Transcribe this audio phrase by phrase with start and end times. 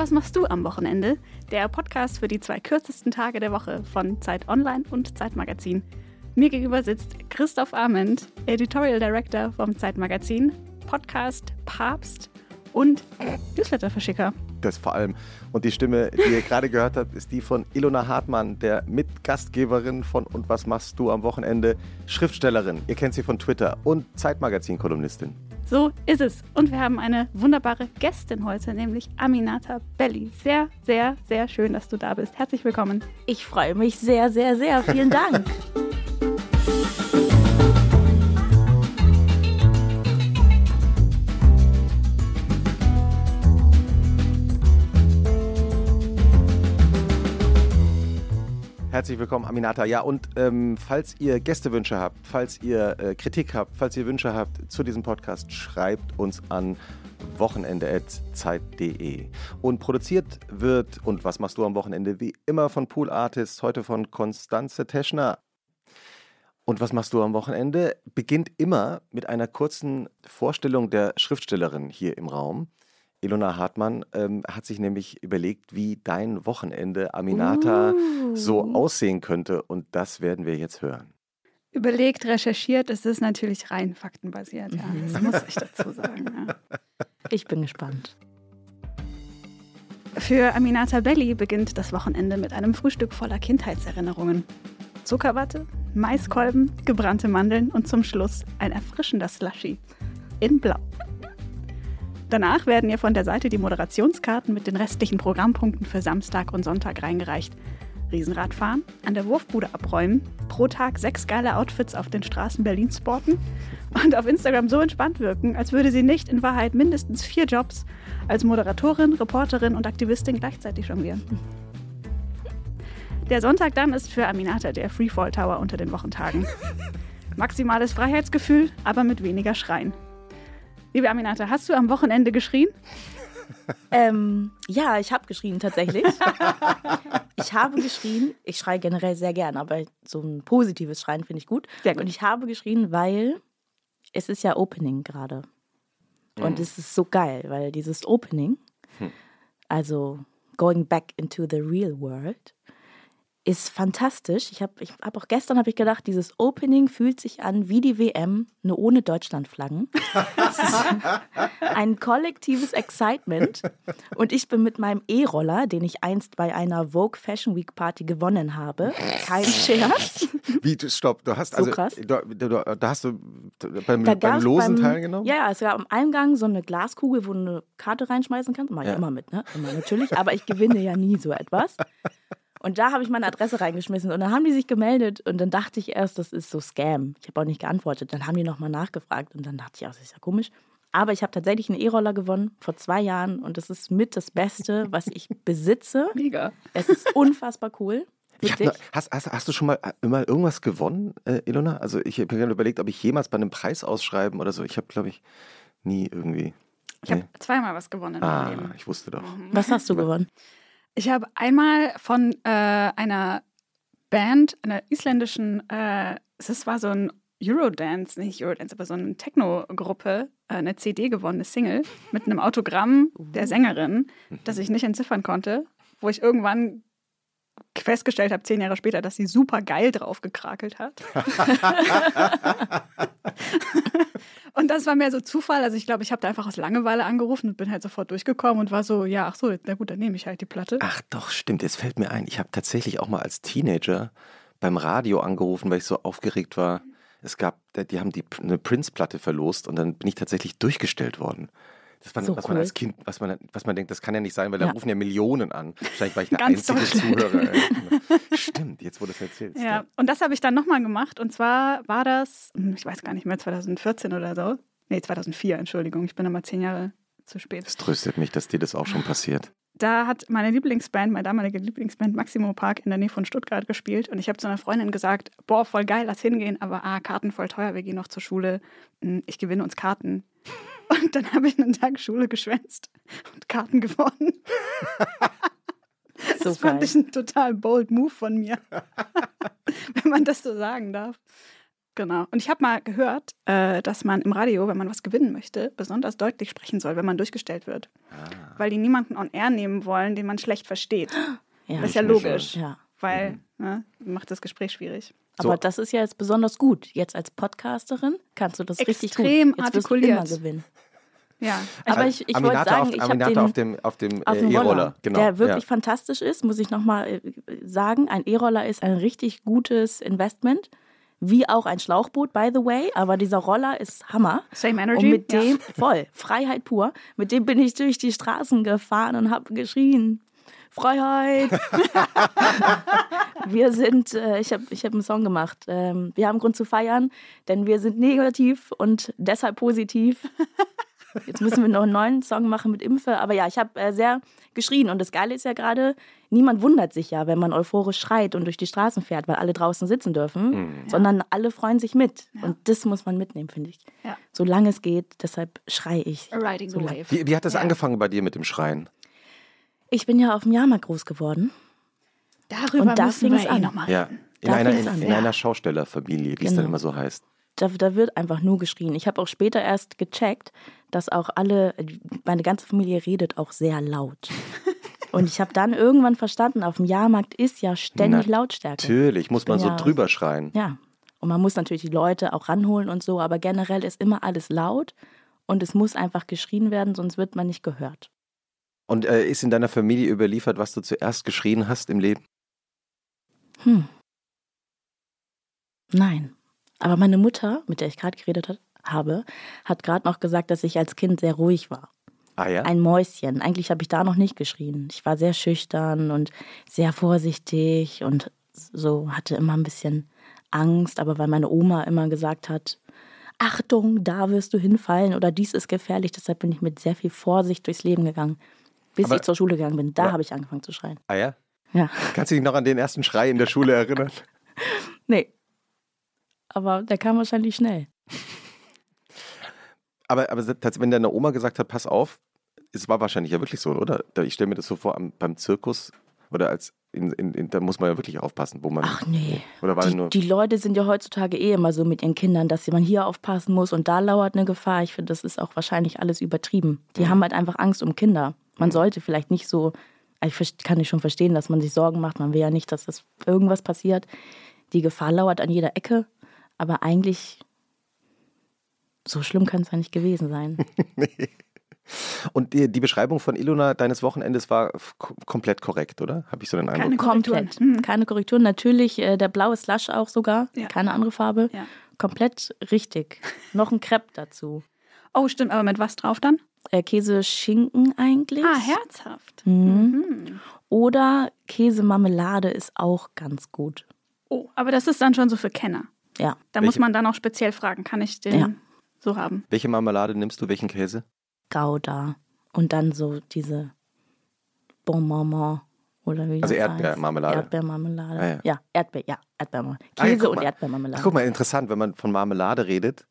[0.00, 1.18] was machst du am Wochenende?
[1.50, 5.82] Der Podcast für die zwei kürzesten Tage der Woche von Zeit Online und Zeitmagazin.
[6.34, 10.52] Mir gegenüber sitzt Christoph Arment, Editorial Director vom Zeitmagazin,
[10.86, 12.30] Podcast Papst
[12.72, 13.04] und
[13.58, 14.32] Newsletter-Verschicker.
[14.62, 15.14] Das vor allem.
[15.52, 20.02] Und die Stimme, die ihr gerade gehört habt, ist die von Ilona Hartmann, der Mitgastgeberin
[20.02, 21.76] von Und was machst du am Wochenende?
[22.06, 22.80] Schriftstellerin.
[22.86, 25.49] Ihr kennt sie von Twitter und Zeitmagazin-Kolumnistin.
[25.70, 26.42] So ist es.
[26.54, 30.32] Und wir haben eine wunderbare Gästin heute, nämlich Aminata Belli.
[30.42, 32.36] Sehr, sehr, sehr schön, dass du da bist.
[32.36, 33.04] Herzlich willkommen.
[33.26, 34.82] Ich freue mich sehr, sehr, sehr.
[34.82, 35.44] Vielen Dank.
[48.90, 49.84] Herzlich willkommen, Aminata.
[49.84, 54.34] Ja, und ähm, falls ihr Gästewünsche habt, falls ihr äh, Kritik habt, falls ihr Wünsche
[54.34, 56.76] habt zu diesem Podcast, schreibt uns an
[57.38, 59.28] wochenende.zeit.de.
[59.62, 63.84] Und produziert wird, und was machst du am Wochenende, wie immer von Pool Artists, heute
[63.84, 65.38] von Konstanze Teschner.
[66.64, 67.96] Und was machst du am Wochenende?
[68.16, 72.66] Beginnt immer mit einer kurzen Vorstellung der Schriftstellerin hier im Raum.
[73.22, 78.36] Ilona Hartmann ähm, hat sich nämlich überlegt, wie dein Wochenende Aminata uh.
[78.36, 79.62] so aussehen könnte.
[79.62, 81.12] Und das werden wir jetzt hören.
[81.72, 84.74] Überlegt, recherchiert, es ist natürlich rein faktenbasiert.
[84.74, 84.82] Ja.
[84.82, 85.12] Mhm.
[85.12, 86.24] Das muss ich dazu sagen.
[86.46, 86.56] Ja.
[87.30, 88.16] Ich bin gespannt.
[90.16, 94.44] Für Aminata Belli beginnt das Wochenende mit einem Frühstück voller Kindheitserinnerungen.
[95.04, 99.78] Zuckerwatte, Maiskolben, gebrannte Mandeln und zum Schluss ein erfrischender Slushy
[100.40, 100.80] in Blau.
[102.30, 106.64] Danach werden ihr von der Seite die Moderationskarten mit den restlichen Programmpunkten für Samstag und
[106.64, 107.52] Sonntag reingereicht.
[108.12, 112.98] Riesenrad fahren, an der Wurfbude abräumen, pro Tag sechs geile Outfits auf den Straßen Berlins
[112.98, 113.36] sporten
[114.04, 117.84] und auf Instagram so entspannt wirken, als würde sie nicht in Wahrheit mindestens vier Jobs
[118.28, 121.22] als Moderatorin, Reporterin und Aktivistin gleichzeitig jonglieren.
[123.28, 126.46] Der Sonntag dann ist für Aminata der Freefall Tower unter den Wochentagen.
[127.36, 129.92] Maximales Freiheitsgefühl, aber mit weniger Schreien.
[130.92, 132.68] Liebe Aminata, hast du am Wochenende geschrien?
[133.90, 136.04] Ähm, ja, ich habe geschrien tatsächlich.
[137.36, 138.34] ich habe geschrien.
[138.44, 141.66] Ich schreie generell sehr gern, aber so ein positives Schreien finde ich gut.
[141.82, 142.02] Sehr gut.
[142.02, 143.40] Und ich habe geschrien, weil
[144.12, 145.42] es ist ja Opening gerade.
[146.38, 146.62] Und mhm.
[146.62, 148.58] es ist so geil, weil dieses Opening,
[148.98, 149.12] hm.
[149.68, 150.20] also
[150.56, 152.54] going back into the real world,
[153.44, 154.52] ist fantastisch.
[154.52, 157.80] Ich habe ich hab auch gestern habe ich gedacht, dieses Opening fühlt sich an wie
[157.80, 159.88] die WM, nur ohne Deutschlandflaggen.
[161.60, 163.62] Ein kollektives Excitement.
[164.14, 168.04] Und ich bin mit meinem E-Roller, den ich einst bei einer Vogue Fashion Week Party
[168.04, 168.92] gewonnen habe,
[169.26, 170.28] kein Scherz.
[170.62, 171.96] Wie, stopp, du hast so also, krass.
[172.06, 173.18] Da, da, da hast du
[173.86, 175.26] beim, da beim Losen beim, teilgenommen?
[175.26, 178.70] Ja, es gab am Eingang so eine Glaskugel, wo du eine Karte reinschmeißen kannst.
[178.70, 178.96] Mach ich ja.
[178.96, 179.44] immer mit, ne?
[179.54, 180.16] Immer natürlich.
[180.16, 181.76] Aber ich gewinne ja nie so etwas.
[182.62, 185.48] Und da habe ich meine Adresse reingeschmissen und dann haben die sich gemeldet und dann
[185.48, 187.14] dachte ich erst, das ist so Scam.
[187.20, 188.12] Ich habe auch nicht geantwortet.
[188.12, 190.50] Dann haben die nochmal nachgefragt und dann dachte ich, auch, das ist ja komisch.
[190.92, 194.30] Aber ich habe tatsächlich einen E-Roller gewonnen vor zwei Jahren und das ist mit das
[194.30, 196.10] Beste, was ich besitze.
[196.14, 196.52] Mega.
[196.74, 198.06] Es ist unfassbar cool.
[198.42, 201.78] Noch, hast, hast, hast, du schon mal, äh, mal irgendwas gewonnen, äh, Ilona?
[201.78, 204.64] Also ich habe mir überlegt, ob ich jemals bei einem Preis ausschreiben oder so.
[204.64, 205.22] Ich habe, glaube ich,
[205.82, 206.54] nie irgendwie.
[207.04, 208.22] Ich habe zweimal was gewonnen.
[208.22, 209.22] Ah, ich wusste doch.
[209.22, 209.48] Mhm.
[209.52, 210.28] Was hast du gewonnen?
[211.00, 213.42] Ich habe einmal von äh, einer
[214.10, 217.10] Band, einer isländischen, äh, es war so ein
[217.42, 222.38] Eurodance, nicht Eurodance, aber so eine Techno-Gruppe, äh, eine CD gewonnen, eine Single, mit einem
[222.38, 224.08] Autogramm der Sängerin,
[224.44, 225.64] das ich nicht entziffern konnte,
[226.00, 226.82] wo ich irgendwann
[227.82, 231.02] festgestellt habe, zehn Jahre später, dass sie super geil drauf gekrakelt hat.
[234.54, 235.62] und das war mehr so Zufall.
[235.62, 238.60] Also ich glaube, ich habe da einfach aus Langeweile angerufen und bin halt sofort durchgekommen
[238.60, 240.78] und war so, ja, ach so, na gut, dann nehme ich halt die Platte.
[240.80, 241.62] Ach doch, stimmt.
[241.62, 244.10] Jetzt fällt mir ein, ich habe tatsächlich auch mal als Teenager
[244.60, 246.82] beim Radio angerufen, weil ich so aufgeregt war.
[247.22, 251.50] Es gab, die haben die, eine Prince-Platte verlost und dann bin ich tatsächlich durchgestellt worden.
[252.02, 252.54] Das war, so was cool.
[252.54, 254.68] man als Kind, was man, was man denkt, das kann ja nicht sein, weil ja.
[254.68, 255.74] da rufen ja Millionen an.
[255.76, 257.52] Vielleicht war ich der einzige Zuhörer.
[258.32, 259.58] Stimmt, jetzt wo du es erzählst.
[259.58, 259.64] Ja.
[259.64, 261.20] ja, und das habe ich dann nochmal gemacht.
[261.20, 264.56] Und zwar war das, hm, ich weiß gar nicht mehr, 2014 oder so.
[264.88, 266.04] Nee, 2004, Entschuldigung.
[266.04, 266.92] Ich bin nochmal zehn Jahre
[267.26, 267.66] zu spät.
[267.66, 269.52] Es tröstet mich, dass dir das auch schon passiert.
[269.74, 274.08] Da hat meine Lieblingsband, meine damalige Lieblingsband Maximo Park in der Nähe von Stuttgart gespielt.
[274.08, 277.32] Und ich habe zu einer Freundin gesagt, boah, voll geil, lass hingehen, aber ah, Karten
[277.32, 278.60] voll teuer, wir gehen noch zur Schule.
[279.02, 280.24] Hm, ich gewinne uns Karten.
[280.90, 282.90] Und dann habe ich einen Tag Schule geschwänzt
[283.34, 284.32] und Karten gewonnen.
[286.28, 288.58] das so fand ich ein total bold Move von mir.
[289.94, 291.18] Wenn man das so sagen darf.
[291.94, 292.26] Genau.
[292.30, 295.72] Und ich habe mal gehört, äh, dass man im Radio, wenn man was gewinnen möchte,
[295.76, 297.90] besonders deutlich sprechen soll, wenn man durchgestellt wird.
[298.10, 298.54] Ah.
[298.58, 301.10] Weil die niemanden on air nehmen wollen, den man schlecht versteht.
[301.66, 301.80] Ja.
[301.80, 302.54] Das ist ja logisch.
[302.54, 302.78] Ja.
[303.00, 303.64] Weil mhm.
[303.64, 305.14] ne, macht das Gespräch schwierig.
[305.40, 305.60] Aber so.
[305.60, 306.86] das ist ja jetzt besonders gut.
[306.92, 309.26] Jetzt als Podcasterin kannst du das Extrem richtig gut.
[309.26, 310.20] Extrem artikuliert.
[310.22, 310.64] Wirst du immer gewinnen.
[311.40, 314.54] Ja, aber ich, ich wollte sagen, auf, ich habe den auf dem, auf dem äh,
[314.54, 315.68] E-Roller, genau, der wirklich ja.
[315.68, 317.20] fantastisch ist, muss ich nochmal äh,
[317.64, 318.10] sagen.
[318.10, 320.68] Ein E-Roller ist ein richtig gutes Investment
[321.20, 322.90] wie auch ein Schlauchboot, by the way.
[322.94, 324.42] Aber dieser Roller ist Hammer.
[324.52, 325.06] Same Energy.
[325.06, 325.74] Und mit dem, ja.
[325.78, 326.92] voll, Freiheit pur.
[327.16, 330.20] Mit dem bin ich durch die Straßen gefahren und habe geschrien.
[330.70, 331.50] Freiheit!
[333.46, 335.64] wir sind, äh, ich habe ich hab einen Song gemacht.
[335.66, 337.10] Ähm, wir haben Grund zu feiern,
[337.48, 340.28] denn wir sind negativ und deshalb positiv.
[341.26, 343.18] Jetzt müssen wir noch einen neuen Song machen mit Impfe.
[343.18, 344.20] Aber ja, ich habe äh, sehr
[344.54, 344.90] geschrien.
[344.90, 345.96] Und das Geile ist ja gerade,
[346.30, 349.52] niemand wundert sich ja, wenn man euphorisch schreit und durch die Straßen fährt, weil alle
[349.52, 350.88] draußen sitzen dürfen, mhm.
[350.88, 352.28] sondern alle freuen sich mit.
[352.34, 352.44] Ja.
[352.44, 353.80] Und das muss man mitnehmen, finde ich.
[354.04, 354.16] Ja.
[354.32, 356.30] Solange es geht, deshalb schreie ich.
[356.32, 357.06] Riding so wave.
[357.10, 357.60] Wie, wie, hat das ja.
[357.60, 358.88] angefangen bei dir mit dem Schreien?
[359.90, 361.50] Ich bin ja auf dem Jahrmarkt groß geworden.
[362.48, 363.92] Darüber und da müssen wir eh nochmal reden.
[363.92, 364.08] Ja.
[364.42, 366.48] In, einer, in, in einer Schaustellerfamilie, wie genau.
[366.48, 366.68] es dann genau.
[366.68, 367.24] immer so heißt
[367.60, 368.94] da, da wird einfach nur geschrien.
[368.94, 370.52] Ich habe auch später erst gecheckt,
[370.90, 371.74] dass auch alle,
[372.24, 374.28] meine ganze Familie redet auch sehr laut.
[375.12, 378.82] Und ich habe dann irgendwann verstanden, auf dem Jahrmarkt ist ja ständig Na, Lautstärke.
[378.82, 380.52] Natürlich, muss man so ja, drüber schreien.
[380.54, 380.76] Ja.
[381.18, 384.48] Und man muss natürlich die Leute auch ranholen und so, aber generell ist immer alles
[384.48, 384.94] laut
[385.46, 388.10] und es muss einfach geschrien werden, sonst wird man nicht gehört.
[388.90, 392.24] Und äh, ist in deiner Familie überliefert, was du zuerst geschrien hast im Leben?
[393.62, 393.88] Hm.
[395.92, 396.34] Nein.
[396.80, 399.24] Aber meine Mutter, mit der ich gerade geredet habe,
[399.64, 401.94] hat gerade noch gesagt, dass ich als Kind sehr ruhig war.
[402.34, 402.62] Ah, ja?
[402.62, 403.40] Ein Mäuschen.
[403.40, 404.88] Eigentlich habe ich da noch nicht geschrien.
[404.90, 406.30] Ich war sehr schüchtern und
[406.68, 410.10] sehr vorsichtig und so hatte immer ein bisschen
[410.50, 412.80] Angst, aber weil meine Oma immer gesagt hat,
[413.38, 417.10] Achtung, da wirst du hinfallen oder dies ist gefährlich, deshalb bin ich mit sehr viel
[417.10, 418.36] Vorsicht durchs Leben gegangen.
[419.02, 420.98] Bis aber, ich zur Schule gegangen bin, da habe ich angefangen zu schreien.
[421.06, 421.34] Ah ja?
[421.72, 421.88] Ja.
[422.14, 424.10] Kannst du dich noch an den ersten Schrei in der Schule erinnern?
[425.06, 425.32] nee
[426.54, 427.86] aber der kam wahrscheinlich schnell.
[430.08, 432.18] Aber, aber wenn deine Oma gesagt hat, pass auf,
[432.72, 434.04] es war wahrscheinlich ja wirklich so, oder?
[434.22, 435.92] Ich stelle mir das so vor, beim Zirkus
[436.30, 438.84] oder als in, in, in, da muss man ja wirklich aufpassen, wo man.
[438.84, 439.40] Ach nee.
[439.62, 442.48] Oder war die, nur die Leute sind ja heutzutage eh immer so mit ihren Kindern,
[442.48, 444.82] dass man hier aufpassen muss und da lauert eine Gefahr.
[444.82, 446.80] Ich finde, das ist auch wahrscheinlich alles übertrieben.
[446.96, 447.08] Die mhm.
[447.08, 448.34] haben halt einfach Angst um Kinder.
[448.60, 449.72] Man sollte vielleicht nicht so.
[450.22, 452.18] Ich kann nicht schon verstehen, dass man sich Sorgen macht.
[452.18, 454.06] Man will ja nicht, dass das irgendwas passiert.
[454.74, 456.06] Die Gefahr lauert an jeder Ecke.
[456.58, 457.38] Aber eigentlich,
[459.08, 460.58] so schlimm kann es ja nicht gewesen sein.
[460.96, 461.30] nee.
[462.34, 466.24] Und die, die, Beschreibung von Ilona deines Wochenendes war komplett korrekt, oder?
[466.30, 466.84] Habe ich so den Eindruck?
[466.84, 467.60] Keine komplett.
[467.60, 467.82] Mhm.
[467.82, 468.42] Keine Korrekturen.
[468.42, 470.48] Natürlich äh, der blaue Slush auch sogar.
[470.54, 470.68] Ja.
[470.68, 471.48] Keine andere Farbe.
[471.52, 471.66] Ja.
[471.98, 473.20] Komplett richtig.
[473.54, 474.62] Noch ein Crepe dazu.
[475.14, 475.50] Oh, stimmt.
[475.50, 476.38] Aber mit was drauf dann?
[476.70, 478.44] Äh, Käse Schinken eigentlich.
[478.44, 479.42] Ah, herzhaft.
[479.46, 480.04] Mhm.
[480.08, 480.40] Mhm.
[480.68, 483.86] Oder Käsemarmelade ist auch ganz gut.
[484.28, 485.84] Oh, aber das ist dann schon so für Kenner.
[486.18, 486.36] Ja.
[486.52, 486.66] Da Welche?
[486.66, 488.50] muss man dann auch speziell fragen, kann ich den ja.
[489.00, 489.44] so haben?
[489.50, 491.04] Welche Marmelade nimmst du, welchen Käse?
[491.50, 492.16] Gouda.
[492.52, 493.72] Und dann so diese
[494.84, 495.60] Bon Maman
[496.04, 497.36] oder wie Also Erdbeermarmelade.
[497.36, 498.20] Erdbeermarmelade.
[498.20, 498.40] Ah, ja.
[498.44, 499.84] ja, Erdbeer, ja, Erdbeermarmelade.
[499.96, 501.00] Käse ah, ja, und Erdbeermarmelade.
[501.00, 503.06] Ach, guck mal, interessant, wenn man von Marmelade redet.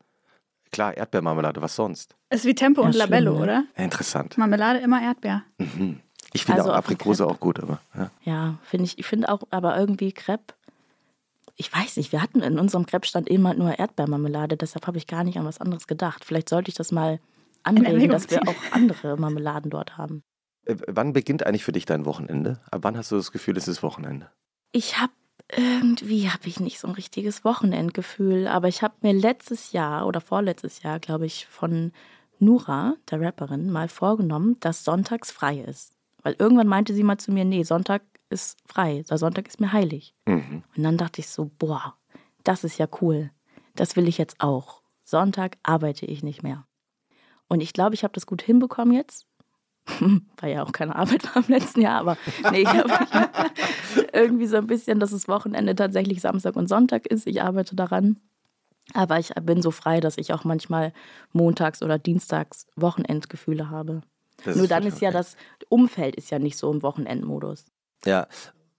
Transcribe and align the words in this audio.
Klar, 0.71 0.95
Erdbeermarmelade, 0.95 1.61
was 1.61 1.75
sonst? 1.75 2.15
Ist 2.29 2.45
wie 2.45 2.55
Tempo 2.55 2.81
und 2.81 2.95
Labello, 2.95 3.31
schlimm, 3.31 3.37
ne? 3.37 3.43
oder? 3.43 3.63
Ja, 3.77 3.83
interessant. 3.83 4.37
Marmelade 4.37 4.79
immer 4.79 5.01
Erdbeer. 5.01 5.43
Mhm. 5.57 5.99
Ich 6.33 6.45
finde 6.45 6.61
also 6.61 6.71
auch 6.71 6.77
Aprikose 6.77 7.25
auch 7.25 7.39
gut, 7.39 7.59
aber. 7.59 7.81
Ja, 7.95 8.11
ja 8.23 8.55
finde 8.63 8.85
ich. 8.85 8.99
Ich 8.99 9.07
finde 9.07 9.29
auch, 9.29 9.41
aber 9.49 9.77
irgendwie 9.77 10.11
Crepe 10.11 10.53
ich 11.59 11.73
weiß 11.73 11.97
nicht, 11.97 12.13
wir 12.13 12.21
hatten 12.21 12.41
in 12.41 12.57
unserem 12.57 12.85
Crepe-Stand 12.85 13.27
immer 13.27 13.53
nur 13.53 13.77
Erdbeermarmelade, 13.77 14.55
deshalb 14.55 14.87
habe 14.87 14.97
ich 14.97 15.07
gar 15.07 15.25
nicht 15.25 15.37
an 15.37 15.45
was 15.45 15.59
anderes 15.59 15.87
gedacht. 15.87 16.23
Vielleicht 16.23 16.47
sollte 16.47 16.69
ich 16.69 16.75
das 16.75 16.93
mal 16.93 17.19
anregen, 17.63 18.11
dass 18.11 18.29
wir 18.29 18.41
auch 18.47 18.55
andere 18.71 19.17
Marmeladen 19.17 19.69
dort 19.69 19.97
haben. 19.97 20.23
Äh, 20.65 20.77
wann 20.87 21.11
beginnt 21.11 21.45
eigentlich 21.45 21.65
für 21.65 21.73
dich 21.73 21.85
dein 21.85 22.05
Wochenende? 22.05 22.61
Ab 22.71 22.79
wann 22.83 22.95
hast 22.95 23.11
du 23.11 23.17
das 23.17 23.33
Gefühl, 23.33 23.57
es 23.57 23.67
ist 23.67 23.83
Wochenende? 23.83 24.29
Ich 24.71 25.01
habe 25.01 25.11
irgendwie 25.55 26.29
habe 26.29 26.47
ich 26.47 26.59
nicht 26.59 26.79
so 26.79 26.87
ein 26.87 26.93
richtiges 26.93 27.43
Wochenendgefühl, 27.43 28.47
aber 28.47 28.67
ich 28.67 28.81
habe 28.81 28.95
mir 29.01 29.13
letztes 29.13 29.71
Jahr 29.71 30.05
oder 30.05 30.21
vorletztes 30.21 30.83
Jahr, 30.83 30.99
glaube 30.99 31.25
ich, 31.25 31.47
von 31.47 31.91
Nura, 32.39 32.95
der 33.09 33.21
Rapperin, 33.21 33.71
mal 33.71 33.89
vorgenommen, 33.89 34.57
dass 34.59 34.83
sonntags 34.83 35.31
frei 35.31 35.59
ist. 35.59 35.95
Weil 36.21 36.35
irgendwann 36.37 36.67
meinte 36.67 36.93
sie 36.93 37.03
mal 37.03 37.17
zu 37.17 37.31
mir, 37.31 37.45
nee, 37.45 37.63
Sonntag 37.63 38.03
ist 38.29 38.59
frei, 38.65 39.03
der 39.09 39.17
Sonntag 39.17 39.47
ist 39.47 39.59
mir 39.59 39.73
heilig. 39.73 40.13
Mhm. 40.25 40.63
Und 40.75 40.83
dann 40.83 40.97
dachte 40.97 41.21
ich 41.21 41.29
so, 41.29 41.49
boah, 41.57 41.95
das 42.43 42.63
ist 42.63 42.77
ja 42.77 42.87
cool. 43.01 43.31
Das 43.75 43.95
will 43.95 44.07
ich 44.07 44.17
jetzt 44.17 44.39
auch. 44.39 44.81
Sonntag 45.03 45.57
arbeite 45.63 46.05
ich 46.05 46.23
nicht 46.23 46.43
mehr. 46.43 46.65
Und 47.47 47.61
ich 47.61 47.73
glaube, 47.73 47.95
ich 47.95 48.03
habe 48.03 48.13
das 48.13 48.27
gut 48.27 48.41
hinbekommen 48.41 48.93
jetzt. 48.93 49.25
Weil 50.37 50.53
ja 50.53 50.63
auch 50.63 50.71
keine 50.71 50.95
Arbeit 50.95 51.23
war 51.35 51.43
im 51.43 51.53
letzten 51.53 51.81
Jahr, 51.81 51.99
aber 51.99 52.17
nee, 52.51 52.61
ich 52.61 52.67
habe 52.67 52.89
irgendwie 54.13 54.47
so 54.47 54.57
ein 54.57 54.67
bisschen, 54.67 54.99
dass 54.99 55.11
das 55.11 55.27
Wochenende 55.27 55.75
tatsächlich 55.75 56.21
Samstag 56.21 56.55
und 56.55 56.67
Sonntag 56.67 57.07
ist. 57.07 57.27
Ich 57.27 57.41
arbeite 57.41 57.75
daran. 57.75 58.17
Aber 58.93 59.19
ich 59.19 59.33
bin 59.43 59.61
so 59.61 59.71
frei, 59.71 59.99
dass 59.99 60.17
ich 60.17 60.33
auch 60.33 60.43
manchmal 60.43 60.93
montags 61.31 61.83
oder 61.83 61.99
dienstags 61.99 62.65
Wochenendgefühle 62.75 63.69
habe. 63.69 64.01
Das 64.43 64.55
Nur 64.55 64.67
dann 64.67 64.85
ist 64.85 65.01
ja 65.01 65.11
das 65.11 65.35
Umfeld 65.67 66.15
ist 66.15 66.31
ja 66.31 66.39
nicht 66.39 66.57
so 66.57 66.71
im 66.71 66.81
Wochenendmodus. 66.81 67.65
Ja. 68.05 68.27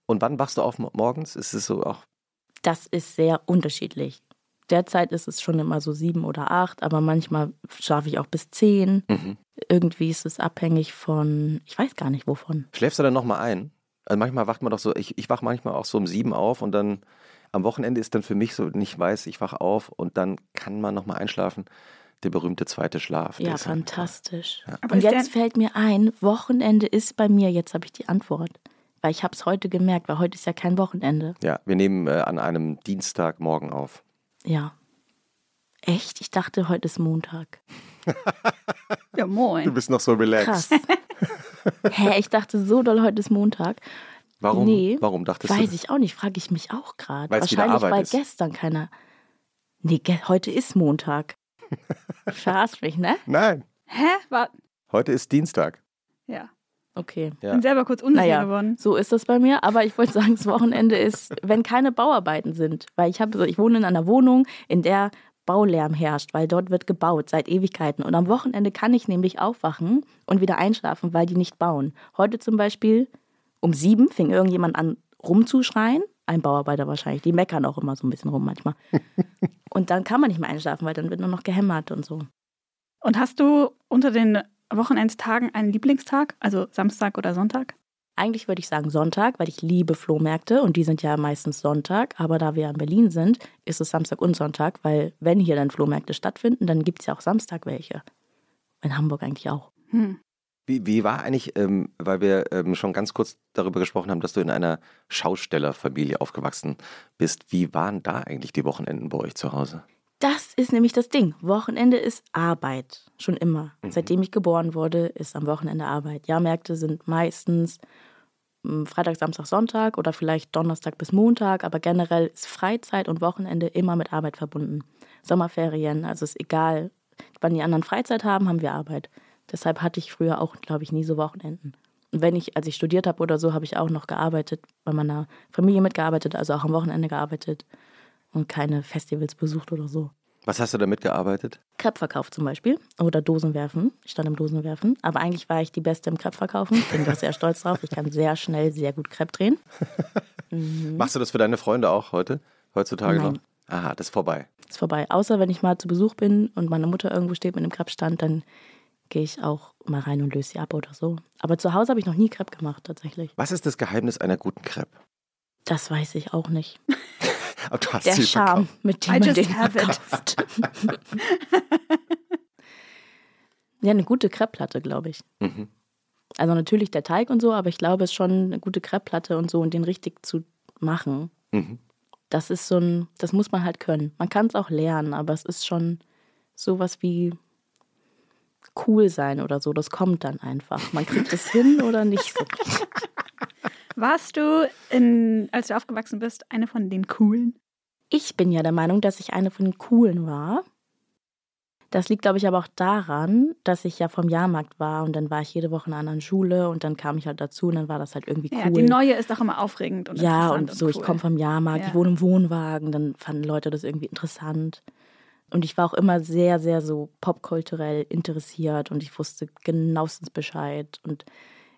Und 0.05 0.21
wann 0.21 0.39
wachst 0.39 0.57
du 0.57 0.63
auf 0.63 0.79
morgens? 0.79 1.35
Ist 1.35 1.53
es 1.53 1.65
so 1.65 1.83
auch? 1.83 2.03
Das 2.63 2.87
ist 2.87 3.15
sehr 3.15 3.41
unterschiedlich. 3.45 4.21
Derzeit 4.71 5.11
ist 5.11 5.27
es 5.27 5.41
schon 5.41 5.59
immer 5.59 5.81
so 5.81 5.91
sieben 5.91 6.25
oder 6.25 6.49
acht, 6.49 6.81
aber 6.81 7.01
manchmal 7.01 7.53
schlafe 7.69 8.09
ich 8.09 8.17
auch 8.17 8.27
bis 8.27 8.49
zehn. 8.49 9.03
Mhm. 9.07 9.37
Irgendwie 9.69 10.09
ist 10.09 10.25
es 10.25 10.39
abhängig 10.39 10.93
von, 10.93 11.61
ich 11.65 11.77
weiß 11.77 11.95
gar 11.95 12.09
nicht 12.09 12.25
wovon. 12.25 12.67
Schläfst 12.73 12.97
du 12.97 13.03
dann 13.03 13.13
nochmal 13.13 13.41
ein? 13.41 13.71
Also 14.05 14.17
manchmal 14.17 14.47
wacht 14.47 14.63
man 14.63 14.71
doch 14.71 14.79
so, 14.79 14.95
ich, 14.95 15.17
ich 15.17 15.29
wache 15.29 15.45
manchmal 15.45 15.75
auch 15.75 15.85
so 15.85 15.97
um 15.97 16.07
sieben 16.07 16.33
auf 16.33 16.61
und 16.61 16.71
dann 16.71 17.01
Am 17.51 17.63
Wochenende 17.63 17.99
ist 17.99 18.15
dann 18.15 18.23
für 18.23 18.35
mich 18.35 18.55
so, 18.55 18.65
nicht 18.65 18.97
weiß, 18.97 19.27
ich 19.27 19.41
wach 19.41 19.53
auf 19.53 19.89
und 19.89 20.17
dann 20.17 20.37
kann 20.53 20.79
man 20.79 20.95
nochmal 20.95 21.17
einschlafen. 21.17 21.65
Der 22.23 22.29
berühmte 22.29 22.65
zweite 22.65 22.99
Schlaf. 22.99 23.39
Ja, 23.39 23.57
fantastisch. 23.57 24.63
Ja. 24.67 24.77
und 24.91 25.03
jetzt 25.03 25.31
fällt 25.31 25.57
mir 25.57 25.75
ein, 25.75 26.13
Wochenende 26.21 26.85
ist 26.85 27.17
bei 27.17 27.27
mir, 27.27 27.51
jetzt 27.51 27.73
habe 27.73 27.85
ich 27.85 27.91
die 27.91 28.07
Antwort. 28.07 28.51
Weil 29.01 29.11
ich 29.11 29.23
habe 29.23 29.33
es 29.33 29.47
heute 29.47 29.67
gemerkt, 29.67 30.07
weil 30.07 30.19
heute 30.19 30.35
ist 30.35 30.45
ja 30.45 30.53
kein 30.53 30.77
Wochenende. 30.77 31.33
Ja, 31.43 31.59
wir 31.65 31.75
nehmen 31.75 32.07
äh, 32.07 32.11
an 32.11 32.37
einem 32.37 32.79
Dienstagmorgen 32.81 33.73
auf. 33.73 34.03
Ja. 34.45 34.73
Echt? 35.81 36.21
Ich 36.21 36.29
dachte, 36.29 36.69
heute 36.69 36.85
ist 36.85 36.99
Montag. 36.99 37.59
ja, 39.17 39.25
moin. 39.25 39.65
Du 39.65 39.71
bist 39.71 39.89
noch 39.89 39.99
so 39.99 40.13
relaxed. 40.13 40.69
Krass. 40.69 40.81
Hä, 41.91 42.19
ich 42.19 42.29
dachte 42.29 42.63
so 42.63 42.83
doll, 42.83 43.01
heute 43.01 43.19
ist 43.19 43.31
Montag. 43.31 43.81
Warum? 44.39 44.65
Nee, 44.65 44.97
Warum 44.99 45.25
dachtest 45.25 45.51
weiß 45.51 45.59
du? 45.59 45.63
Weiß 45.65 45.73
ich 45.73 45.89
auch 45.89 45.99
nicht, 45.99 46.15
frage 46.15 46.37
ich 46.37 46.49
mich 46.49 46.71
auch 46.71 46.97
gerade. 46.97 47.29
Wahrscheinlich, 47.29 47.81
weil 47.81 48.03
ist. 48.03 48.11
gestern 48.11 48.53
keiner. 48.53 48.89
Nee, 49.81 50.01
heute 50.27 50.51
ist 50.51 50.75
Montag. 50.75 51.35
Verarsch 52.27 52.81
mich, 52.81 52.97
ne? 52.97 53.17
Nein. 53.25 53.63
Hä? 53.85 54.07
War... 54.29 54.49
Heute 54.91 55.11
ist 55.11 55.31
Dienstag. 55.31 55.81
Ja. 56.27 56.49
Okay. 56.93 57.31
Ja. 57.41 57.51
Bin 57.51 57.61
selber 57.61 57.85
kurz 57.85 58.01
unsicher 58.03 58.21
naja, 58.21 58.43
geworden. 58.43 58.75
So 58.77 58.95
ist 58.95 59.11
das 59.11 59.25
bei 59.25 59.39
mir. 59.39 59.63
Aber 59.63 59.85
ich 59.85 59.97
wollte 59.97 60.13
sagen, 60.13 60.35
das 60.35 60.45
Wochenende 60.45 60.97
ist, 60.97 61.33
wenn 61.41 61.63
keine 61.63 61.91
Bauarbeiten 61.91 62.53
sind. 62.53 62.85
Weil 62.95 63.09
ich 63.09 63.21
habe, 63.21 63.47
ich 63.47 63.57
wohne 63.57 63.77
in 63.77 63.85
einer 63.85 64.07
Wohnung, 64.07 64.45
in 64.67 64.81
der 64.81 65.11
Baulärm 65.45 65.93
herrscht, 65.93 66.33
weil 66.33 66.47
dort 66.47 66.69
wird 66.69 66.87
gebaut 66.87 67.29
seit 67.29 67.47
Ewigkeiten. 67.47 68.03
Und 68.03 68.13
am 68.15 68.27
Wochenende 68.27 68.71
kann 68.71 68.93
ich 68.93 69.07
nämlich 69.07 69.39
aufwachen 69.39 70.05
und 70.25 70.41
wieder 70.41 70.57
einschlafen, 70.57 71.13
weil 71.13 71.25
die 71.25 71.35
nicht 71.35 71.57
bauen. 71.57 71.93
Heute 72.17 72.39
zum 72.39 72.57
Beispiel 72.57 73.07
um 73.59 73.73
sieben 73.73 74.09
fing 74.09 74.29
irgendjemand 74.29 74.75
an 74.75 74.97
rumzuschreien. 75.23 76.03
Ein 76.25 76.41
Bauarbeiter 76.41 76.87
wahrscheinlich. 76.87 77.21
Die 77.21 77.33
meckern 77.33 77.65
auch 77.65 77.77
immer 77.77 77.95
so 77.95 78.05
ein 78.05 78.09
bisschen 78.09 78.29
rum 78.29 78.45
manchmal. 78.45 78.75
und 79.73 79.89
dann 79.89 80.03
kann 80.03 80.21
man 80.21 80.29
nicht 80.29 80.39
mehr 80.39 80.49
einschlafen, 80.49 80.85
weil 80.85 80.93
dann 80.93 81.09
wird 81.09 81.19
nur 81.19 81.29
noch 81.29 81.43
gehämmert 81.43 81.91
und 81.91 82.05
so. 82.05 82.19
Und 83.01 83.17
hast 83.17 83.39
du 83.39 83.71
unter 83.87 84.11
den 84.11 84.39
Wochenendstagen 84.77 85.53
einen 85.53 85.71
Lieblingstag? 85.71 86.35
Also 86.39 86.67
Samstag 86.71 87.17
oder 87.17 87.33
Sonntag? 87.33 87.75
Eigentlich 88.15 88.47
würde 88.47 88.59
ich 88.59 88.67
sagen 88.67 88.89
Sonntag, 88.89 89.39
weil 89.39 89.49
ich 89.49 89.61
liebe 89.61 89.95
Flohmärkte 89.95 90.61
und 90.61 90.75
die 90.75 90.83
sind 90.83 91.01
ja 91.01 91.17
meistens 91.17 91.61
Sonntag. 91.61 92.13
Aber 92.19 92.37
da 92.37 92.55
wir 92.55 92.69
in 92.69 92.77
Berlin 92.77 93.09
sind, 93.09 93.39
ist 93.65 93.81
es 93.81 93.89
Samstag 93.89 94.21
und 94.21 94.35
Sonntag, 94.35 94.79
weil 94.83 95.13
wenn 95.19 95.39
hier 95.39 95.55
dann 95.55 95.71
Flohmärkte 95.71 96.13
stattfinden, 96.13 96.67
dann 96.67 96.83
gibt 96.83 97.01
es 97.01 97.05
ja 97.07 97.15
auch 97.15 97.21
Samstag 97.21 97.65
welche. 97.65 98.03
In 98.83 98.97
Hamburg 98.97 99.23
eigentlich 99.23 99.49
auch. 99.49 99.71
Hm. 99.89 100.19
Wie, 100.67 100.85
wie 100.85 101.03
war 101.03 101.23
eigentlich, 101.23 101.57
ähm, 101.57 101.89
weil 101.97 102.21
wir 102.21 102.51
ähm, 102.51 102.75
schon 102.75 102.93
ganz 102.93 103.13
kurz 103.13 103.37
darüber 103.53 103.79
gesprochen 103.79 104.11
haben, 104.11 104.21
dass 104.21 104.33
du 104.33 104.41
in 104.41 104.49
einer 104.49 104.79
Schaustellerfamilie 105.09 106.21
aufgewachsen 106.21 106.77
bist. 107.17 107.51
Wie 107.51 107.73
waren 107.73 108.03
da 108.03 108.19
eigentlich 108.19 108.53
die 108.53 108.65
Wochenenden 108.65 109.09
bei 109.09 109.17
euch 109.17 109.35
zu 109.35 109.51
Hause? 109.51 109.83
Das 110.21 110.53
ist 110.55 110.71
nämlich 110.71 110.93
das 110.93 111.09
Ding. 111.09 111.33
Wochenende 111.41 111.97
ist 111.97 112.23
Arbeit. 112.31 113.01
Schon 113.17 113.35
immer. 113.37 113.71
Mhm. 113.81 113.91
Seitdem 113.91 114.21
ich 114.21 114.29
geboren 114.29 114.75
wurde, 114.75 115.07
ist 115.07 115.35
am 115.35 115.47
Wochenende 115.47 115.85
Arbeit. 115.85 116.27
Jahrmärkte 116.27 116.75
sind 116.75 117.07
meistens 117.07 117.79
hm, 118.63 118.85
Freitag, 118.85 119.17
Samstag, 119.17 119.47
Sonntag 119.47 119.97
oder 119.97 120.13
vielleicht 120.13 120.55
Donnerstag 120.55 120.99
bis 120.99 121.11
Montag, 121.11 121.63
aber 121.63 121.79
generell 121.79 122.27
ist 122.27 122.45
Freizeit 122.45 123.09
und 123.09 123.19
Wochenende 123.19 123.65
immer 123.65 123.95
mit 123.95 124.13
Arbeit 124.13 124.37
verbunden. 124.37 124.83
Sommerferien, 125.23 126.05
also 126.05 126.23
ist 126.23 126.39
egal, 126.39 126.91
wann 127.41 127.55
die 127.55 127.63
anderen 127.63 127.83
Freizeit 127.83 128.23
haben, 128.23 128.47
haben 128.47 128.61
wir 128.61 128.73
Arbeit. 128.73 129.09
Deshalb 129.51 129.81
hatte 129.81 129.99
ich 129.99 130.11
früher 130.11 130.39
auch, 130.39 130.55
glaube 130.61 130.83
ich, 130.83 130.91
nie 130.91 131.03
so 131.03 131.17
Wochenenden. 131.17 131.73
Und 132.11 132.21
wenn 132.21 132.35
ich, 132.35 132.55
als 132.55 132.67
ich 132.67 132.75
studiert 132.75 133.07
habe 133.07 133.23
oder 133.23 133.39
so, 133.39 133.53
habe 133.53 133.65
ich 133.65 133.75
auch 133.75 133.89
noch 133.89 134.05
gearbeitet, 134.05 134.61
bei 134.83 134.93
meiner 134.93 135.27
Familie 135.49 135.81
mitgearbeitet, 135.81 136.35
also 136.35 136.53
auch 136.53 136.63
am 136.63 136.73
Wochenende 136.73 137.07
gearbeitet 137.07 137.65
und 138.31 138.47
keine 138.47 138.83
Festivals 138.83 139.35
besucht 139.35 139.71
oder 139.71 139.87
so. 139.87 140.11
Was 140.45 140.59
hast 140.59 140.73
du 140.73 140.79
damit 140.79 141.01
gearbeitet? 141.01 141.59
Kreppverkauf 141.77 142.31
zum 142.31 142.45
Beispiel 142.45 142.79
oder 142.99 143.21
Dosenwerfen. 143.21 143.91
Ich 144.03 144.11
stand 144.11 144.27
im 144.27 144.35
Dosenwerfen. 144.35 144.97
Aber 145.03 145.19
eigentlich 145.19 145.47
war 145.49 145.61
ich 145.61 145.71
die 145.71 145.81
Beste 145.81 146.09
im 146.09 146.17
Kreppverkaufen. 146.17 146.83
Bin 146.91 147.05
da 147.05 147.13
sehr 147.15 147.31
stolz 147.33 147.61
drauf. 147.61 147.83
Ich 147.83 147.91
kann 147.91 148.09
sehr 148.11 148.35
schnell, 148.35 148.71
sehr 148.71 148.91
gut 148.91 149.11
Krepp 149.11 149.31
drehen. 149.31 149.59
Mhm. 150.49 150.97
Machst 150.97 151.15
du 151.15 151.19
das 151.19 151.31
für 151.31 151.37
deine 151.37 151.57
Freunde 151.57 151.91
auch 151.91 152.11
heute? 152.11 152.39
Heutzutage 152.73 153.19
Nein. 153.19 153.33
noch? 153.33 153.39
Aha, 153.67 153.93
das 153.93 154.07
ist 154.07 154.13
vorbei. 154.13 154.47
Das 154.61 154.71
ist 154.71 154.77
vorbei. 154.79 155.05
Außer 155.09 155.39
wenn 155.39 155.49
ich 155.49 155.61
mal 155.61 155.77
zu 155.77 155.87
Besuch 155.87 156.15
bin 156.15 156.47
und 156.55 156.69
meine 156.69 156.87
Mutter 156.87 157.11
irgendwo 157.11 157.35
steht 157.35 157.55
mit 157.55 157.63
einem 157.63 157.71
Kreppstand, 157.71 158.21
dann 158.21 158.43
gehe 159.09 159.21
ich 159.21 159.43
auch 159.43 159.73
mal 159.85 160.01
rein 160.01 160.23
und 160.23 160.33
löse 160.33 160.51
sie 160.51 160.59
ab 160.59 160.73
oder 160.73 160.93
so. 160.93 161.17
Aber 161.39 161.57
zu 161.59 161.73
Hause 161.73 161.91
habe 161.91 161.99
ich 161.99 162.05
noch 162.07 162.15
nie 162.15 162.29
Crepe 162.29 162.57
gemacht, 162.57 162.85
tatsächlich. 162.85 163.31
Was 163.35 163.51
ist 163.51 163.65
das 163.67 163.77
Geheimnis 163.77 164.17
einer 164.17 164.37
guten 164.37 164.63
Crepe? 164.63 164.97
Das 165.65 165.91
weiß 165.91 166.15
ich 166.15 166.33
auch 166.33 166.49
nicht. 166.49 166.79
Aber 167.67 167.77
du 167.77 167.89
hast 167.93 168.05
Der 168.05 168.15
sie 168.15 168.23
Charme, 168.25 168.65
verkauft. 168.65 168.85
mit 168.85 169.05
dem 169.07 169.13
I 169.13 169.19
man 169.19 169.27
just 169.27 169.37
den 169.37 169.57
have 169.57 169.77
it. 169.79 169.95
verkauft. 169.95 170.35
ja, 173.81 173.91
eine 173.91 174.03
gute 174.03 174.29
Crepe-Platte, 174.29 174.81
glaube 174.81 175.09
ich. 175.09 175.19
Mhm. 175.39 175.67
Also 176.37 176.53
natürlich 176.55 176.91
der 176.91 177.03
Teig 177.03 177.29
und 177.29 177.41
so, 177.41 177.51
aber 177.53 177.69
ich 177.69 177.77
glaube, 177.77 178.03
es 178.05 178.11
ist 178.11 178.15
schon 178.15 178.31
eine 178.31 178.59
gute 178.59 178.79
Crepe-Platte 178.81 179.37
und 179.37 179.51
so 179.51 179.59
und 179.59 179.73
den 179.73 179.83
richtig 179.83 180.25
zu 180.25 180.43
machen. 180.79 181.29
Mhm. 181.51 181.79
Das 182.29 182.49
ist 182.49 182.67
so 182.67 182.77
ein, 182.77 183.07
das 183.17 183.33
muss 183.33 183.51
man 183.51 183.63
halt 183.65 183.79
können. 183.79 184.13
Man 184.17 184.29
kann 184.29 184.45
es 184.47 184.55
auch 184.55 184.69
lernen, 184.69 185.13
aber 185.13 185.33
es 185.33 185.43
ist 185.43 185.67
schon 185.67 185.99
sowas 186.55 187.01
wie 187.01 187.33
cool 188.87 189.09
sein 189.09 189.41
oder 189.41 189.59
so. 189.59 189.73
Das 189.73 189.89
kommt 189.89 190.23
dann 190.23 190.39
einfach. 190.39 190.93
Man 190.93 191.05
kriegt 191.05 191.33
es 191.33 191.49
hin 191.49 191.81
oder 191.81 192.05
nicht 192.05 192.33
so. 192.33 192.45
Warst 193.95 194.37
du, 194.37 194.69
in, 194.89 195.49
als 195.51 195.67
du 195.67 195.75
aufgewachsen 195.75 196.19
bist, 196.19 196.45
eine 196.49 196.67
von 196.67 196.89
den 196.89 197.07
Coolen? 197.07 197.55
Ich 198.09 198.35
bin 198.35 198.51
ja 198.51 198.63
der 198.63 198.71
Meinung, 198.71 199.01
dass 199.01 199.19
ich 199.19 199.33
eine 199.33 199.51
von 199.51 199.65
den 199.65 199.77
Coolen 199.77 200.25
war. 200.25 200.63
Das 201.89 202.07
liegt, 202.07 202.21
glaube 202.21 202.37
ich, 202.37 202.47
aber 202.47 202.59
auch 202.59 202.67
daran, 202.75 203.53
dass 203.65 203.83
ich 203.83 203.99
ja 203.99 204.07
vom 204.07 204.29
Jahrmarkt 204.29 204.79
war 204.79 205.03
und 205.03 205.13
dann 205.13 205.29
war 205.29 205.41
ich 205.41 205.53
jede 205.53 205.71
Woche 205.71 205.87
in 205.87 205.93
einer 205.93 205.99
anderen 205.99 206.21
Schule 206.21 206.69
und 206.69 206.85
dann 206.85 206.95
kam 206.95 207.17
ich 207.17 207.27
halt 207.27 207.41
dazu 207.41 207.67
und 207.67 207.75
dann 207.75 207.89
war 207.89 207.99
das 207.99 208.15
halt 208.15 208.29
irgendwie 208.29 208.49
cool. 208.53 208.59
Ja, 208.59 208.69
die 208.69 208.83
neue 208.83 209.13
ist 209.13 209.29
auch 209.29 209.41
immer 209.41 209.61
aufregend 209.61 210.07
und 210.07 210.17
Ja, 210.21 210.51
und 210.51 210.71
so, 210.71 210.85
cool. 210.85 210.91
ich 210.91 211.01
komme 211.01 211.19
vom 211.19 211.35
Jahrmarkt, 211.37 211.81
Ja. 211.83 211.87
ich 211.89 211.93
wohne 211.93 212.11
im 212.11 212.21
Wohnwagen, 212.21 212.93
dann 212.93 213.13
fanden 213.17 213.43
Leute 213.43 213.69
das 213.69 213.83
irgendwie 213.83 214.05
interessant. 214.05 214.83
Und 215.49 215.65
ich 215.65 215.75
war 215.75 215.85
auch 215.85 215.93
immer 215.93 216.21
sehr, 216.21 216.59
sehr 216.59 216.79
so 216.81 217.09
popkulturell 217.19 218.05
interessiert 218.07 218.89
und 218.89 219.03
ich 219.03 219.19
wusste 219.19 219.47
genauestens 219.65 220.29
Bescheid. 220.29 221.01
Und 221.05 221.25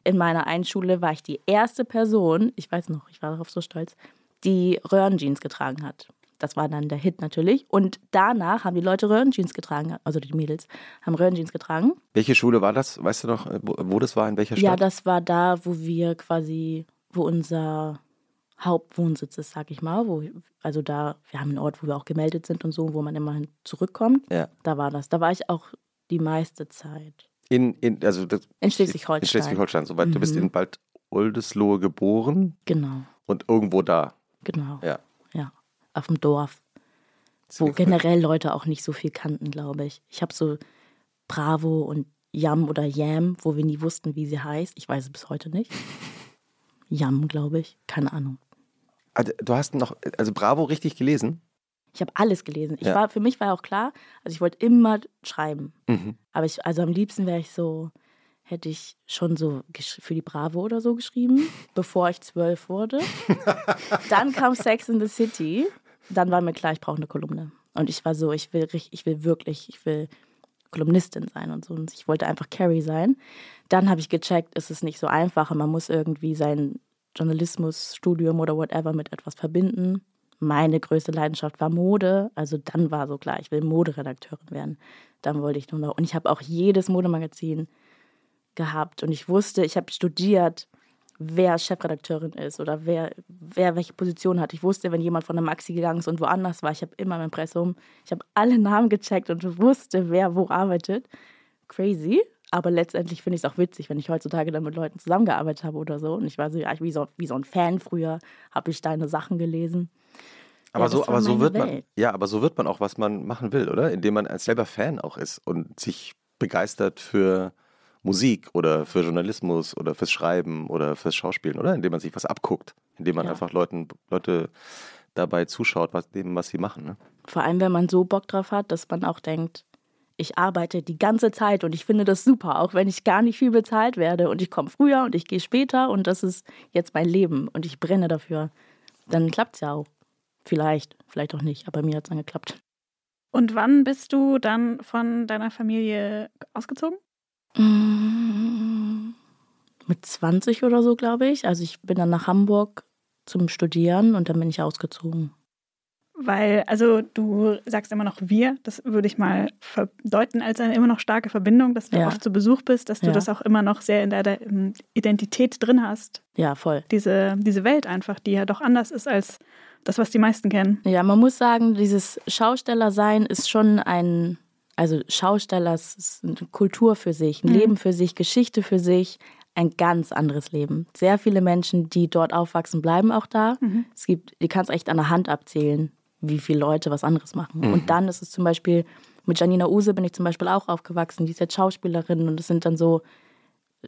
in 0.04 0.18
meiner 0.18 0.48
einen 0.48 0.64
Schule 0.64 1.02
war 1.02 1.12
ich 1.12 1.24
die 1.24 1.40
erste 1.46 1.86
Person, 1.86 2.52
ich 2.56 2.72
weiß 2.72 2.90
noch, 2.90 3.10
ich 3.10 3.22
war 3.22 3.32
darauf 3.32 3.50
so 3.50 3.62
stolz, 3.62 3.96
die 4.44 4.80
Röhrenjeans 4.92 5.40
getragen 5.40 5.84
hat. 5.84 6.08
Das 6.40 6.58
war 6.58 6.68
dann 6.68 6.90
der 6.90 6.98
Hit 6.98 7.22
natürlich. 7.22 7.66
Und 7.70 8.02
danach 8.12 8.66
haben 8.66 8.76
die 8.76 8.82
Leute 8.82 9.10
Röhrenjeans 9.10 9.54
getragen, 9.54 9.96
also 10.04 10.20
die 10.20 10.34
Mädels 10.34 10.68
haben 11.02 11.16
Röhrenjeans 11.16 11.54
getragen. 11.54 11.94
Welche 12.14 12.36
Schule 12.36 12.60
war 12.62 12.74
das? 12.74 13.02
Weißt 13.02 13.24
du 13.24 13.30
noch, 13.30 13.48
wo, 13.62 13.76
wo 13.78 14.00
das 14.00 14.16
war, 14.18 14.28
in 14.28 14.36
welcher 14.36 14.58
Stadt? 14.58 14.64
Ja, 14.64 14.76
das 14.76 15.06
war 15.06 15.22
da, 15.22 15.56
wo 15.64 15.78
wir 15.78 16.16
quasi, 16.16 16.86
wo 17.12 17.24
unser 17.24 18.02
Hauptwohnsitz 18.60 19.38
ist, 19.38 19.52
sag 19.52 19.72
ich 19.72 19.82
mal. 19.82 20.08
Wo, 20.08 20.22
also 20.62 20.82
da, 20.82 21.16
wir 21.32 21.40
haben 21.40 21.50
einen 21.50 21.60
Ort, 21.60 21.82
wo 21.82 21.88
wir 21.88 21.96
auch 21.96 22.06
gemeldet 22.06 22.46
sind 22.46 22.66
und 22.66 22.74
so, 22.74 22.94
wo 22.94 23.02
man 23.02 23.16
immerhin 23.16 23.48
zurückkommt. 23.64 24.26
Ja. 24.30 24.50
Da 24.64 24.78
war 24.78 24.92
das. 24.92 25.08
Da 25.08 25.22
war 25.22 25.32
ich 25.32 25.50
auch 25.50 25.68
die 26.12 26.20
meiste 26.20 26.68
Zeit. 26.68 27.30
In, 27.54 27.74
in, 27.76 28.04
also 28.04 28.26
das, 28.26 28.48
In 28.62 28.72
Schleswig-Holstein. 28.72 29.22
In 29.22 29.28
Schleswig-Holstein. 29.28 29.86
Soweit 29.86 30.14
du 30.14 30.20
bist 30.20 30.36
Mhm. 30.36 30.44
in 30.44 30.52
Bad 30.52 30.80
Oldesloe 31.12 31.80
geboren 31.80 32.58
Genau, 32.66 33.04
und 33.28 33.46
irgendwo 33.48 33.82
da. 33.84 34.16
genau. 34.44 34.80
Ja. 34.82 35.00
Ja, 35.34 35.52
auf 35.94 36.08
dem 36.08 36.20
Dorf. 36.20 36.62
Wo 37.60 37.72
generell 37.72 38.20
Leute 38.20 38.56
auch 38.56 38.66
nicht 38.66 38.84
so 38.84 38.92
viel 38.94 39.12
kannten, 39.12 39.52
glaube 39.52 39.86
ich. 39.86 40.02
Ich 40.10 40.24
habe 40.24 40.34
so 40.34 40.58
Bravo 41.28 41.82
und 41.82 42.08
Yam 42.32 42.68
oder 42.68 42.84
Yam, 42.84 43.38
wo 43.44 43.56
wir 43.56 43.64
nie 43.64 43.80
wussten, 43.82 44.16
wie 44.16 44.26
sie 44.26 44.40
heißt. 44.40 44.74
Ich 44.76 44.90
weiß 44.90 45.04
es 45.04 45.10
bis 45.12 45.30
heute 45.30 45.50
nicht. 45.52 45.72
Yam, 46.90 47.28
glaube 47.28 47.60
ich. 47.60 47.78
Keine 47.86 48.12
Ahnung. 48.12 48.40
Also, 49.14 49.32
du 49.44 49.54
hast 49.54 49.76
noch, 49.76 49.96
also 50.18 50.32
Bravo 50.34 50.64
richtig 50.64 50.96
gelesen? 50.96 51.42
Ich 51.94 52.02
habe 52.02 52.12
alles 52.16 52.44
gelesen. 52.44 52.78
Ich 52.80 52.88
Ja. 52.88 52.96
war, 52.96 53.10
für 53.10 53.20
mich 53.20 53.40
war 53.40 53.54
auch 53.54 53.62
klar, 53.62 53.94
also 54.24 54.34
ich 54.36 54.42
wollte 54.42 54.58
immer 54.66 55.00
schreiben. 55.24 55.74
Mhm. 55.88 56.16
Aber 56.32 56.46
ich, 56.46 56.66
also 56.66 56.82
am 56.82 56.90
liebsten 56.90 57.26
wäre 57.28 57.40
ich 57.40 57.52
so, 57.52 57.92
hätte 58.42 58.68
ich 58.70 58.98
schon 59.06 59.38
so 59.38 59.62
für 59.80 60.14
die 60.14 60.22
Bravo 60.22 60.62
oder 60.62 60.82
so 60.82 60.96
geschrieben, 60.96 61.48
bevor 61.76 62.10
ich 62.10 62.22
zwölf 62.22 62.68
wurde. 62.70 63.00
Dann 64.10 64.32
kam 64.32 64.56
Sex 64.56 64.90
in 64.90 65.00
the 65.00 65.08
City. 65.08 65.68
Dann 66.10 66.32
war 66.32 66.42
mir 66.42 66.54
klar, 66.54 66.74
ich 66.74 66.82
brauche 66.82 66.98
eine 66.98 67.08
Kolumne. 67.08 67.52
Und 67.74 67.90
ich 67.90 68.04
war 68.06 68.16
so, 68.16 68.32
ich 68.32 68.52
will, 68.54 68.68
ich 68.92 69.06
will 69.06 69.24
wirklich, 69.24 69.70
ich 69.70 69.86
will 69.86 70.08
Kolumnistin 70.72 71.28
sein 71.34 71.52
und 71.52 71.64
so. 71.66 71.74
Und 71.74 71.94
ich 71.94 72.08
wollte 72.08 72.28
einfach 72.28 72.50
Carrie 72.50 72.82
sein. 72.82 73.18
Dann 73.70 73.90
habe 73.90 74.00
ich 74.02 74.10
gecheckt, 74.10 74.58
es 74.58 74.70
ist 74.72 74.84
nicht 74.84 75.00
so 75.00 75.08
einfach 75.08 75.52
und 75.52 75.58
man 75.58 75.70
muss 75.70 75.90
irgendwie 75.90 76.36
sein 76.36 76.80
Journalismusstudium 77.16 78.40
oder 78.40 78.58
whatever 78.58 78.94
mit 78.94 79.14
etwas 79.14 79.36
verbinden. 79.36 80.04
Meine 80.44 80.80
größte 80.80 81.12
Leidenschaft 81.12 81.60
war 81.60 81.70
Mode. 81.70 82.32
Also 82.36 82.58
dann 82.58 82.92
war 82.92 83.08
so 83.08 83.18
klar, 83.18 83.40
ich 83.40 83.52
will 83.52 83.62
Moderedakteurin 83.62 84.52
werden. 84.52 84.78
Dann 85.22 85.42
wollte 85.42 85.60
ich 85.60 85.72
nur 85.72 85.80
noch. 85.80 85.98
Und 85.98 86.04
ich 86.04 86.16
habe 86.16 86.30
auch 86.30 86.42
jedes 86.42 86.90
Modemagazin 86.90 87.68
gehabt. 88.56 89.04
Und 89.04 89.12
ich 89.12 89.30
wusste, 89.30 89.64
ich 89.66 89.78
habe 89.78 89.92
studiert 89.92 90.68
wer 91.20 91.58
Chefredakteurin 91.58 92.34
ist 92.34 92.60
oder 92.60 92.86
wer, 92.86 93.12
wer 93.28 93.76
welche 93.76 93.94
Position 93.94 94.40
hat. 94.40 94.54
Ich 94.54 94.64
wusste, 94.64 94.92
wenn 94.92 95.02
jemand 95.02 95.26
von 95.26 95.36
der 95.36 95.44
Maxi 95.44 95.74
gegangen 95.74 96.00
ist 96.00 96.08
und 96.08 96.20
woanders 96.20 96.64
war, 96.64 96.72
ich 96.72 96.82
habe 96.82 96.94
immer 96.98 97.18
im 97.18 97.24
Impressum, 97.24 97.76
ich 98.06 98.12
habe 98.12 98.26
alle 98.34 98.58
Namen 98.58 98.90
gecheckt 98.90 99.30
und 99.30 99.60
wusste, 99.60 100.10
wer 100.10 100.36
wo 100.36 100.48
arbeitet. 100.50 101.08
Crazy. 101.68 102.22
Aber 102.54 102.70
letztendlich 102.70 103.24
finde 103.24 103.34
ich 103.36 103.44
es 103.44 103.52
auch 103.52 103.58
witzig, 103.58 103.90
wenn 103.90 103.98
ich 103.98 104.10
heutzutage 104.10 104.52
dann 104.52 104.62
mit 104.62 104.76
Leuten 104.76 105.00
zusammengearbeitet 105.00 105.64
habe 105.64 105.76
oder 105.76 105.98
so. 105.98 106.14
Und 106.14 106.26
ich 106.26 106.38
war 106.38 106.52
so, 106.52 106.60
ja, 106.60 106.72
wie 106.80 106.92
so, 106.92 107.08
wie 107.18 107.26
so 107.26 107.34
ein 107.34 107.46
Fan 107.46 107.80
früher, 107.80 108.20
habe 108.52 108.70
ich 108.70 108.80
deine 108.80 109.08
Sachen 109.08 109.40
gelesen. 109.40 109.90
Aber, 110.72 110.86
ja, 110.86 110.90
so, 110.90 111.08
aber 111.08 111.24
so 111.24 111.40
wird 111.40 111.56
Welt. 111.56 111.66
man, 111.66 111.84
ja, 111.98 112.14
aber 112.14 112.28
so 112.28 112.44
wird 112.44 112.56
man 112.56 112.68
auch, 112.68 112.80
was 112.80 113.00
man 113.00 113.26
machen 113.26 113.54
will, 113.54 113.70
oder? 113.70 113.92
Indem 113.92 114.14
man 114.14 114.28
als 114.28 114.46
selber 114.46 114.68
Fan 114.68 115.00
auch 115.00 115.18
ist 115.18 115.40
und 115.40 115.80
sich 115.80 116.14
begeistert 116.38 117.00
für 117.00 117.54
Musik 118.04 118.52
oder 118.54 118.86
für 118.86 119.02
Journalismus 119.02 119.76
oder 119.76 119.96
fürs 119.96 120.12
Schreiben 120.12 120.68
oder 120.68 120.96
fürs 120.96 121.16
Schauspielen, 121.16 121.58
oder? 121.58 121.74
Indem 121.74 121.90
man 121.90 122.02
sich 122.02 122.16
was 122.16 122.26
abguckt, 122.26 122.76
indem 123.00 123.16
man 123.16 123.26
ja. 123.26 123.32
einfach 123.32 123.52
Leuten, 123.52 123.88
Leute 124.12 124.52
dabei 125.16 125.46
zuschaut, 125.46 125.96
was, 125.96 126.08
dem, 126.12 126.36
was 126.36 126.50
sie 126.50 126.60
machen. 126.60 126.86
Ne? 126.86 126.98
Vor 127.26 127.42
allem, 127.42 127.60
wenn 127.60 127.72
man 127.72 127.90
so 127.90 128.04
Bock 128.04 128.28
drauf 128.28 128.52
hat, 128.52 128.72
dass 128.72 128.88
man 128.90 129.04
auch 129.06 129.20
denkt, 129.20 129.66
ich 130.18 130.38
arbeite 130.38 130.82
die 130.82 130.98
ganze 130.98 131.32
Zeit 131.32 131.64
und 131.64 131.74
ich 131.74 131.86
finde 131.86 132.06
das 132.06 132.24
super, 132.24 132.60
auch 132.60 132.74
wenn 132.74 132.88
ich 132.88 133.04
gar 133.04 133.22
nicht 133.22 133.38
viel 133.38 133.52
bezahlt 133.52 133.98
werde 133.98 134.30
und 134.30 134.42
ich 134.42 134.52
komme 134.52 134.70
früher 134.70 135.04
und 135.04 135.16
ich 135.16 135.26
gehe 135.26 135.40
später 135.40 135.90
und 135.90 136.08
das 136.08 136.24
ist 136.24 136.46
jetzt 136.72 136.94
mein 136.94 137.08
Leben 137.08 137.48
und 137.48 137.66
ich 137.66 137.80
brenne 137.80 138.08
dafür. 138.08 138.52
Dann 139.08 139.32
klappt 139.32 139.56
es 139.56 139.62
ja 139.62 139.74
auch. 139.74 139.88
Vielleicht, 140.46 140.96
vielleicht 141.08 141.34
auch 141.36 141.42
nicht, 141.42 141.68
aber 141.68 141.82
mir 141.82 141.96
hat 141.96 142.06
es 142.06 142.10
dann 142.10 142.18
geklappt. 142.18 142.62
Und 143.32 143.56
wann 143.56 143.84
bist 143.84 144.14
du 144.14 144.38
dann 144.38 144.82
von 144.84 145.26
deiner 145.26 145.50
Familie 145.50 146.30
ausgezogen? 146.54 147.00
Mm, 147.56 149.14
mit 149.88 150.06
20 150.06 150.64
oder 150.64 150.84
so, 150.84 150.96
glaube 150.96 151.28
ich. 151.28 151.48
Also 151.48 151.64
ich 151.64 151.82
bin 151.82 151.98
dann 151.98 152.10
nach 152.10 152.28
Hamburg 152.28 152.84
zum 153.26 153.48
Studieren 153.48 154.16
und 154.16 154.30
dann 154.30 154.40
bin 154.40 154.50
ich 154.50 154.62
ausgezogen. 154.62 155.34
Weil, 156.16 156.64
also 156.68 157.02
du 157.02 157.58
sagst 157.66 157.92
immer 157.92 158.04
noch 158.04 158.18
wir, 158.22 158.56
das 158.64 158.84
würde 158.86 159.08
ich 159.08 159.18
mal 159.18 159.50
verdeuten 159.60 160.44
als 160.44 160.60
eine 160.60 160.76
immer 160.76 160.86
noch 160.86 161.00
starke 161.00 161.30
Verbindung, 161.30 161.74
dass 161.74 161.90
du 161.90 161.98
ja. 161.98 162.08
oft 162.08 162.24
zu 162.24 162.32
Besuch 162.32 162.62
bist, 162.62 162.90
dass 162.90 163.00
du 163.00 163.08
ja. 163.08 163.14
das 163.14 163.30
auch 163.30 163.42
immer 163.42 163.64
noch 163.64 163.82
sehr 163.82 164.04
in 164.04 164.12
deiner 164.12 164.38
Identität 164.94 165.56
drin 165.60 165.82
hast. 165.82 166.22
Ja, 166.38 166.54
voll. 166.54 166.84
Diese, 166.92 167.36
diese 167.38 167.64
Welt 167.64 167.88
einfach, 167.88 168.20
die 168.20 168.32
ja 168.32 168.46
doch 168.46 168.62
anders 168.62 168.92
ist 168.92 169.08
als 169.08 169.40
das, 169.84 169.98
was 169.98 170.12
die 170.12 170.20
meisten 170.20 170.50
kennen. 170.50 170.82
Ja, 170.86 171.02
man 171.02 171.20
muss 171.20 171.38
sagen, 171.38 171.74
dieses 171.74 172.20
Schaustellersein 172.28 173.26
ist 173.26 173.50
schon 173.50 173.80
ein, 173.80 174.38
also 174.76 175.02
Schausteller 175.08 175.74
ist 175.74 176.24
eine 176.24 176.36
Kultur 176.52 176.96
für 176.96 177.14
sich, 177.14 177.44
ein 177.44 177.50
mhm. 177.50 177.58
Leben 177.58 177.78
für 177.78 177.92
sich, 177.92 178.14
Geschichte 178.14 178.62
für 178.62 178.80
sich, 178.80 179.18
ein 179.56 179.72
ganz 179.72 180.12
anderes 180.12 180.52
Leben. 180.52 180.88
Sehr 180.96 181.18
viele 181.18 181.42
Menschen, 181.42 181.90
die 181.90 182.10
dort 182.10 182.34
aufwachsen, 182.34 182.82
bleiben 182.82 183.12
auch 183.12 183.26
da. 183.26 183.58
Mhm. 183.62 183.86
Es 183.96 184.06
gibt, 184.06 184.36
die 184.42 184.48
kannst 184.48 184.72
echt 184.72 184.90
an 184.90 184.98
der 184.98 185.10
Hand 185.10 185.30
abzählen, 185.30 185.92
wie 186.24 186.40
viele 186.40 186.60
Leute 186.60 186.90
was 186.90 187.04
anderes 187.04 187.36
machen. 187.36 187.62
Mhm. 187.62 187.74
Und 187.74 187.90
dann 187.90 188.08
ist 188.08 188.22
es 188.22 188.32
zum 188.32 188.44
Beispiel, 188.44 188.86
mit 189.26 189.40
Janina 189.40 189.68
Use 189.68 189.94
bin 189.94 190.06
ich 190.06 190.14
zum 190.14 190.26
Beispiel 190.26 190.48
auch 190.48 190.68
aufgewachsen, 190.68 191.26
die 191.26 191.34
ist 191.34 191.40
jetzt 191.40 191.54
Schauspielerin 191.54 192.28
und 192.28 192.40
es 192.40 192.48
sind 192.48 192.66
dann 192.66 192.78
so 192.78 193.02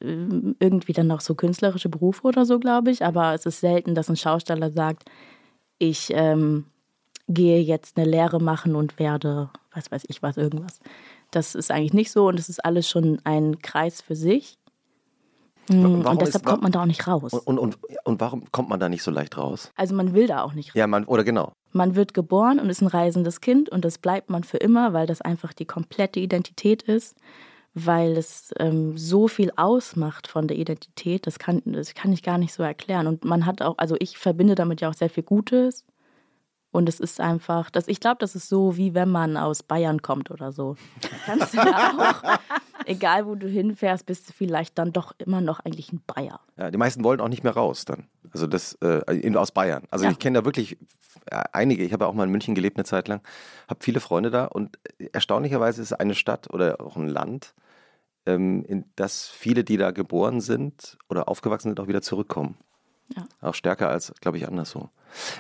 ähm, 0.02 0.56
irgendwie 0.60 0.94
dann 0.94 1.08
noch 1.08 1.22
so 1.22 1.36
künstlerische 1.36 1.90
Berufe 1.90 2.28
oder 2.28 2.46
so, 2.46 2.60
glaube 2.60 2.92
ich. 2.92 3.04
Aber 3.04 3.34
es 3.34 3.46
ist 3.46 3.62
selten, 3.62 3.96
dass 3.96 4.10
ein 4.10 4.18
Schausteller 4.18 4.70
sagt, 4.70 5.10
ich 5.80 6.10
ähm, 6.12 6.66
gehe 7.28 7.60
jetzt 7.60 7.98
eine 7.98 8.10
Lehre 8.10 8.40
machen 8.40 8.76
und 8.76 9.00
werde, 9.00 9.50
was 9.74 9.92
weiß 9.92 10.04
ich 10.10 10.22
was, 10.22 10.38
irgendwas. 10.38 10.80
Das 11.32 11.56
ist 11.56 11.72
eigentlich 11.72 11.94
nicht 11.94 12.12
so 12.12 12.28
und 12.28 12.40
es 12.40 12.50
ist 12.50 12.64
alles 12.64 12.90
schon 12.90 13.20
ein 13.24 13.60
Kreis 13.62 14.02
für 14.02 14.16
sich. 14.16 14.58
Warum 15.68 16.06
und 16.06 16.22
deshalb 16.22 16.44
ist, 16.44 16.46
kommt 16.46 16.64
man 16.64 16.72
da 16.72 16.82
auch 16.82 16.86
nicht 16.86 17.08
raus. 17.08 17.34
Und, 17.34 17.58
und, 17.58 17.78
und 18.04 18.22
warum 18.22 18.52
kommt 18.52 18.70
man 18.70 18.80
da 18.80 18.90
nicht 18.90 19.04
so 19.04 19.12
leicht 19.12 19.38
raus? 19.38 19.72
Also 19.76 19.96
man 19.96 20.14
will 20.14 20.28
da 20.28 20.44
auch 20.44 20.54
nicht 20.54 20.70
raus. 20.70 20.76
Ja, 20.76 20.88
man, 20.88 21.06
oder 21.06 21.24
genau. 21.24 21.54
Man 21.72 21.96
wird 21.96 22.14
geboren 22.14 22.60
und 22.60 22.70
ist 22.70 22.82
ein 22.82 22.88
reisendes 22.88 23.42
Kind 23.42 23.70
und 23.70 23.84
das 23.84 23.98
bleibt 23.98 24.30
man 24.30 24.44
für 24.44 24.58
immer, 24.58 24.94
weil 24.94 25.08
das 25.08 25.22
einfach 25.22 25.54
die 25.54 25.66
komplette 25.66 26.20
Identität 26.20 26.84
ist, 26.84 27.16
weil 27.74 28.16
es 28.16 28.54
ähm, 28.60 28.98
so 28.98 29.28
viel 29.28 29.52
ausmacht 29.56 30.28
von 30.28 30.48
der 30.48 30.58
Identität, 30.58 31.28
das 31.28 31.40
kann, 31.40 31.62
das 31.66 31.94
kann 31.94 32.14
ich 32.14 32.24
gar 32.24 32.38
nicht 32.38 32.54
so 32.54 32.64
erklären. 32.64 33.08
Und 33.08 33.26
man 33.26 33.46
hat 33.46 33.62
auch, 33.62 33.78
also 33.78 33.96
ich 34.00 34.18
verbinde 34.18 34.56
damit 34.56 34.82
ja 34.82 34.90
auch 34.90 34.94
sehr 34.94 35.10
viel 35.10 35.24
Gutes. 35.24 35.84
Und 36.76 36.90
es 36.90 37.00
ist 37.00 37.22
einfach, 37.22 37.70
das, 37.70 37.88
ich 37.88 38.02
glaube, 38.02 38.18
das 38.20 38.36
ist 38.36 38.50
so, 38.50 38.76
wie 38.76 38.94
wenn 38.94 39.10
man 39.10 39.38
aus 39.38 39.64
Bayern 39.64 40.02
kommt 40.02 40.30
oder 40.30 40.52
so. 40.52 40.76
Kannst 41.26 41.54
du 41.54 41.58
ja 41.60 41.94
auch, 42.26 42.86
egal 42.86 43.26
wo 43.26 43.36
du 43.36 43.48
hinfährst, 43.48 44.06
bist 44.06 44.28
du 44.28 44.34
vielleicht 44.34 44.78
dann 44.78 44.92
doch 44.92 45.14
immer 45.18 45.40
noch 45.40 45.62
eigentlich 45.62 45.94
ein 45.94 46.02
Bayer. 46.06 46.42
Ja, 46.58 46.72
die 46.72 46.78
meisten 46.78 47.06
wollen 47.06 47.22
auch 47.22 47.30
nicht 47.30 47.46
mehr 47.46 47.54
raus 47.54 47.86
dann. 47.86 48.10
Also 48.34 48.46
das 48.46 48.78
äh, 48.82 49.36
aus 49.38 49.54
Bayern. 49.54 49.84
Also 49.90 50.04
ja. 50.04 50.12
ich 50.12 50.20
kenne 50.20 50.40
da 50.40 50.44
wirklich 50.44 50.78
äh, 51.32 51.46
einige. 51.54 51.82
Ich 51.86 51.94
habe 51.94 52.04
ja 52.04 52.10
auch 52.10 52.14
mal 52.14 52.26
in 52.26 52.32
München 52.32 52.56
gelebt 52.56 52.76
eine 52.76 52.84
Zeit 52.84 53.08
lang, 53.08 53.22
habe 53.70 53.82
viele 53.82 54.02
Freunde 54.02 54.30
da 54.30 54.44
und 54.44 54.78
erstaunlicherweise 55.14 55.82
ist 55.82 55.94
es 55.94 55.98
eine 55.98 56.14
Stadt 56.14 56.54
oder 56.54 56.82
auch 56.82 56.98
ein 56.98 57.08
Land, 57.08 57.54
ähm, 58.26 58.66
in 58.66 58.84
das 58.98 59.30
viele, 59.30 59.64
die 59.64 59.78
da 59.78 59.92
geboren 59.92 60.42
sind 60.42 60.98
oder 61.08 61.30
aufgewachsen 61.30 61.70
sind, 61.70 61.80
auch 61.80 61.88
wieder 61.88 62.02
zurückkommen. 62.02 62.58
Ja. 63.16 63.28
Auch 63.42 63.54
stärker 63.54 63.90
als, 63.90 64.14
glaube 64.20 64.38
ich, 64.38 64.48
anderswo. 64.48 64.90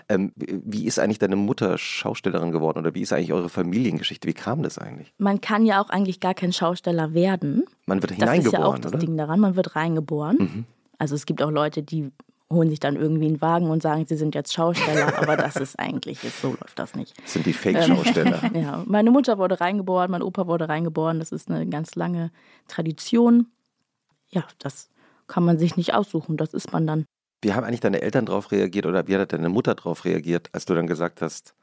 Ähm, 0.07 0.31
wie 0.35 0.85
ist 0.85 0.99
eigentlich 0.99 1.19
deine 1.19 1.35
Mutter 1.35 1.77
Schaustellerin 1.77 2.51
geworden 2.51 2.79
oder 2.79 2.93
wie 2.93 3.01
ist 3.01 3.11
eigentlich 3.11 3.33
eure 3.33 3.49
Familiengeschichte? 3.49 4.27
Wie 4.27 4.33
kam 4.33 4.63
das 4.63 4.77
eigentlich? 4.77 5.13
Man 5.17 5.41
kann 5.41 5.65
ja 5.65 5.81
auch 5.81 5.89
eigentlich 5.89 6.19
gar 6.19 6.33
kein 6.33 6.53
Schausteller 6.53 7.13
werden. 7.13 7.65
Man 7.85 8.01
wird 8.01 8.13
hineingeboren, 8.13 8.43
Das 8.43 8.53
ist 8.53 8.59
ja 8.59 8.65
auch 8.65 8.79
das 8.79 8.93
oder? 8.93 8.99
Ding 8.99 9.17
daran, 9.17 9.39
man 9.39 9.55
wird 9.55 9.75
reingeboren. 9.75 10.37
Mhm. 10.37 10.65
Also 10.97 11.15
es 11.15 11.25
gibt 11.25 11.41
auch 11.41 11.51
Leute, 11.51 11.83
die 11.83 12.11
holen 12.51 12.69
sich 12.69 12.79
dann 12.79 12.95
irgendwie 12.95 13.25
einen 13.25 13.41
Wagen 13.41 13.69
und 13.69 13.81
sagen, 13.81 14.05
sie 14.05 14.15
sind 14.15 14.35
jetzt 14.35 14.53
Schausteller, 14.53 15.17
aber 15.17 15.35
das 15.35 15.55
ist 15.55 15.79
eigentlich, 15.79 16.19
so 16.19 16.49
läuft 16.49 16.77
das 16.77 16.95
nicht. 16.95 17.19
Das 17.21 17.33
sind 17.33 17.45
die 17.45 17.53
Fake-Schausteller. 17.53 18.51
ja, 18.53 18.83
meine 18.85 19.09
Mutter 19.09 19.37
wurde 19.37 19.59
reingeboren, 19.59 20.11
mein 20.11 20.21
Opa 20.21 20.45
wurde 20.45 20.69
reingeboren, 20.69 21.19
das 21.19 21.31
ist 21.31 21.49
eine 21.49 21.67
ganz 21.67 21.95
lange 21.95 22.31
Tradition. 22.67 23.47
Ja, 24.29 24.43
das 24.59 24.89
kann 25.27 25.43
man 25.43 25.57
sich 25.57 25.75
nicht 25.75 25.93
aussuchen, 25.93 26.37
das 26.37 26.53
ist 26.53 26.71
man 26.71 26.85
dann. 26.85 27.05
Wie 27.45 27.53
haben 27.53 27.63
eigentlich 27.63 27.79
deine 27.79 28.01
Eltern 28.01 28.25
darauf 28.25 28.51
reagiert 28.51 28.87
oder 28.87 29.07
wie 29.07 29.15
hat 29.15 29.31
deine 29.31 29.49
Mutter 29.49 29.75
darauf 29.75 30.03
reagiert, 30.03 30.49
als 30.51 30.65
du 30.65 30.73
dann 30.73 30.87
gesagt 30.87 31.21
hast, 31.21 31.53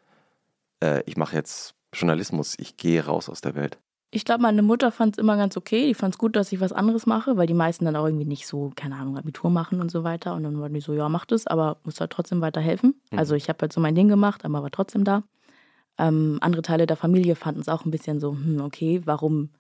äh, 0.81 1.03
ich 1.07 1.17
mache 1.17 1.35
jetzt 1.35 1.75
Journalismus, 1.93 2.55
ich 2.57 2.77
gehe 2.77 3.05
raus 3.05 3.29
aus 3.29 3.41
der 3.41 3.57
Welt? 3.57 3.81
Ich 4.13 4.25
glaube, 4.25 4.43
meine 4.43 4.63
Mutter 4.63 4.93
fand 4.93 5.17
es 5.17 5.21
immer 5.21 5.37
ganz 5.37 5.57
okay. 5.57 5.89
Die 5.89 5.95
fand 5.95 6.15
es 6.15 6.19
gut, 6.19 6.37
dass 6.37 6.53
ich 6.53 6.61
was 6.61 6.73
anderes 6.73 7.07
mache, 7.07 7.37
weil 7.37 7.49
die 7.49 7.55
meisten 7.55 7.85
dann 7.85 7.97
auch 7.97 8.05
irgendwie 8.05 8.27
nicht 8.27 8.47
so, 8.47 8.71
keine 8.77 8.95
Ahnung, 8.95 9.19
Abitur 9.19 9.51
machen 9.51 9.81
und 9.81 9.91
so 9.91 10.05
weiter. 10.05 10.35
Und 10.35 10.45
dann 10.45 10.61
waren 10.61 10.73
die 10.73 10.81
so, 10.81 10.93
ja, 10.93 11.09
mach 11.09 11.25
das, 11.25 11.49
aber 11.49 11.79
muss 11.83 11.99
halt 11.99 12.13
trotzdem 12.13 12.41
weiterhelfen. 12.41 12.95
Mhm. 13.11 13.19
Also 13.19 13.35
ich 13.35 13.49
habe 13.49 13.59
halt 13.63 13.73
so 13.73 13.81
mein 13.81 13.97
Ding 13.97 14.07
gemacht, 14.07 14.45
aber 14.45 14.63
war 14.63 14.71
trotzdem 14.71 15.03
da. 15.03 15.25
Ähm, 15.99 16.39
andere 16.43 16.63
Teile 16.63 16.87
der 16.87 16.97
Familie 16.97 17.35
fanden 17.35 17.61
es 17.61 17.69
auch 17.69 17.85
ein 17.85 17.91
bisschen 17.91 18.21
so, 18.21 18.35
hm, 18.35 18.61
okay, 18.61 19.01
warum, 19.05 19.51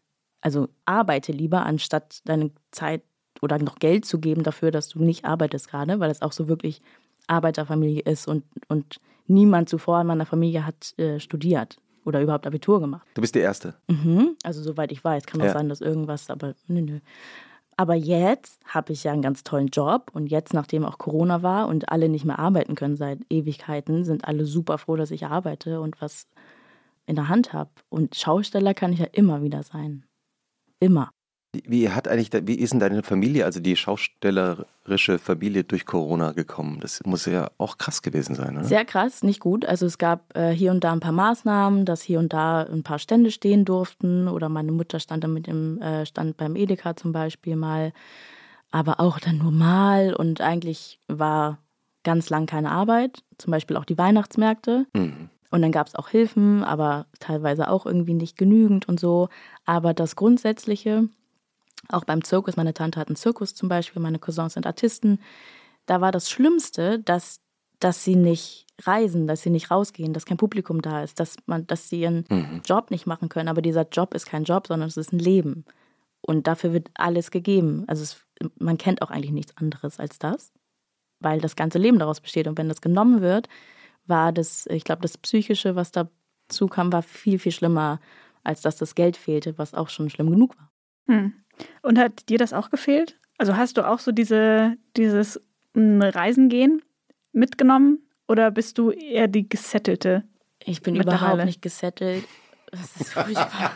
also 0.40 0.68
arbeite 0.84 1.32
lieber, 1.32 1.66
anstatt 1.66 2.20
deine 2.26 2.52
Zeit 2.70 3.02
oder 3.42 3.58
noch 3.58 3.76
Geld 3.76 4.06
zu 4.06 4.18
geben 4.18 4.42
dafür, 4.42 4.70
dass 4.70 4.88
du 4.88 5.02
nicht 5.02 5.24
arbeitest 5.24 5.68
gerade, 5.68 6.00
weil 6.00 6.10
es 6.10 6.22
auch 6.22 6.32
so 6.32 6.48
wirklich 6.48 6.80
Arbeiterfamilie 7.26 8.02
ist 8.02 8.26
und, 8.26 8.44
und 8.68 9.00
niemand 9.26 9.68
zuvor 9.68 10.00
in 10.00 10.06
meiner 10.06 10.26
Familie 10.26 10.64
hat 10.64 10.98
äh, 10.98 11.20
studiert 11.20 11.76
oder 12.04 12.20
überhaupt 12.20 12.46
Abitur 12.46 12.80
gemacht. 12.80 13.06
Du 13.14 13.20
bist 13.20 13.34
die 13.34 13.40
Erste? 13.40 13.74
Mhm. 13.88 14.36
Also 14.42 14.62
soweit 14.62 14.92
ich 14.92 15.04
weiß, 15.04 15.26
kann 15.26 15.40
auch 15.40 15.46
ja. 15.46 15.52
sein, 15.52 15.68
dass 15.68 15.80
irgendwas, 15.80 16.30
aber 16.30 16.54
nö, 16.68 16.80
nö. 16.80 17.00
Aber 17.76 17.94
jetzt 17.94 18.60
habe 18.66 18.92
ich 18.92 19.04
ja 19.04 19.12
einen 19.12 19.22
ganz 19.22 19.44
tollen 19.44 19.68
Job 19.68 20.10
und 20.12 20.26
jetzt, 20.26 20.52
nachdem 20.52 20.84
auch 20.84 20.98
Corona 20.98 21.42
war 21.42 21.68
und 21.68 21.88
alle 21.88 22.08
nicht 22.08 22.24
mehr 22.24 22.38
arbeiten 22.38 22.74
können 22.74 22.96
seit 22.96 23.20
Ewigkeiten, 23.30 24.04
sind 24.04 24.26
alle 24.26 24.44
super 24.44 24.78
froh, 24.78 24.96
dass 24.96 25.10
ich 25.10 25.26
arbeite 25.26 25.80
und 25.80 26.00
was 26.00 26.26
in 27.06 27.16
der 27.16 27.28
Hand 27.28 27.52
habe. 27.52 27.70
Und 27.88 28.14
Schausteller 28.14 28.74
kann 28.74 28.92
ich 28.92 28.98
ja 28.98 29.06
immer 29.12 29.42
wieder 29.42 29.62
sein. 29.62 30.04
Immer. 30.80 31.10
Wie 31.54 31.90
hat 31.90 32.08
eigentlich, 32.08 32.30
wie 32.46 32.54
ist 32.54 32.72
denn 32.72 32.80
deine 32.80 33.02
Familie, 33.02 33.44
also 33.44 33.60
die 33.60 33.76
schaustellerische 33.76 35.18
Familie 35.18 35.64
durch 35.64 35.84
Corona 35.84 36.32
gekommen? 36.32 36.80
Das 36.80 37.00
muss 37.04 37.26
ja 37.26 37.50
auch 37.58 37.76
krass 37.76 38.00
gewesen 38.00 38.34
sein, 38.34 38.56
oder? 38.56 38.64
Sehr 38.64 38.86
krass, 38.86 39.22
nicht 39.22 39.40
gut. 39.40 39.66
Also 39.66 39.84
es 39.84 39.98
gab 39.98 40.34
äh, 40.34 40.50
hier 40.50 40.70
und 40.70 40.82
da 40.82 40.92
ein 40.92 41.00
paar 41.00 41.12
Maßnahmen, 41.12 41.84
dass 41.84 42.00
hier 42.00 42.20
und 42.20 42.32
da 42.32 42.62
ein 42.62 42.82
paar 42.82 42.98
Stände 42.98 43.30
stehen 43.30 43.66
durften 43.66 44.28
oder 44.28 44.48
meine 44.48 44.72
Mutter 44.72 44.98
stand 44.98 45.24
dann 45.24 45.34
mit 45.34 45.46
dem 45.46 45.78
äh, 45.82 46.06
Stand 46.06 46.38
beim 46.38 46.56
Edeka 46.56 46.96
zum 46.96 47.12
Beispiel 47.12 47.54
mal, 47.56 47.92
aber 48.70 48.98
auch 48.98 49.18
dann 49.18 49.36
nur 49.36 49.52
mal 49.52 50.14
und 50.14 50.40
eigentlich 50.40 51.00
war 51.06 51.58
ganz 52.02 52.30
lang 52.30 52.46
keine 52.46 52.70
Arbeit, 52.70 53.22
zum 53.36 53.50
Beispiel 53.50 53.76
auch 53.76 53.84
die 53.84 53.98
Weihnachtsmärkte. 53.98 54.86
Mhm. 54.94 55.28
Und 55.50 55.60
dann 55.60 55.70
gab 55.70 55.86
es 55.86 55.94
auch 55.94 56.08
Hilfen, 56.08 56.64
aber 56.64 57.04
teilweise 57.20 57.68
auch 57.68 57.84
irgendwie 57.84 58.14
nicht 58.14 58.38
genügend 58.38 58.88
und 58.88 58.98
so. 58.98 59.28
Aber 59.66 59.92
das 59.92 60.16
Grundsätzliche, 60.16 61.08
auch 61.88 62.04
beim 62.04 62.24
Zirkus, 62.24 62.56
meine 62.56 62.74
Tante 62.74 63.00
hat 63.00 63.08
einen 63.08 63.16
Zirkus 63.16 63.54
zum 63.54 63.68
Beispiel, 63.68 64.00
meine 64.02 64.18
Cousins 64.18 64.54
sind 64.54 64.66
Artisten. 64.66 65.20
Da 65.86 66.00
war 66.00 66.12
das 66.12 66.30
Schlimmste, 66.30 67.00
dass, 67.00 67.40
dass 67.80 68.04
sie 68.04 68.16
nicht 68.16 68.66
reisen, 68.82 69.26
dass 69.26 69.42
sie 69.42 69.50
nicht 69.50 69.70
rausgehen, 69.70 70.12
dass 70.12 70.26
kein 70.26 70.36
Publikum 70.36 70.82
da 70.82 71.02
ist, 71.02 71.20
dass, 71.20 71.36
man, 71.46 71.66
dass 71.66 71.88
sie 71.88 72.02
ihren 72.02 72.24
mhm. 72.28 72.62
Job 72.64 72.90
nicht 72.90 73.06
machen 73.06 73.28
können. 73.28 73.48
Aber 73.48 73.62
dieser 73.62 73.88
Job 73.88 74.14
ist 74.14 74.26
kein 74.26 74.44
Job, 74.44 74.66
sondern 74.68 74.88
es 74.88 74.96
ist 74.96 75.12
ein 75.12 75.18
Leben. 75.18 75.64
Und 76.20 76.46
dafür 76.46 76.72
wird 76.72 76.88
alles 76.94 77.30
gegeben. 77.30 77.84
Also 77.88 78.02
es, 78.02 78.24
man 78.58 78.78
kennt 78.78 79.02
auch 79.02 79.10
eigentlich 79.10 79.32
nichts 79.32 79.56
anderes 79.56 79.98
als 79.98 80.18
das. 80.18 80.52
weil 81.20 81.40
das 81.40 81.56
ganze 81.56 81.78
Leben 81.78 81.98
daraus 81.98 82.20
besteht. 82.20 82.46
Und 82.48 82.58
wenn 82.58 82.68
das 82.68 82.80
genommen 82.80 83.20
wird, 83.20 83.48
war 84.06 84.32
das, 84.32 84.66
ich 84.66 84.84
glaube, 84.84 85.02
das 85.02 85.18
Psychische, 85.18 85.76
was 85.76 85.92
dazu 85.92 86.66
kam, 86.68 86.92
war 86.92 87.02
viel, 87.02 87.38
viel 87.38 87.52
schlimmer, 87.52 88.00
als 88.44 88.60
dass 88.62 88.76
das 88.76 88.94
Geld 88.94 89.16
fehlte, 89.16 89.56
was 89.58 89.74
auch 89.74 89.88
schon 89.88 90.10
schlimm 90.10 90.30
genug 90.30 90.56
war. 90.58 90.70
Hm. 91.06 91.34
Und 91.82 91.98
hat 91.98 92.28
dir 92.28 92.38
das 92.38 92.52
auch 92.52 92.70
gefehlt? 92.70 93.18
Also 93.38 93.56
hast 93.56 93.76
du 93.76 93.88
auch 93.88 93.98
so 93.98 94.12
diese, 94.12 94.76
dieses 94.96 95.40
Reisen 95.74 96.48
gehen 96.48 96.82
mitgenommen 97.32 97.98
oder 98.28 98.50
bist 98.50 98.78
du 98.78 98.90
eher 98.90 99.28
die 99.28 99.48
gesettelte? 99.48 100.24
Ich 100.64 100.82
bin 100.82 100.94
überhaupt 100.94 101.44
nicht 101.44 101.62
gesettelt. 101.62 102.24
Das 102.70 102.96
ist 102.96 103.12
furchtbar. 103.12 103.72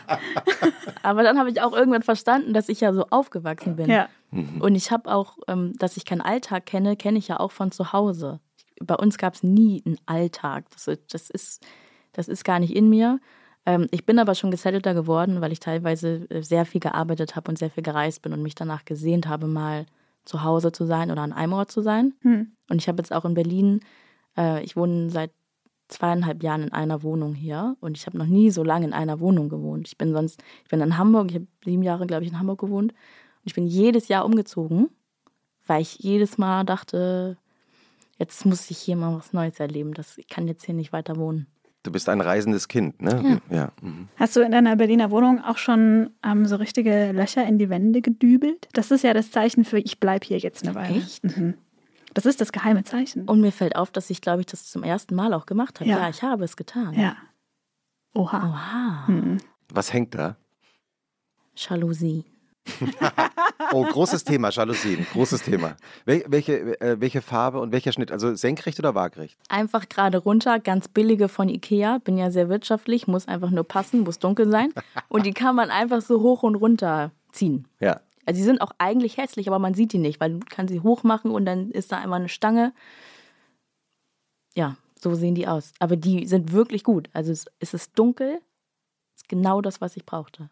Aber 1.03 1.21
dann 1.21 1.37
habe 1.37 1.51
ich 1.51 1.61
auch 1.61 1.73
irgendwann 1.73 2.01
verstanden, 2.01 2.53
dass 2.53 2.67
ich 2.67 2.81
ja 2.81 2.93
so 2.93 3.05
aufgewachsen 3.11 3.75
bin. 3.75 3.89
Ja. 3.89 4.09
Mhm. 4.31 4.59
Und 4.59 4.73
ich 4.73 4.89
habe 4.89 5.13
auch, 5.13 5.37
ähm, 5.47 5.73
dass 5.77 5.97
ich 5.97 6.05
keinen 6.05 6.21
Alltag 6.21 6.65
kenne, 6.65 6.95
kenne 6.97 7.19
ich 7.19 7.27
ja 7.27 7.39
auch 7.39 7.51
von 7.51 7.71
zu 7.71 7.93
Hause. 7.93 8.39
Bei 8.81 8.95
uns 8.95 9.19
gab 9.19 9.35
es 9.35 9.43
nie 9.43 9.83
einen 9.85 9.99
Alltag. 10.07 10.65
Das, 10.71 10.89
das, 11.11 11.29
ist, 11.29 11.65
das 12.13 12.27
ist 12.27 12.43
gar 12.43 12.59
nicht 12.59 12.75
in 12.75 12.89
mir. 12.89 13.19
Ähm, 13.67 13.87
ich 13.91 14.05
bin 14.05 14.17
aber 14.17 14.33
schon 14.33 14.49
gesettelter 14.49 14.93
geworden, 14.93 15.41
weil 15.41 15.51
ich 15.51 15.59
teilweise 15.59 16.25
äh, 16.29 16.41
sehr 16.41 16.65
viel 16.65 16.79
gearbeitet 16.79 17.35
habe 17.35 17.51
und 17.51 17.59
sehr 17.59 17.69
viel 17.69 17.83
gereist 17.83 18.21
bin 18.21 18.33
und 18.33 18.41
mich 18.41 18.55
danach 18.55 18.85
gesehnt 18.85 19.27
habe, 19.27 19.45
mal 19.45 19.85
zu 20.23 20.43
Hause 20.43 20.71
zu 20.71 20.85
sein 20.85 21.11
oder 21.11 21.21
an 21.21 21.33
einem 21.33 21.53
Ort 21.53 21.69
zu 21.69 21.81
sein. 21.81 22.13
Hm. 22.21 22.53
Und 22.69 22.77
ich 22.77 22.87
habe 22.87 22.99
jetzt 22.99 23.13
auch 23.13 23.25
in 23.25 23.33
Berlin, 23.33 23.81
äh, 24.37 24.63
ich 24.63 24.77
wohne 24.77 25.09
seit 25.09 25.31
zweieinhalb 25.89 26.43
Jahren 26.43 26.63
in 26.63 26.73
einer 26.73 27.03
Wohnung 27.03 27.33
hier 27.33 27.75
und 27.81 27.97
ich 27.97 28.05
habe 28.07 28.17
noch 28.17 28.25
nie 28.25 28.51
so 28.51 28.63
lange 28.63 28.85
in 28.85 28.93
einer 28.93 29.19
Wohnung 29.19 29.49
gewohnt. 29.49 29.87
Ich 29.87 29.97
bin 29.97 30.13
sonst, 30.13 30.41
ich 30.63 30.69
bin 30.69 30.81
in 30.81 30.97
Hamburg, 30.97 31.29
ich 31.29 31.35
habe 31.35 31.47
sieben 31.63 31.83
Jahre, 31.83 32.07
glaube 32.07 32.23
ich, 32.23 32.29
in 32.29 32.39
Hamburg 32.39 32.59
gewohnt 32.59 32.91
und 32.91 33.43
ich 33.45 33.53
bin 33.53 33.67
jedes 33.67 34.07
Jahr 34.07 34.25
umgezogen, 34.25 34.89
weil 35.65 35.81
ich 35.81 35.99
jedes 35.99 36.37
Mal 36.37 36.63
dachte, 36.63 37.37
jetzt 38.17 38.45
muss 38.45 38.69
ich 38.71 38.77
hier 38.77 38.95
mal 38.95 39.17
was 39.17 39.33
Neues 39.33 39.59
erleben. 39.59 39.93
Das, 39.93 40.17
ich 40.17 40.27
kann 40.27 40.47
jetzt 40.47 40.65
hier 40.65 40.75
nicht 40.75 40.91
weiter 40.91 41.17
wohnen. 41.17 41.47
Du 41.87 41.93
bist 41.93 42.09
ein 42.09 42.19
reisendes 42.19 42.67
Kind, 42.67 43.01
ne? 43.01 43.39
Ja. 43.49 43.55
ja. 43.55 43.71
Mhm. 43.81 44.09
Hast 44.17 44.35
du 44.35 44.41
in 44.41 44.51
deiner 44.51 44.75
Berliner 44.75 45.09
Wohnung 45.09 45.41
auch 45.41 45.57
schon 45.57 46.09
ähm, 46.21 46.45
so 46.45 46.57
richtige 46.57 47.13
Löcher 47.13 47.47
in 47.47 47.57
die 47.59 47.69
Wände 47.69 48.01
gedübelt? 48.01 48.67
Das 48.73 48.91
ist 48.91 49.05
ja 49.05 49.13
das 49.13 49.31
Zeichen 49.31 49.63
für, 49.63 49.79
ich 49.79 50.01
bleibe 50.01 50.25
hier 50.27 50.37
jetzt 50.37 50.65
eine 50.65 50.75
Weile. 50.75 50.97
Echt? 50.97 51.23
Mhm. 51.23 51.53
Das 52.13 52.25
ist 52.25 52.41
das 52.41 52.51
geheime 52.51 52.83
Zeichen. 52.83 53.23
Und 53.23 53.39
mir 53.39 53.53
fällt 53.53 53.77
auf, 53.77 53.89
dass 53.89 54.09
ich, 54.09 54.19
glaube 54.19 54.41
ich, 54.41 54.47
das 54.47 54.69
zum 54.69 54.83
ersten 54.83 55.15
Mal 55.15 55.33
auch 55.33 55.45
gemacht 55.45 55.79
habe. 55.79 55.89
Ja. 55.89 55.99
Ja, 55.99 56.09
ich 56.09 56.23
habe 56.23 56.43
es 56.43 56.57
getan. 56.57 56.93
ja. 56.93 57.15
Oha. 58.13 58.49
Oha. 58.49 59.05
Mhm. 59.09 59.37
Was 59.69 59.93
hängt 59.93 60.13
da? 60.13 60.35
Jalousie. 61.55 62.25
Oh, 63.73 63.83
großes 63.83 64.23
Thema, 64.23 64.49
Jalousien, 64.49 65.05
großes 65.11 65.43
Thema. 65.43 65.75
Wel 66.05 66.23
welche, 66.27 66.79
äh, 66.79 66.99
welche 67.01 67.21
Farbe 67.21 67.59
und 67.59 67.71
welcher 67.71 67.91
Schnitt? 67.91 68.11
Also 68.11 68.33
senkrecht 68.35 68.79
oder 68.79 68.95
waagrecht? 68.95 69.37
Einfach 69.49 69.89
gerade 69.89 70.19
runter, 70.19 70.59
ganz 70.59 70.87
billige 70.87 71.27
von 71.27 71.49
Ikea. 71.49 71.97
Bin 71.97 72.17
ja 72.17 72.31
sehr 72.31 72.49
wirtschaftlich, 72.49 73.07
muss 73.07 73.27
einfach 73.27 73.49
nur 73.49 73.65
passen, 73.65 74.01
muss 74.01 74.19
dunkel 74.19 74.49
sein. 74.49 74.73
Und 75.09 75.25
die 75.25 75.33
kann 75.33 75.55
man 75.55 75.69
einfach 75.69 76.01
so 76.01 76.21
hoch 76.21 76.43
und 76.43 76.55
runter 76.55 77.11
ziehen. 77.31 77.67
Ja. 77.79 77.99
Also 78.25 78.39
sie 78.39 78.43
sind 78.43 78.61
auch 78.61 78.71
eigentlich 78.77 79.17
hässlich, 79.17 79.47
aber 79.47 79.59
man 79.59 79.73
sieht 79.73 79.93
die 79.93 79.99
nicht, 79.99 80.19
weil 80.19 80.31
man 80.31 80.45
kann 80.45 80.67
sie 80.67 80.81
hoch 80.81 81.03
machen 81.03 81.31
und 81.31 81.45
dann 81.45 81.71
ist 81.71 81.91
da 81.91 81.97
einmal 81.97 82.19
eine 82.19 82.29
Stange. 82.29 82.73
Ja, 84.55 84.75
so 84.99 85.13
sehen 85.13 85.35
die 85.35 85.47
aus. 85.47 85.73
Aber 85.79 85.95
die 85.95 86.25
sind 86.27 86.51
wirklich 86.51 86.83
gut. 86.83 87.09
Also 87.13 87.31
es, 87.31 87.45
es 87.59 87.73
ist 87.73 87.97
dunkel, 87.97 88.39
ist 89.15 89.29
genau 89.29 89.61
das, 89.61 89.81
was 89.81 89.97
ich 89.97 90.05
brauchte. 90.05 90.49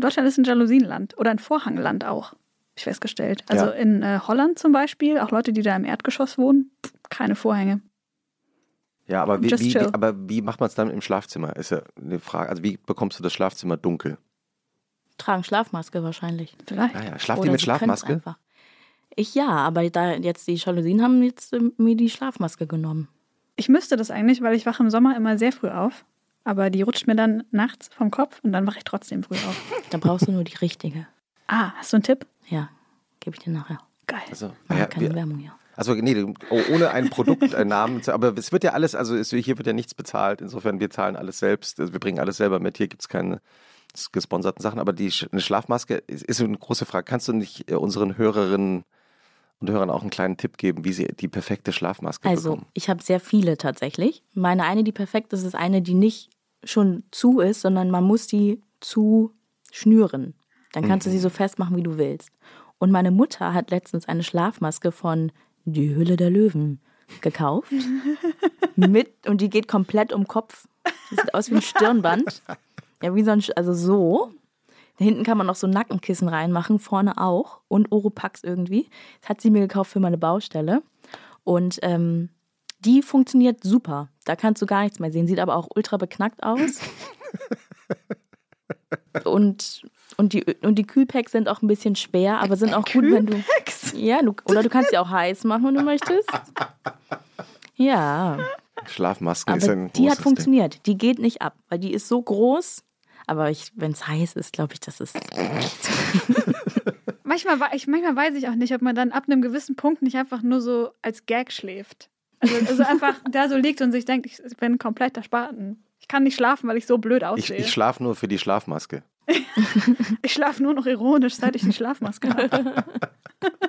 Deutschland 0.00 0.28
ist 0.28 0.38
ein 0.38 0.44
Jalousienland 0.44 1.16
oder 1.18 1.30
ein 1.30 1.38
Vorhangland 1.38 2.04
auch, 2.04 2.32
hab 2.32 2.38
ich 2.76 2.84
festgestellt. 2.84 3.44
Also 3.48 3.66
Ja. 3.66 3.72
in 3.72 4.02
äh, 4.02 4.20
Holland 4.26 4.58
zum 4.58 4.72
Beispiel, 4.72 5.18
auch 5.18 5.30
Leute, 5.30 5.52
die 5.52 5.62
da 5.62 5.74
im 5.76 5.84
Erdgeschoss 5.84 6.38
wohnen, 6.38 6.70
pff, 6.84 6.92
keine 7.10 7.34
Vorhänge. 7.36 7.80
Ja, 9.06 9.22
aber 9.22 9.42
wie, 9.42 9.50
wie, 9.50 9.78
aber 9.78 10.14
wie 10.28 10.40
macht 10.40 10.60
man 10.60 10.68
es 10.68 10.74
dann 10.74 10.90
im 10.90 11.02
Schlafzimmer? 11.02 11.56
Ist 11.56 11.70
ja 11.70 11.82
eine 12.00 12.18
Frage. 12.18 12.48
Also 12.48 12.62
wie 12.62 12.78
bekommst 12.78 13.18
du 13.18 13.22
das 13.22 13.34
Schlafzimmer 13.34 13.76
dunkel? 13.76 14.16
Tragen 15.18 15.44
Schlafmaske 15.44 16.02
wahrscheinlich. 16.02 16.56
Vielleicht. 16.66 16.94
Naja, 16.94 17.18
schlaft 17.18 17.40
Oder 17.40 17.48
ihr 17.48 17.52
mit 17.52 17.62
Schlafmaske? 17.62 18.22
Ich 19.14 19.34
ja, 19.34 19.48
aber 19.48 19.88
da 19.90 20.14
jetzt 20.14 20.48
die 20.48 20.54
Jalousien 20.54 21.02
haben 21.02 21.22
jetzt 21.22 21.52
ähm, 21.52 21.72
mir 21.76 21.96
die 21.96 22.10
Schlafmaske 22.10 22.66
genommen. 22.66 23.08
Ich 23.56 23.68
müsste 23.68 23.96
das 23.96 24.10
eigentlich, 24.10 24.42
weil 24.42 24.56
ich 24.56 24.66
wache 24.66 24.82
im 24.82 24.90
Sommer 24.90 25.16
immer 25.16 25.38
sehr 25.38 25.52
früh 25.52 25.68
auf. 25.68 26.04
Aber 26.44 26.68
die 26.70 26.82
rutscht 26.82 27.06
mir 27.06 27.16
dann 27.16 27.44
nachts 27.50 27.88
vom 27.96 28.10
Kopf 28.10 28.40
und 28.42 28.52
dann 28.52 28.66
wache 28.66 28.78
ich 28.78 28.84
trotzdem 28.84 29.22
früh 29.22 29.34
auf. 29.36 29.56
Da 29.90 29.98
brauchst 29.98 30.26
du 30.28 30.32
nur 30.32 30.44
die 30.44 30.56
richtige. 30.56 31.06
Ah, 31.46 31.72
hast 31.76 31.92
du 31.92 31.96
einen 31.96 32.02
Tipp? 32.04 32.26
Ja, 32.48 32.68
gebe 33.20 33.36
ich 33.36 33.42
dir 33.42 33.50
nachher. 33.52 33.78
Geil. 34.06 34.20
Also, 34.28 34.48
Mach 34.68 34.76
naja, 34.76 34.86
keine 34.86 35.08
wir, 35.08 35.14
Werbung, 35.14 35.40
ja. 35.40 35.56
also 35.76 35.94
nee, 35.94 36.22
oh, 36.50 36.60
ohne 36.72 36.90
einen 36.90 37.10
Produktnamen, 37.10 38.02
zu- 38.02 38.12
aber 38.12 38.36
es 38.36 38.50
wird 38.52 38.64
ja 38.64 38.72
alles, 38.72 38.94
also 38.94 39.14
es, 39.16 39.30
hier 39.30 39.56
wird 39.56 39.66
ja 39.66 39.72
nichts 39.72 39.94
bezahlt. 39.94 40.40
Insofern, 40.40 40.80
wir 40.80 40.90
zahlen 40.90 41.16
alles 41.16 41.38
selbst. 41.38 41.78
Also 41.80 41.92
wir 41.92 42.00
bringen 42.00 42.18
alles 42.18 42.36
selber 42.38 42.58
mit. 42.60 42.76
Hier 42.76 42.88
gibt 42.88 43.02
es 43.02 43.08
keine 43.08 43.40
gesponserten 44.12 44.60
Sachen. 44.62 44.78
Aber 44.80 44.92
die 44.92 45.10
eine 45.30 45.40
Schlafmaske 45.40 45.94
ist, 46.06 46.24
ist 46.24 46.40
eine 46.40 46.58
große 46.58 46.84
Frage. 46.84 47.04
Kannst 47.04 47.28
du 47.28 47.32
nicht 47.32 47.70
äh, 47.70 47.74
unseren 47.76 48.18
Hörerinnen 48.18 48.84
und 49.60 49.70
Hörern 49.70 49.90
auch 49.90 50.00
einen 50.02 50.10
kleinen 50.10 50.36
Tipp 50.36 50.58
geben, 50.58 50.84
wie 50.84 50.92
sie 50.92 51.06
die 51.06 51.28
perfekte 51.28 51.72
Schlafmaske 51.72 52.28
Also, 52.28 52.50
bekommen? 52.50 52.66
ich 52.74 52.88
habe 52.90 53.02
sehr 53.02 53.20
viele 53.20 53.56
tatsächlich. 53.56 54.22
Meine 54.34 54.64
eine, 54.64 54.82
die 54.82 54.92
perfekt 54.92 55.32
ist, 55.32 55.44
ist 55.44 55.54
eine, 55.54 55.80
die 55.80 55.94
nicht 55.94 56.30
schon 56.64 57.04
zu 57.10 57.40
ist, 57.40 57.60
sondern 57.60 57.90
man 57.90 58.04
muss 58.04 58.26
die 58.26 58.62
zu 58.80 59.32
schnüren. 59.72 60.34
Dann 60.72 60.86
kannst 60.88 61.06
du 61.06 61.10
sie 61.10 61.18
so 61.18 61.30
festmachen, 61.30 61.76
wie 61.76 61.82
du 61.82 61.98
willst. 61.98 62.30
Und 62.78 62.90
meine 62.90 63.10
Mutter 63.10 63.54
hat 63.54 63.70
letztens 63.70 64.08
eine 64.08 64.22
Schlafmaske 64.22 64.92
von 64.92 65.30
Die 65.64 65.94
Hülle 65.94 66.16
der 66.16 66.30
Löwen 66.30 66.80
gekauft. 67.20 67.72
Mit, 68.76 69.26
und 69.26 69.40
die 69.40 69.50
geht 69.50 69.68
komplett 69.68 70.12
um 70.12 70.22
den 70.22 70.28
Kopf. 70.28 70.66
Die 71.10 71.16
sieht 71.16 71.32
aus 71.34 71.50
wie 71.50 71.56
ein 71.56 71.62
Stirnband. 71.62 72.42
Ja, 73.02 73.14
wie 73.14 73.22
so 73.22 73.30
ein, 73.30 73.42
also 73.56 73.72
so. 73.72 74.30
Da 74.98 75.04
hinten 75.04 75.24
kann 75.24 75.38
man 75.38 75.46
noch 75.46 75.54
so 75.54 75.66
Nackenkissen 75.66 76.28
reinmachen, 76.28 76.78
vorne 76.78 77.18
auch. 77.18 77.60
Und 77.68 77.92
Oropax 77.92 78.42
irgendwie. 78.42 78.88
Das 79.20 79.30
hat 79.30 79.40
sie 79.40 79.50
mir 79.50 79.60
gekauft 79.60 79.92
für 79.92 80.00
meine 80.00 80.18
Baustelle. 80.18 80.82
Und 81.44 81.78
ähm, 81.82 82.30
die 82.84 83.02
funktioniert 83.02 83.62
super. 83.62 84.08
Da 84.24 84.36
kannst 84.36 84.62
du 84.62 84.66
gar 84.66 84.82
nichts 84.82 84.98
mehr 84.98 85.10
sehen. 85.10 85.26
Sieht 85.26 85.38
aber 85.38 85.56
auch 85.56 85.68
ultra 85.74 85.96
beknackt 85.96 86.42
aus. 86.42 86.80
und, 89.24 89.82
und, 90.16 90.32
die, 90.32 90.44
und 90.62 90.76
die 90.76 90.86
Kühlpacks 90.86 91.32
sind 91.32 91.48
auch 91.48 91.62
ein 91.62 91.68
bisschen 91.68 91.96
schwer, 91.96 92.40
aber 92.40 92.56
sind 92.56 92.74
auch 92.74 92.84
gut, 92.84 93.04
wenn 93.04 93.26
du. 93.26 93.44
Ja, 93.94 94.22
du, 94.22 94.34
oder 94.46 94.62
du 94.62 94.68
kannst 94.68 94.90
sie 94.90 94.98
auch 94.98 95.10
heiß 95.10 95.44
machen, 95.44 95.64
wenn 95.64 95.74
du 95.74 95.82
möchtest. 95.82 96.28
Ja, 97.76 98.38
Schlafmasken 98.86 99.56
ist 99.56 99.64
aber 99.64 99.72
ein 99.72 99.92
die 99.92 100.02
hat 100.02 100.02
großes 100.02 100.16
Ding. 100.16 100.22
funktioniert. 100.22 100.86
Die 100.86 100.96
geht 100.96 101.18
nicht 101.18 101.42
ab, 101.42 101.56
weil 101.68 101.78
die 101.78 101.92
ist 101.92 102.08
so 102.08 102.20
groß. 102.20 102.84
Aber 103.26 103.50
wenn 103.74 103.92
es 103.92 104.06
heiß 104.06 104.34
ist, 104.34 104.52
glaube 104.52 104.74
ich, 104.74 104.80
das 104.80 105.00
ist. 105.00 105.16
Manchmal, 107.24 107.58
ich, 107.72 107.86
manchmal 107.86 108.14
weiß 108.14 108.34
ich 108.34 108.48
auch 108.48 108.54
nicht, 108.54 108.74
ob 108.74 108.82
man 108.82 108.94
dann 108.94 109.10
ab 109.10 109.24
einem 109.26 109.40
gewissen 109.40 109.76
Punkt 109.76 110.02
nicht 110.02 110.16
einfach 110.16 110.42
nur 110.42 110.60
so 110.60 110.90
als 111.00 111.24
Gag 111.24 111.52
schläft. 111.52 112.10
Also, 112.44 112.66
also 112.68 112.82
einfach 112.84 113.14
da 113.30 113.48
so 113.48 113.56
liegt 113.56 113.80
und 113.80 113.92
sich 113.92 114.04
denkt, 114.04 114.26
ich 114.26 114.56
bin 114.58 114.78
kompletter 114.78 115.22
Spaten. 115.22 115.82
Ich 116.00 116.08
kann 116.08 116.22
nicht 116.22 116.36
schlafen, 116.36 116.68
weil 116.68 116.76
ich 116.76 116.86
so 116.86 116.98
blöd 116.98 117.22
Ich, 117.22 117.28
aussehe. 117.28 117.56
ich 117.56 117.64
Ich, 117.66 117.70
schlafe 117.72 118.02
nur 118.02 118.14
für 118.14 118.28
die 118.28 118.38
Schlafmaske. 118.38 119.02
schlafe 120.26 120.62
nur 120.62 120.74
noch 120.74 120.86
ironisch, 120.86 121.34
seit 121.34 121.56
ich 121.56 121.62
eine 121.62 121.72
Schlafmaske 121.72 122.28
habe. 122.28 122.84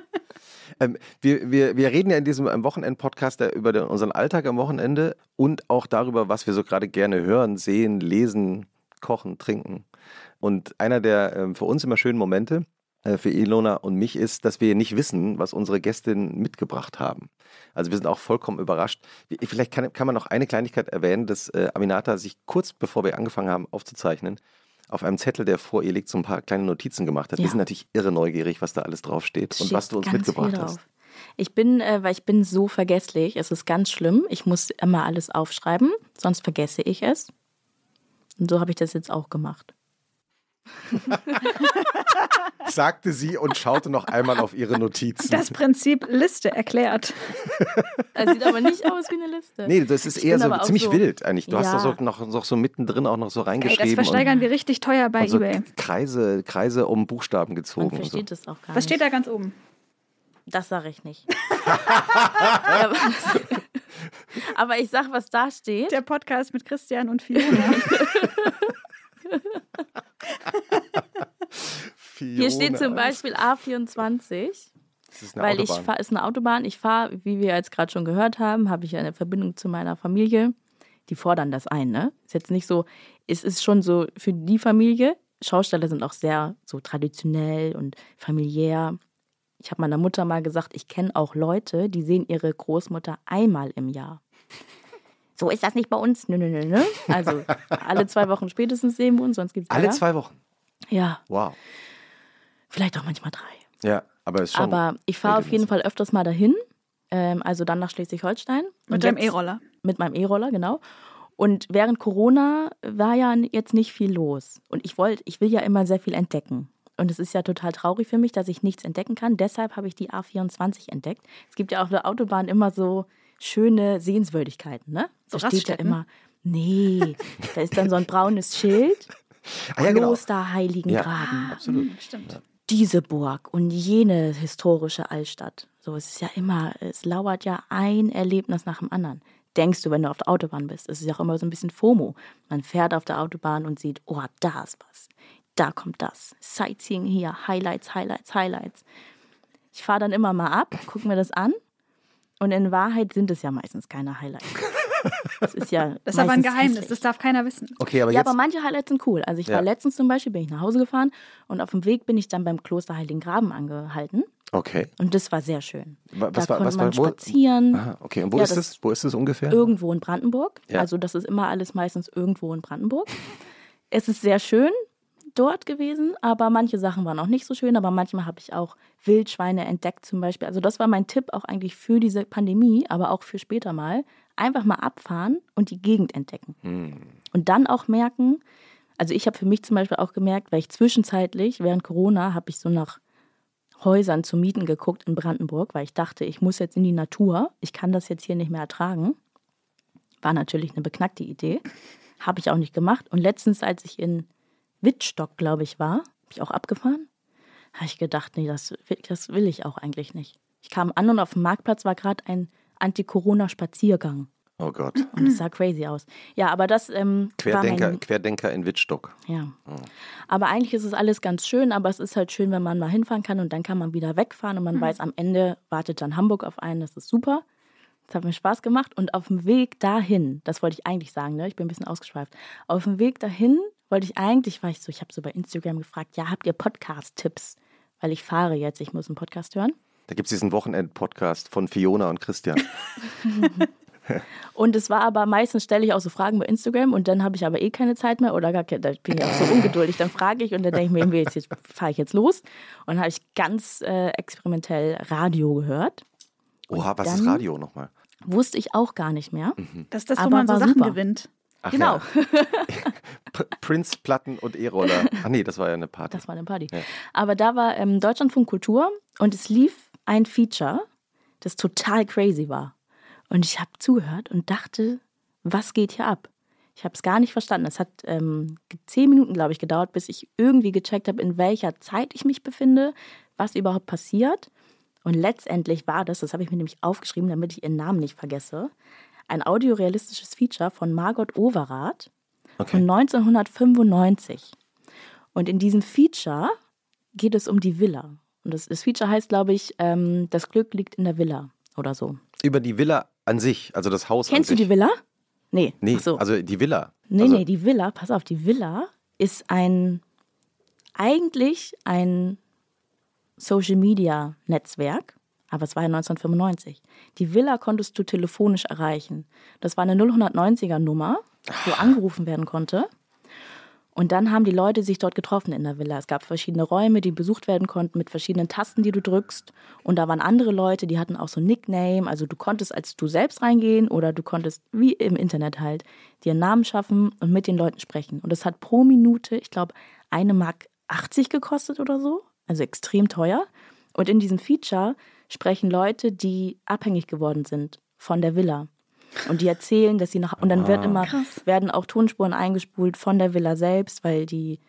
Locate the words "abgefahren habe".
206.51-207.85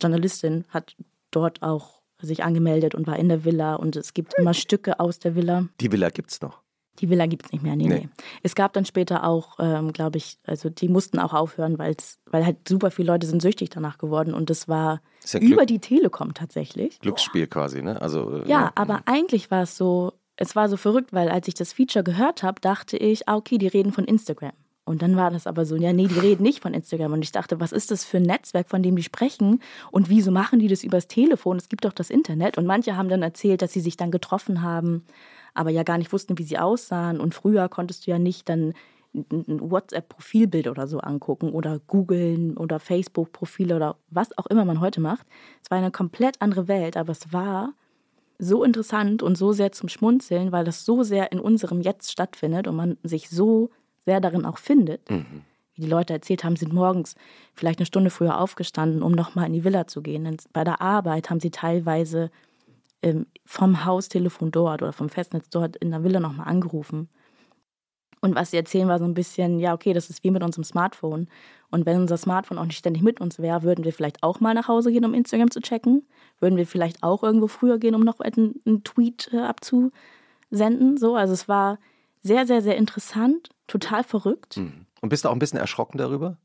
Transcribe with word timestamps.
Journalistin 0.00 0.64
hat 0.70 0.96
dort 1.30 1.62
auch 1.62 2.00
sich 2.20 2.44
angemeldet 2.44 2.94
und 2.94 3.06
war 3.06 3.18
in 3.18 3.28
der 3.28 3.44
Villa 3.44 3.76
und 3.76 3.96
es 3.96 4.14
gibt 4.14 4.34
immer 4.34 4.54
Stücke 4.54 5.00
aus 5.00 5.18
der 5.18 5.34
Villa. 5.34 5.66
Die 5.80 5.90
Villa 5.90 6.10
gibt 6.10 6.30
es 6.30 6.40
noch. 6.40 6.60
Die 6.98 7.08
Villa 7.08 7.26
gibt 7.26 7.46
es 7.46 7.52
nicht 7.52 7.62
mehr, 7.62 7.76
nee, 7.76 7.86
nee, 7.86 7.94
nee. 8.00 8.08
Es 8.42 8.54
gab 8.54 8.74
dann 8.74 8.84
später 8.84 9.24
auch, 9.24 9.56
ähm, 9.58 9.92
glaube 9.92 10.18
ich, 10.18 10.38
also 10.44 10.68
die 10.68 10.88
mussten 10.88 11.18
auch 11.18 11.32
aufhören, 11.32 11.78
weil's, 11.78 12.18
weil 12.26 12.44
halt 12.44 12.68
super 12.68 12.90
viele 12.90 13.12
Leute 13.12 13.26
sind 13.26 13.40
süchtig 13.40 13.70
danach 13.70 13.96
geworden 13.96 14.34
und 14.34 14.50
das 14.50 14.68
war 14.68 15.00
ja 15.24 15.40
über 15.40 15.64
die 15.64 15.78
Telekom 15.78 16.34
tatsächlich. 16.34 16.98
Glücksspiel 17.00 17.46
Boah. 17.46 17.60
quasi, 17.60 17.80
ne? 17.80 18.02
Also, 18.02 18.30
äh, 18.30 18.40
ja, 18.40 18.48
ja, 18.48 18.72
aber 18.74 19.02
eigentlich 19.06 19.50
war 19.50 19.62
es 19.62 19.78
so, 19.78 20.12
es 20.40 20.56
war 20.56 20.70
so 20.70 20.78
verrückt, 20.78 21.12
weil 21.12 21.28
als 21.28 21.48
ich 21.48 21.54
das 21.54 21.74
Feature 21.74 22.02
gehört 22.02 22.42
habe, 22.42 22.62
dachte 22.62 22.96
ich, 22.96 23.28
ah, 23.28 23.36
okay, 23.36 23.58
die 23.58 23.66
reden 23.68 23.92
von 23.92 24.06
Instagram. 24.06 24.52
Und 24.84 25.02
dann 25.02 25.14
war 25.14 25.30
das 25.30 25.46
aber 25.46 25.66
so, 25.66 25.76
ja, 25.76 25.92
nee, 25.92 26.06
die 26.06 26.18
reden 26.18 26.42
nicht 26.42 26.60
von 26.60 26.72
Instagram. 26.72 27.12
Und 27.12 27.22
ich 27.22 27.30
dachte, 27.30 27.60
was 27.60 27.72
ist 27.72 27.90
das 27.90 28.04
für 28.06 28.16
ein 28.16 28.22
Netzwerk, 28.22 28.70
von 28.70 28.82
dem 28.82 28.96
die 28.96 29.02
sprechen? 29.02 29.60
Und 29.90 30.08
wieso 30.08 30.30
machen 30.30 30.58
die 30.58 30.66
das 30.66 30.82
übers 30.82 31.08
Telefon? 31.08 31.58
Es 31.58 31.68
gibt 31.68 31.84
doch 31.84 31.92
das 31.92 32.08
Internet. 32.08 32.56
Und 32.56 32.64
manche 32.64 32.96
haben 32.96 33.10
dann 33.10 33.22
erzählt, 33.22 33.60
dass 33.60 33.74
sie 33.74 33.80
sich 33.80 33.98
dann 33.98 34.10
getroffen 34.10 34.62
haben, 34.62 35.04
aber 35.52 35.68
ja 35.68 35.82
gar 35.82 35.98
nicht 35.98 36.10
wussten, 36.10 36.38
wie 36.38 36.42
sie 36.42 36.58
aussahen. 36.58 37.20
Und 37.20 37.34
früher 37.34 37.68
konntest 37.68 38.06
du 38.06 38.10
ja 38.10 38.18
nicht 38.18 38.48
dann 38.48 38.72
ein 39.12 39.70
WhatsApp-Profilbild 39.70 40.68
oder 40.68 40.86
so 40.86 41.00
angucken 41.00 41.50
oder 41.50 41.80
googeln 41.86 42.56
oder 42.56 42.80
Facebook-Profile 42.80 43.76
oder 43.76 43.96
was 44.08 44.36
auch 44.38 44.46
immer 44.46 44.64
man 44.64 44.80
heute 44.80 45.02
macht. 45.02 45.26
Es 45.62 45.70
war 45.70 45.76
eine 45.76 45.90
komplett 45.90 46.40
andere 46.40 46.66
Welt, 46.66 46.96
aber 46.96 47.12
es 47.12 47.30
war 47.30 47.74
so 48.40 48.64
interessant 48.64 49.22
und 49.22 49.36
so 49.36 49.52
sehr 49.52 49.72
zum 49.72 49.88
Schmunzeln, 49.88 50.50
weil 50.50 50.64
das 50.64 50.84
so 50.84 51.02
sehr 51.02 51.30
in 51.32 51.38
unserem 51.40 51.80
Jetzt 51.80 52.10
stattfindet 52.10 52.66
und 52.66 52.76
man 52.76 52.96
sich 53.02 53.28
so 53.28 53.70
sehr 54.06 54.20
darin 54.20 54.46
auch 54.46 54.58
findet. 54.58 55.08
Mhm. 55.10 55.42
Wie 55.74 55.82
die 55.82 55.88
Leute 55.88 56.12
erzählt 56.12 56.42
haben, 56.42 56.56
sind 56.56 56.72
morgens 56.72 57.14
vielleicht 57.54 57.78
eine 57.78 57.86
Stunde 57.86 58.10
früher 58.10 58.40
aufgestanden, 58.40 59.02
um 59.02 59.12
nochmal 59.12 59.46
in 59.46 59.52
die 59.52 59.64
Villa 59.64 59.86
zu 59.86 60.02
gehen. 60.02 60.24
Denn 60.24 60.38
bei 60.52 60.64
der 60.64 60.80
Arbeit 60.80 61.30
haben 61.30 61.40
sie 61.40 61.50
teilweise 61.50 62.30
ähm, 63.02 63.26
vom 63.44 63.84
Haustelefon 63.84 64.50
dort 64.50 64.82
oder 64.82 64.92
vom 64.92 65.08
Festnetz 65.08 65.48
dort 65.50 65.76
in 65.76 65.90
der 65.90 66.02
Villa 66.02 66.20
nochmal 66.20 66.48
angerufen. 66.48 67.08
Und 68.20 68.34
was 68.34 68.50
sie 68.50 68.58
erzählen, 68.58 68.88
war 68.88 68.98
so 68.98 69.04
ein 69.04 69.14
bisschen, 69.14 69.58
ja, 69.58 69.72
okay, 69.72 69.92
das 69.94 70.10
ist 70.10 70.22
wie 70.22 70.30
mit 70.30 70.42
unserem 70.42 70.64
Smartphone. 70.64 71.28
Und 71.70 71.86
wenn 71.86 71.98
unser 72.00 72.18
Smartphone 72.18 72.58
auch 72.58 72.66
nicht 72.66 72.76
ständig 72.76 73.02
mit 73.02 73.20
uns 73.20 73.38
wäre, 73.38 73.62
würden 73.62 73.84
wir 73.84 73.92
vielleicht 73.92 74.22
auch 74.22 74.40
mal 74.40 74.54
nach 74.54 74.68
Hause 74.68 74.92
gehen, 74.92 75.04
um 75.04 75.14
Instagram 75.14 75.50
zu 75.50 75.60
checken. 75.60 76.06
Würden 76.38 76.56
wir 76.56 76.66
vielleicht 76.66 77.02
auch 77.02 77.22
irgendwo 77.22 77.46
früher 77.46 77.78
gehen, 77.78 77.94
um 77.94 78.02
noch 78.02 78.20
einen, 78.20 78.60
einen 78.66 78.84
Tweet 78.84 79.30
äh, 79.32 79.38
abzusenden. 79.38 80.98
So, 80.98 81.16
also 81.16 81.32
es 81.32 81.48
war 81.48 81.78
sehr, 82.22 82.46
sehr, 82.46 82.60
sehr 82.60 82.76
interessant, 82.76 83.48
total 83.66 84.04
verrückt. 84.04 84.58
Mhm. 84.58 84.86
Und 85.00 85.08
bist 85.08 85.24
du 85.24 85.28
auch 85.28 85.32
ein 85.32 85.38
bisschen 85.38 85.58
erschrocken 85.58 85.96
darüber? 85.96 86.36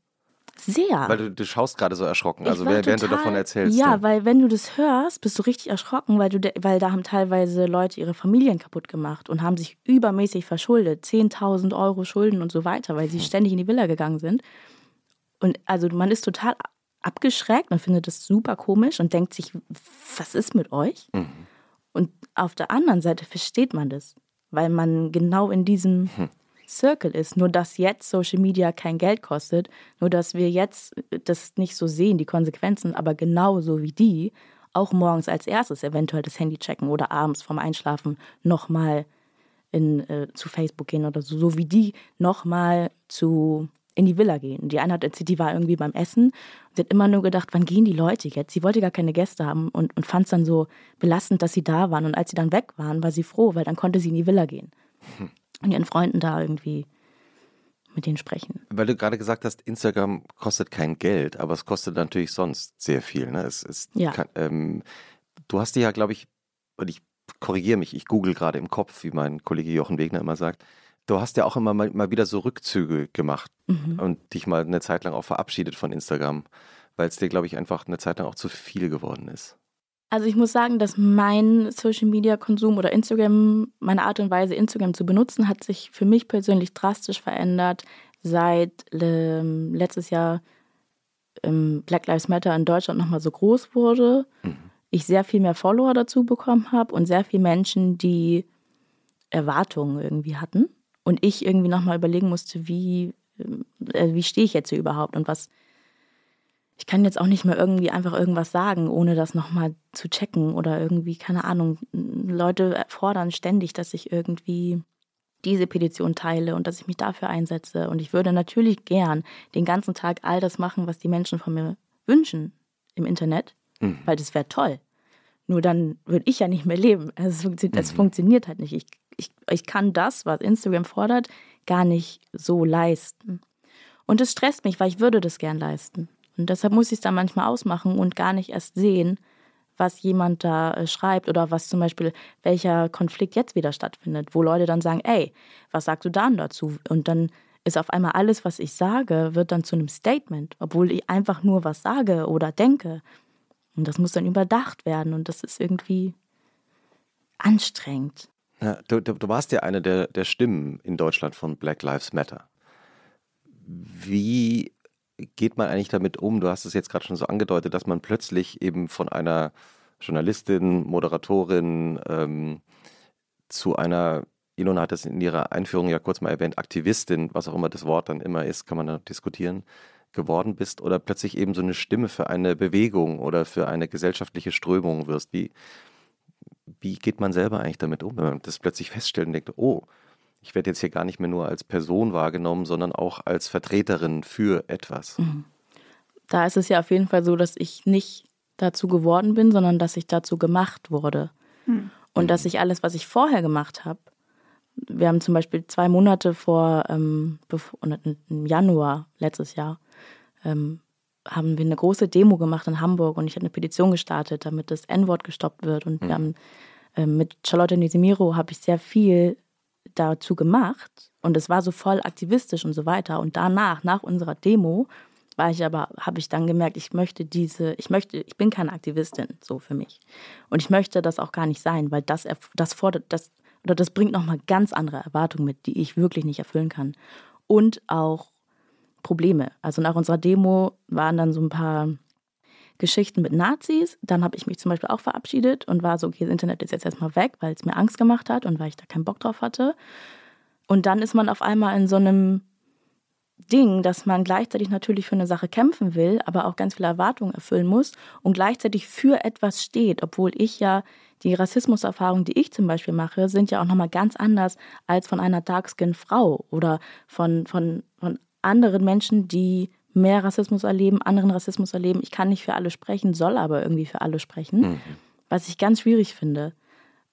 Sehr. 0.58 1.08
Weil 1.08 1.16
du, 1.18 1.30
du 1.30 1.44
schaust 1.44 1.78
gerade 1.78 1.94
so 1.96 2.04
erschrocken, 2.04 2.46
also 2.46 2.64
während 2.64 2.84
total, 2.84 3.08
du 3.08 3.08
davon 3.08 3.34
erzählst. 3.34 3.78
Ja, 3.78 3.92
ja, 3.92 4.02
weil 4.02 4.24
wenn 4.24 4.40
du 4.40 4.48
das 4.48 4.76
hörst, 4.76 5.20
bist 5.20 5.38
du 5.38 5.42
richtig 5.42 5.68
erschrocken, 5.68 6.18
weil, 6.18 6.28
du 6.28 6.40
weil 6.60 6.78
da 6.78 6.92
haben 6.92 7.02
teilweise 7.02 7.66
Leute 7.66 8.00
ihre 8.00 8.14
Familien 8.14 8.58
kaputt 8.58 8.88
gemacht 8.88 9.28
und 9.28 9.42
haben 9.42 9.56
sich 9.56 9.76
übermäßig 9.84 10.44
verschuldet. 10.44 11.04
10.000 11.04 11.76
Euro 11.76 12.04
Schulden 12.04 12.42
und 12.42 12.50
so 12.50 12.64
weiter, 12.64 12.96
weil 12.96 13.08
sie 13.08 13.18
hm. 13.18 13.24
ständig 13.24 13.52
in 13.52 13.58
die 13.58 13.68
Villa 13.68 13.86
gegangen 13.86 14.18
sind. 14.18 14.42
Und 15.40 15.60
also 15.66 15.88
man 15.88 16.10
ist 16.10 16.22
total 16.22 16.56
abgeschreckt, 17.02 17.70
man 17.70 17.78
findet 17.78 18.06
das 18.06 18.26
super 18.26 18.56
komisch 18.56 18.98
und 19.00 19.12
denkt 19.12 19.34
sich, 19.34 19.52
was 20.16 20.34
ist 20.34 20.54
mit 20.54 20.72
euch? 20.72 21.08
Mhm. 21.12 21.28
Und 21.92 22.10
auf 22.34 22.54
der 22.54 22.70
anderen 22.70 23.00
Seite 23.00 23.24
versteht 23.24 23.74
man 23.74 23.88
das 23.88 24.16
weil 24.50 24.68
man 24.68 25.12
genau 25.12 25.50
in 25.50 25.64
diesem 25.64 26.08
hm. 26.16 26.28
Circle 26.68 27.10
ist. 27.12 27.36
Nur 27.36 27.48
dass 27.48 27.78
jetzt 27.78 28.08
Social 28.08 28.40
Media 28.40 28.72
kein 28.72 28.98
Geld 28.98 29.22
kostet, 29.22 29.68
nur 30.00 30.10
dass 30.10 30.34
wir 30.34 30.50
jetzt 30.50 30.94
das 31.24 31.52
nicht 31.56 31.76
so 31.76 31.86
sehen, 31.86 32.18
die 32.18 32.24
Konsequenzen, 32.24 32.94
aber 32.94 33.14
genauso 33.14 33.82
wie 33.82 33.92
die 33.92 34.32
auch 34.72 34.92
morgens 34.92 35.28
als 35.28 35.46
erstes 35.46 35.82
eventuell 35.82 36.22
das 36.22 36.38
Handy 36.38 36.58
checken 36.58 36.88
oder 36.88 37.10
abends 37.10 37.42
vorm 37.42 37.58
Einschlafen 37.58 38.18
nochmal 38.42 39.06
äh, 39.72 40.26
zu 40.34 40.48
Facebook 40.48 40.88
gehen 40.88 41.04
oder 41.04 41.22
so, 41.22 41.38
so 41.38 41.56
wie 41.56 41.64
die 41.64 41.94
nochmal 42.18 42.90
zu 43.08 43.68
in 43.94 44.04
die 44.04 44.18
Villa 44.18 44.36
gehen. 44.38 44.68
Die 44.68 44.78
eine 44.78 44.92
hat 44.92 45.04
erzählt, 45.04 45.30
die 45.30 45.38
war 45.38 45.52
irgendwie 45.52 45.76
beim 45.76 45.92
Essen 45.92 46.26
und 46.26 46.76
sie 46.76 46.82
hat 46.82 46.92
immer 46.92 47.08
nur 47.08 47.22
gedacht, 47.22 47.48
wann 47.52 47.64
gehen 47.64 47.86
die 47.86 47.94
Leute 47.94 48.28
jetzt? 48.28 48.52
Sie 48.52 48.62
wollte 48.62 48.82
gar 48.82 48.90
keine 48.90 49.14
Gäste 49.14 49.46
haben 49.46 49.70
und, 49.70 49.96
und 49.96 50.04
fand 50.04 50.26
es 50.26 50.30
dann 50.30 50.44
so 50.44 50.66
belastend, 50.98 51.40
dass 51.40 51.54
sie 51.54 51.64
da 51.64 51.90
waren. 51.90 52.04
Und 52.04 52.14
als 52.14 52.30
sie 52.30 52.36
dann 52.36 52.52
weg 52.52 52.74
waren, 52.76 53.02
war 53.02 53.10
sie 53.10 53.22
froh, 53.22 53.54
weil 53.54 53.64
dann 53.64 53.74
konnte 53.74 53.98
sie 53.98 54.10
in 54.10 54.14
die 54.14 54.26
Villa 54.26 54.44
gehen 54.44 54.70
hm. 55.16 55.30
Und 55.62 55.70
ihren 55.70 55.84
Freunden 55.84 56.20
da 56.20 56.40
irgendwie 56.40 56.86
mit 57.94 58.06
denen 58.06 58.18
sprechen. 58.18 58.66
Weil 58.70 58.86
du 58.86 58.96
gerade 58.96 59.16
gesagt 59.16 59.44
hast, 59.44 59.62
Instagram 59.62 60.22
kostet 60.36 60.70
kein 60.70 60.98
Geld, 60.98 61.38
aber 61.38 61.54
es 61.54 61.64
kostet 61.64 61.94
natürlich 61.96 62.32
sonst 62.32 62.80
sehr 62.80 63.00
viel. 63.00 63.30
Ne? 63.30 63.42
Es, 63.42 63.62
es 63.62 63.88
ja. 63.94 64.10
Kann, 64.12 64.28
ähm, 64.34 64.82
du 65.48 65.60
hast 65.60 65.76
dir 65.76 65.80
ja, 65.80 65.92
glaube 65.92 66.12
ich, 66.12 66.26
und 66.76 66.90
ich 66.90 67.00
korrigiere 67.40 67.78
mich, 67.78 67.94
ich 67.94 68.04
google 68.04 68.34
gerade 68.34 68.58
im 68.58 68.68
Kopf, 68.68 69.02
wie 69.02 69.10
mein 69.10 69.42
Kollege 69.42 69.70
Jochen 69.70 69.98
Wegner 69.98 70.20
immer 70.20 70.36
sagt, 70.36 70.62
Du 71.06 71.20
hast 71.20 71.36
ja 71.36 71.44
auch 71.44 71.56
immer 71.56 71.72
mal, 71.72 71.90
mal 71.90 72.10
wieder 72.10 72.26
so 72.26 72.40
Rückzüge 72.40 73.08
gemacht 73.12 73.50
mhm. 73.68 74.00
und 74.00 74.34
dich 74.34 74.48
mal 74.48 74.62
eine 74.62 74.80
Zeit 74.80 75.04
lang 75.04 75.14
auch 75.14 75.22
verabschiedet 75.22 75.76
von 75.76 75.92
Instagram, 75.92 76.44
weil 76.96 77.08
es 77.08 77.16
dir, 77.16 77.28
glaube 77.28 77.46
ich, 77.46 77.56
einfach 77.56 77.86
eine 77.86 77.98
Zeit 77.98 78.18
lang 78.18 78.26
auch 78.26 78.34
zu 78.34 78.48
viel 78.48 78.90
geworden 78.90 79.28
ist. 79.28 79.56
Also 80.08 80.26
ich 80.26 80.36
muss 80.36 80.52
sagen, 80.52 80.78
dass 80.78 80.96
mein 80.96 81.70
Social-Media-Konsum 81.70 82.78
oder 82.78 82.92
Instagram, 82.92 83.72
meine 83.80 84.04
Art 84.04 84.20
und 84.20 84.30
Weise, 84.30 84.54
Instagram 84.54 84.94
zu 84.94 85.04
benutzen, 85.04 85.48
hat 85.48 85.64
sich 85.64 85.90
für 85.92 86.04
mich 86.04 86.28
persönlich 86.28 86.74
drastisch 86.74 87.20
verändert, 87.20 87.84
seit 88.22 88.84
ähm, 88.92 89.74
letztes 89.74 90.10
Jahr 90.10 90.42
ähm, 91.42 91.82
Black 91.86 92.06
Lives 92.06 92.28
Matter 92.28 92.54
in 92.54 92.64
Deutschland 92.64 92.98
nochmal 92.98 93.20
so 93.20 93.30
groß 93.30 93.74
wurde. 93.74 94.26
Mhm. 94.42 94.56
Ich 94.90 95.04
sehr 95.04 95.24
viel 95.24 95.40
mehr 95.40 95.54
Follower 95.54 95.92
dazu 95.92 96.24
bekommen 96.24 96.70
habe 96.72 96.94
und 96.94 97.06
sehr 97.06 97.24
viele 97.24 97.42
Menschen, 97.42 97.98
die 97.98 98.44
Erwartungen 99.30 100.00
irgendwie 100.00 100.36
hatten 100.36 100.68
und 101.02 101.24
ich 101.24 101.44
irgendwie 101.44 101.68
nochmal 101.68 101.96
überlegen 101.96 102.28
musste, 102.28 102.68
wie, 102.68 103.12
äh, 103.38 104.14
wie 104.14 104.22
stehe 104.22 104.44
ich 104.44 104.54
jetzt 104.54 104.70
hier 104.70 104.78
überhaupt 104.78 105.16
und 105.16 105.26
was. 105.26 105.48
Ich 106.78 106.86
kann 106.86 107.04
jetzt 107.04 107.20
auch 107.20 107.26
nicht 107.26 107.44
mehr 107.44 107.56
irgendwie 107.56 107.90
einfach 107.90 108.12
irgendwas 108.12 108.50
sagen, 108.52 108.88
ohne 108.88 109.14
das 109.14 109.34
nochmal 109.34 109.74
zu 109.92 110.08
checken 110.08 110.54
oder 110.54 110.80
irgendwie, 110.80 111.16
keine 111.16 111.44
Ahnung. 111.44 111.78
Leute 111.92 112.84
fordern 112.88 113.30
ständig, 113.30 113.72
dass 113.72 113.94
ich 113.94 114.12
irgendwie 114.12 114.82
diese 115.44 115.66
Petition 115.66 116.14
teile 116.14 116.54
und 116.54 116.66
dass 116.66 116.80
ich 116.80 116.86
mich 116.86 116.96
dafür 116.96 117.28
einsetze. 117.30 117.88
Und 117.88 118.00
ich 118.00 118.12
würde 118.12 118.32
natürlich 118.32 118.84
gern 118.84 119.24
den 119.54 119.64
ganzen 119.64 119.94
Tag 119.94 120.20
all 120.22 120.40
das 120.40 120.58
machen, 120.58 120.86
was 120.86 120.98
die 120.98 121.08
Menschen 121.08 121.38
von 121.38 121.54
mir 121.54 121.76
wünschen 122.06 122.52
im 122.94 123.06
Internet, 123.06 123.54
mhm. 123.80 123.98
weil 124.04 124.16
das 124.16 124.34
wäre 124.34 124.48
toll. 124.48 124.80
Nur 125.46 125.62
dann 125.62 125.98
würde 126.04 126.24
ich 126.28 126.40
ja 126.40 126.48
nicht 126.48 126.66
mehr 126.66 126.76
leben. 126.76 127.10
Es, 127.14 127.42
funktioniert, 127.42 127.78
es 127.78 127.92
mhm. 127.92 127.96
funktioniert 127.96 128.48
halt 128.48 128.58
nicht. 128.58 128.72
Ich 128.72 128.86
ich, 129.16 129.30
ich 129.50 129.66
kann 129.66 129.92
das, 129.92 130.26
was 130.26 130.40
Instagram 130.40 130.84
fordert, 130.84 131.28
gar 131.66 131.84
nicht 131.84 132.20
so 132.32 132.64
leisten. 132.64 133.40
Und 134.06 134.20
es 134.20 134.32
stresst 134.32 134.64
mich, 134.64 134.78
weil 134.78 134.88
ich 134.88 135.00
würde 135.00 135.20
das 135.20 135.38
gern 135.38 135.58
leisten. 135.58 136.08
Und 136.36 136.50
deshalb 136.50 136.72
muss 136.72 136.88
ich 136.88 136.98
es 136.98 137.00
dann 137.00 137.14
manchmal 137.14 137.46
ausmachen 137.46 137.98
und 137.98 138.16
gar 138.16 138.32
nicht 138.32 138.50
erst 138.50 138.74
sehen, 138.74 139.18
was 139.76 140.02
jemand 140.02 140.44
da 140.44 140.72
äh, 140.74 140.86
schreibt 140.86 141.28
oder 141.28 141.50
was 141.50 141.68
zum 141.68 141.80
Beispiel, 141.80 142.12
welcher 142.42 142.88
Konflikt 142.88 143.36
jetzt 143.36 143.54
wieder 143.54 143.72
stattfindet, 143.72 144.34
wo 144.34 144.42
Leute 144.42 144.66
dann 144.66 144.80
sagen, 144.80 145.00
ey, 145.04 145.32
was 145.70 145.84
sagst 145.84 146.04
du 146.04 146.10
dann 146.10 146.36
dazu? 146.36 146.76
Und 146.88 147.08
dann 147.08 147.30
ist 147.64 147.76
auf 147.76 147.90
einmal 147.90 148.12
alles, 148.12 148.44
was 148.44 148.58
ich 148.58 148.72
sage, 148.72 149.34
wird 149.34 149.52
dann 149.52 149.64
zu 149.64 149.76
einem 149.76 149.88
Statement, 149.88 150.56
obwohl 150.60 150.92
ich 150.92 151.10
einfach 151.10 151.42
nur 151.42 151.64
was 151.64 151.82
sage 151.82 152.26
oder 152.28 152.52
denke. 152.52 153.02
Und 153.76 153.88
das 153.88 153.98
muss 153.98 154.12
dann 154.12 154.26
überdacht 154.26 154.86
werden 154.86 155.12
und 155.12 155.28
das 155.28 155.42
ist 155.42 155.60
irgendwie 155.60 156.14
anstrengend. 157.38 158.30
Ja, 158.60 158.78
du, 158.88 159.00
du, 159.00 159.28
warst 159.28 159.52
ja 159.52 159.60
eine 159.60 159.82
der, 159.82 160.06
der 160.06 160.24
Stimmen 160.24 160.80
in 160.82 160.96
Deutschland 160.96 161.34
von 161.34 161.56
Black 161.56 161.82
Lives 161.82 162.14
Matter. 162.14 162.48
Wie 163.66 164.72
geht 165.36 165.56
man 165.56 165.68
eigentlich 165.68 165.88
damit 165.88 166.18
um? 166.18 166.40
Du 166.40 166.48
hast 166.48 166.64
es 166.64 166.74
jetzt 166.74 166.90
gerade 166.90 167.04
schon 167.04 167.16
so 167.16 167.26
angedeutet, 167.26 167.74
dass 167.74 167.86
man 167.86 168.00
plötzlich 168.00 168.62
eben 168.62 168.88
von 168.88 169.08
einer 169.08 169.52
Journalistin, 170.00 170.84
Moderatorin 170.86 172.00
ähm, 172.08 172.60
zu 173.48 173.76
einer, 173.76 174.24
Ilona 174.56 174.82
hat 174.82 174.92
das 174.92 175.06
in 175.06 175.20
ihrer 175.20 175.52
Einführung 175.52 175.88
ja 175.88 175.98
kurz 175.98 176.20
mal 176.20 176.30
erwähnt, 176.30 176.58
Aktivistin, 176.58 177.30
was 177.32 177.48
auch 177.48 177.54
immer 177.54 177.68
das 177.68 177.84
Wort 177.84 178.08
dann 178.08 178.20
immer 178.20 178.44
ist, 178.44 178.66
kann 178.66 178.76
man 178.76 178.86
da 178.86 178.98
diskutieren, 178.98 179.64
geworden 180.12 180.56
bist 180.56 180.80
oder 180.80 180.98
plötzlich 180.98 181.36
eben 181.36 181.54
so 181.54 181.62
eine 181.62 181.74
Stimme 181.74 182.08
für 182.08 182.28
eine 182.28 182.56
Bewegung 182.56 183.18
oder 183.18 183.44
für 183.44 183.68
eine 183.68 183.88
gesellschaftliche 183.88 184.52
Strömung 184.52 185.06
wirst. 185.06 185.32
Wie, 185.32 185.50
wie 186.80 186.96
geht 186.96 187.20
man 187.20 187.32
selber 187.32 187.60
eigentlich 187.60 187.78
damit 187.78 188.02
um, 188.02 188.16
wenn 188.16 188.24
man 188.24 188.42
das 188.42 188.58
plötzlich 188.58 188.90
feststellt 188.90 189.28
und 189.28 189.34
denkt, 189.34 189.52
oh, 189.56 189.82
ich 190.46 190.54
werde 190.54 190.70
jetzt 190.70 190.78
hier 190.78 190.90
gar 190.90 191.04
nicht 191.04 191.18
mehr 191.18 191.28
nur 191.28 191.48
als 191.48 191.64
Person 191.64 192.12
wahrgenommen, 192.12 192.66
sondern 192.66 192.92
auch 192.92 193.20
als 193.24 193.48
Vertreterin 193.48 194.22
für 194.22 194.64
etwas. 194.68 195.18
Mhm. 195.18 195.44
Da 196.28 196.46
ist 196.46 196.56
es 196.56 196.68
ja 196.68 196.78
auf 196.78 196.90
jeden 196.92 197.08
Fall 197.08 197.24
so, 197.24 197.34
dass 197.34 197.54
ich 197.56 197.84
nicht 197.84 198.28
dazu 198.56 198.86
geworden 198.86 199.34
bin, 199.34 199.50
sondern 199.50 199.80
dass 199.80 199.96
ich 199.96 200.06
dazu 200.06 200.38
gemacht 200.38 200.92
wurde. 200.92 201.30
Mhm. 201.66 201.90
Und 202.14 202.28
dass 202.28 202.44
ich 202.44 202.60
alles, 202.60 202.84
was 202.84 202.94
ich 202.94 203.08
vorher 203.08 203.42
gemacht 203.42 203.84
habe, 203.84 203.98
wir 204.76 205.08
haben 205.08 205.20
zum 205.20 205.34
Beispiel 205.34 205.66
zwei 205.66 205.88
Monate 205.88 206.32
vor, 206.32 206.84
ähm, 206.88 207.40
im 208.28 208.46
Januar 208.46 209.08
letztes 209.18 209.56
Jahr, 209.56 209.80
ähm, 210.44 210.80
haben 211.26 211.58
wir 211.58 211.66
eine 211.66 211.76
große 211.76 212.06
Demo 212.06 212.36
gemacht 212.36 212.68
in 212.68 212.80
Hamburg 212.80 213.16
und 213.16 213.26
ich 213.26 213.34
habe 213.34 213.42
eine 213.42 213.50
Petition 213.50 213.90
gestartet, 213.90 214.46
damit 214.46 214.70
das 214.70 214.84
N-Wort 214.84 215.24
gestoppt 215.24 215.66
wird. 215.66 215.86
Und 215.86 216.02
mhm. 216.02 216.06
wir 216.06 216.14
haben, 216.14 216.34
äh, 216.94 217.06
mit 217.06 217.36
Charlotte 217.44 217.76
Nisimiro 217.76 218.36
habe 218.36 218.52
ich 218.52 218.58
sehr 218.58 218.78
viel 218.78 219.36
dazu 219.94 220.34
gemacht 220.34 221.10
und 221.22 221.36
es 221.36 221.48
war 221.48 221.62
so 221.62 221.70
voll 221.70 222.00
aktivistisch 222.02 222.64
und 222.64 222.72
so 222.72 222.86
weiter. 222.86 223.20
Und 223.20 223.36
danach, 223.36 223.84
nach 223.84 224.02
unserer 224.02 224.34
Demo, 224.34 224.86
war 225.36 225.50
ich 225.50 225.64
aber, 225.64 225.88
habe 226.00 226.18
ich 226.18 226.28
dann 226.28 226.46
gemerkt, 226.46 226.76
ich 226.76 226.92
möchte 226.92 227.24
diese, 227.24 227.74
ich 227.74 227.90
möchte, 227.90 228.18
ich 228.18 228.36
bin 228.36 228.50
keine 228.50 228.72
Aktivistin, 228.72 229.28
so 229.42 229.58
für 229.58 229.74
mich. 229.74 230.00
Und 230.48 230.62
ich 230.62 230.70
möchte 230.70 231.02
das 231.02 231.18
auch 231.18 231.32
gar 231.32 231.46
nicht 231.46 231.60
sein, 231.60 231.90
weil 231.90 232.02
das, 232.02 232.26
das 232.54 232.74
fordert, 232.74 233.04
das, 233.10 233.30
oder 233.64 233.74
das 233.74 233.90
bringt 233.90 234.12
nochmal 234.12 234.38
ganz 234.46 234.72
andere 234.72 234.98
Erwartungen 234.98 235.44
mit, 235.44 235.66
die 235.66 235.80
ich 235.80 235.96
wirklich 235.96 236.24
nicht 236.24 236.38
erfüllen 236.38 236.68
kann. 236.68 236.96
Und 237.46 237.82
auch 237.86 238.32
Probleme. 239.02 239.52
Also 239.62 239.82
nach 239.82 239.94
unserer 239.94 240.18
Demo 240.18 240.78
waren 240.88 241.16
dann 241.16 241.32
so 241.32 241.40
ein 241.40 241.48
paar 241.48 241.88
Geschichten 242.78 243.22
mit 243.22 243.32
Nazis. 243.32 243.98
Dann 244.02 244.22
habe 244.24 244.36
ich 244.36 244.46
mich 244.46 244.58
zum 244.58 244.70
Beispiel 244.70 244.88
auch 244.88 245.00
verabschiedet 245.00 245.66
und 245.66 245.82
war 245.82 245.98
so, 245.98 246.06
okay, 246.08 246.24
das 246.24 246.32
Internet 246.32 246.62
ist 246.62 246.72
jetzt 246.72 246.84
erstmal 246.84 247.14
weg, 247.16 247.34
weil 247.40 247.54
es 247.54 247.64
mir 247.64 247.76
Angst 247.76 247.98
gemacht 247.98 248.30
hat 248.30 248.46
und 248.46 248.58
weil 248.58 248.68
ich 248.68 248.76
da 248.76 248.84
keinen 248.86 249.04
Bock 249.04 249.20
drauf 249.20 249.40
hatte. 249.40 249.74
Und 250.66 250.86
dann 250.86 251.00
ist 251.00 251.14
man 251.14 251.28
auf 251.28 251.42
einmal 251.42 251.76
in 251.76 251.88
so 251.88 251.96
einem 251.96 252.42
Ding, 253.38 253.82
dass 253.82 254.06
man 254.06 254.24
gleichzeitig 254.24 254.70
natürlich 254.70 255.06
für 255.06 255.14
eine 255.14 255.26
Sache 255.26 255.48
kämpfen 255.48 255.94
will, 255.94 256.20
aber 256.24 256.46
auch 256.46 256.56
ganz 256.56 256.74
viele 256.74 256.88
Erwartungen 256.88 257.34
erfüllen 257.34 257.66
muss 257.66 257.92
und 258.22 258.32
gleichzeitig 258.32 258.86
für 258.86 259.24
etwas 259.24 259.62
steht, 259.62 260.02
obwohl 260.02 260.32
ich 260.34 260.58
ja 260.58 260.82
die 261.22 261.34
Rassismuserfahrungen, 261.34 262.24
die 262.24 262.38
ich 262.38 262.52
zum 262.52 262.66
Beispiel 262.66 262.94
mache, 262.94 263.28
sind 263.28 263.50
ja 263.50 263.60
auch 263.60 263.66
nochmal 263.66 263.88
ganz 263.88 264.16
anders 264.16 264.56
als 264.86 265.06
von 265.06 265.20
einer 265.20 265.40
Dark-Skin-Frau 265.40 266.44
oder 266.50 266.80
von, 267.06 267.46
von, 267.46 267.82
von 267.98 268.18
anderen 268.42 268.84
Menschen, 268.84 269.28
die 269.28 269.70
mehr 269.96 270.22
Rassismus 270.22 270.62
erleben, 270.62 271.02
anderen 271.02 271.30
Rassismus 271.30 271.72
erleben. 271.72 272.00
Ich 272.02 272.10
kann 272.10 272.28
nicht 272.28 272.44
für 272.44 272.54
alle 272.54 272.70
sprechen, 272.70 273.14
soll 273.14 273.36
aber 273.36 273.62
irgendwie 273.62 273.86
für 273.86 274.00
alle 274.02 274.18
sprechen, 274.18 274.60
mhm. 274.60 274.80
was 275.28 275.48
ich 275.48 275.58
ganz 275.58 275.80
schwierig 275.80 276.14
finde. 276.14 276.52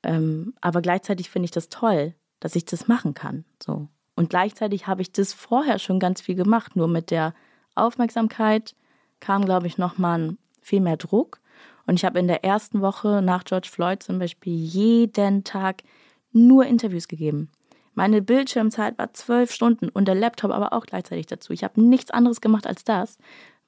Ähm, 0.04 0.54
aber 0.62 0.82
gleichzeitig 0.82 1.30
finde 1.30 1.46
ich 1.46 1.52
das 1.52 1.70
toll, 1.70 2.14
dass 2.40 2.56
ich 2.56 2.66
das 2.66 2.88
machen 2.88 3.14
kann. 3.14 3.46
So. 3.64 3.88
Und 4.16 4.30
gleichzeitig 4.30 4.86
habe 4.86 5.02
ich 5.02 5.12
das 5.12 5.34
vorher 5.34 5.80
schon 5.80 6.00
ganz 6.00 6.22
viel 6.22 6.36
gemacht. 6.36 6.76
Nur 6.76 6.88
mit 6.88 7.10
der 7.10 7.34
Aufmerksamkeit 7.74 8.76
kam, 9.20 9.46
glaube 9.46 9.68
ich, 9.68 9.78
nochmal 9.78 10.36
viel 10.62 10.82
mehr 10.82 10.98
Druck. 10.98 11.40
Und 11.88 11.96
ich 11.96 12.06
habe 12.06 12.20
in 12.20 12.28
der 12.28 12.44
ersten 12.44 12.82
Woche 12.82 13.22
nach 13.22 13.44
George 13.44 13.70
Floyd 13.72 14.04
zum 14.04 14.20
Beispiel 14.20 14.54
jeden 14.54 15.44
Tag 15.44 15.84
nur 16.32 16.66
Interviews 16.66 17.08
gegeben. 17.08 17.50
Meine 17.94 18.22
Bildschirmzeit 18.22 18.98
war 18.98 19.14
zwölf 19.14 19.52
Stunden 19.52 19.90
und 19.90 20.08
der 20.08 20.16
Laptop 20.16 20.52
aber 20.52 20.74
auch 20.74 20.86
gleichzeitig 20.86 21.28
dazu. 21.28 21.54
Ich 21.54 21.64
habe 21.64 21.82
nichts 21.82 22.12
anderes 22.12 22.42
gemacht 22.42 22.66
als 22.66 22.84
das, 22.84 23.18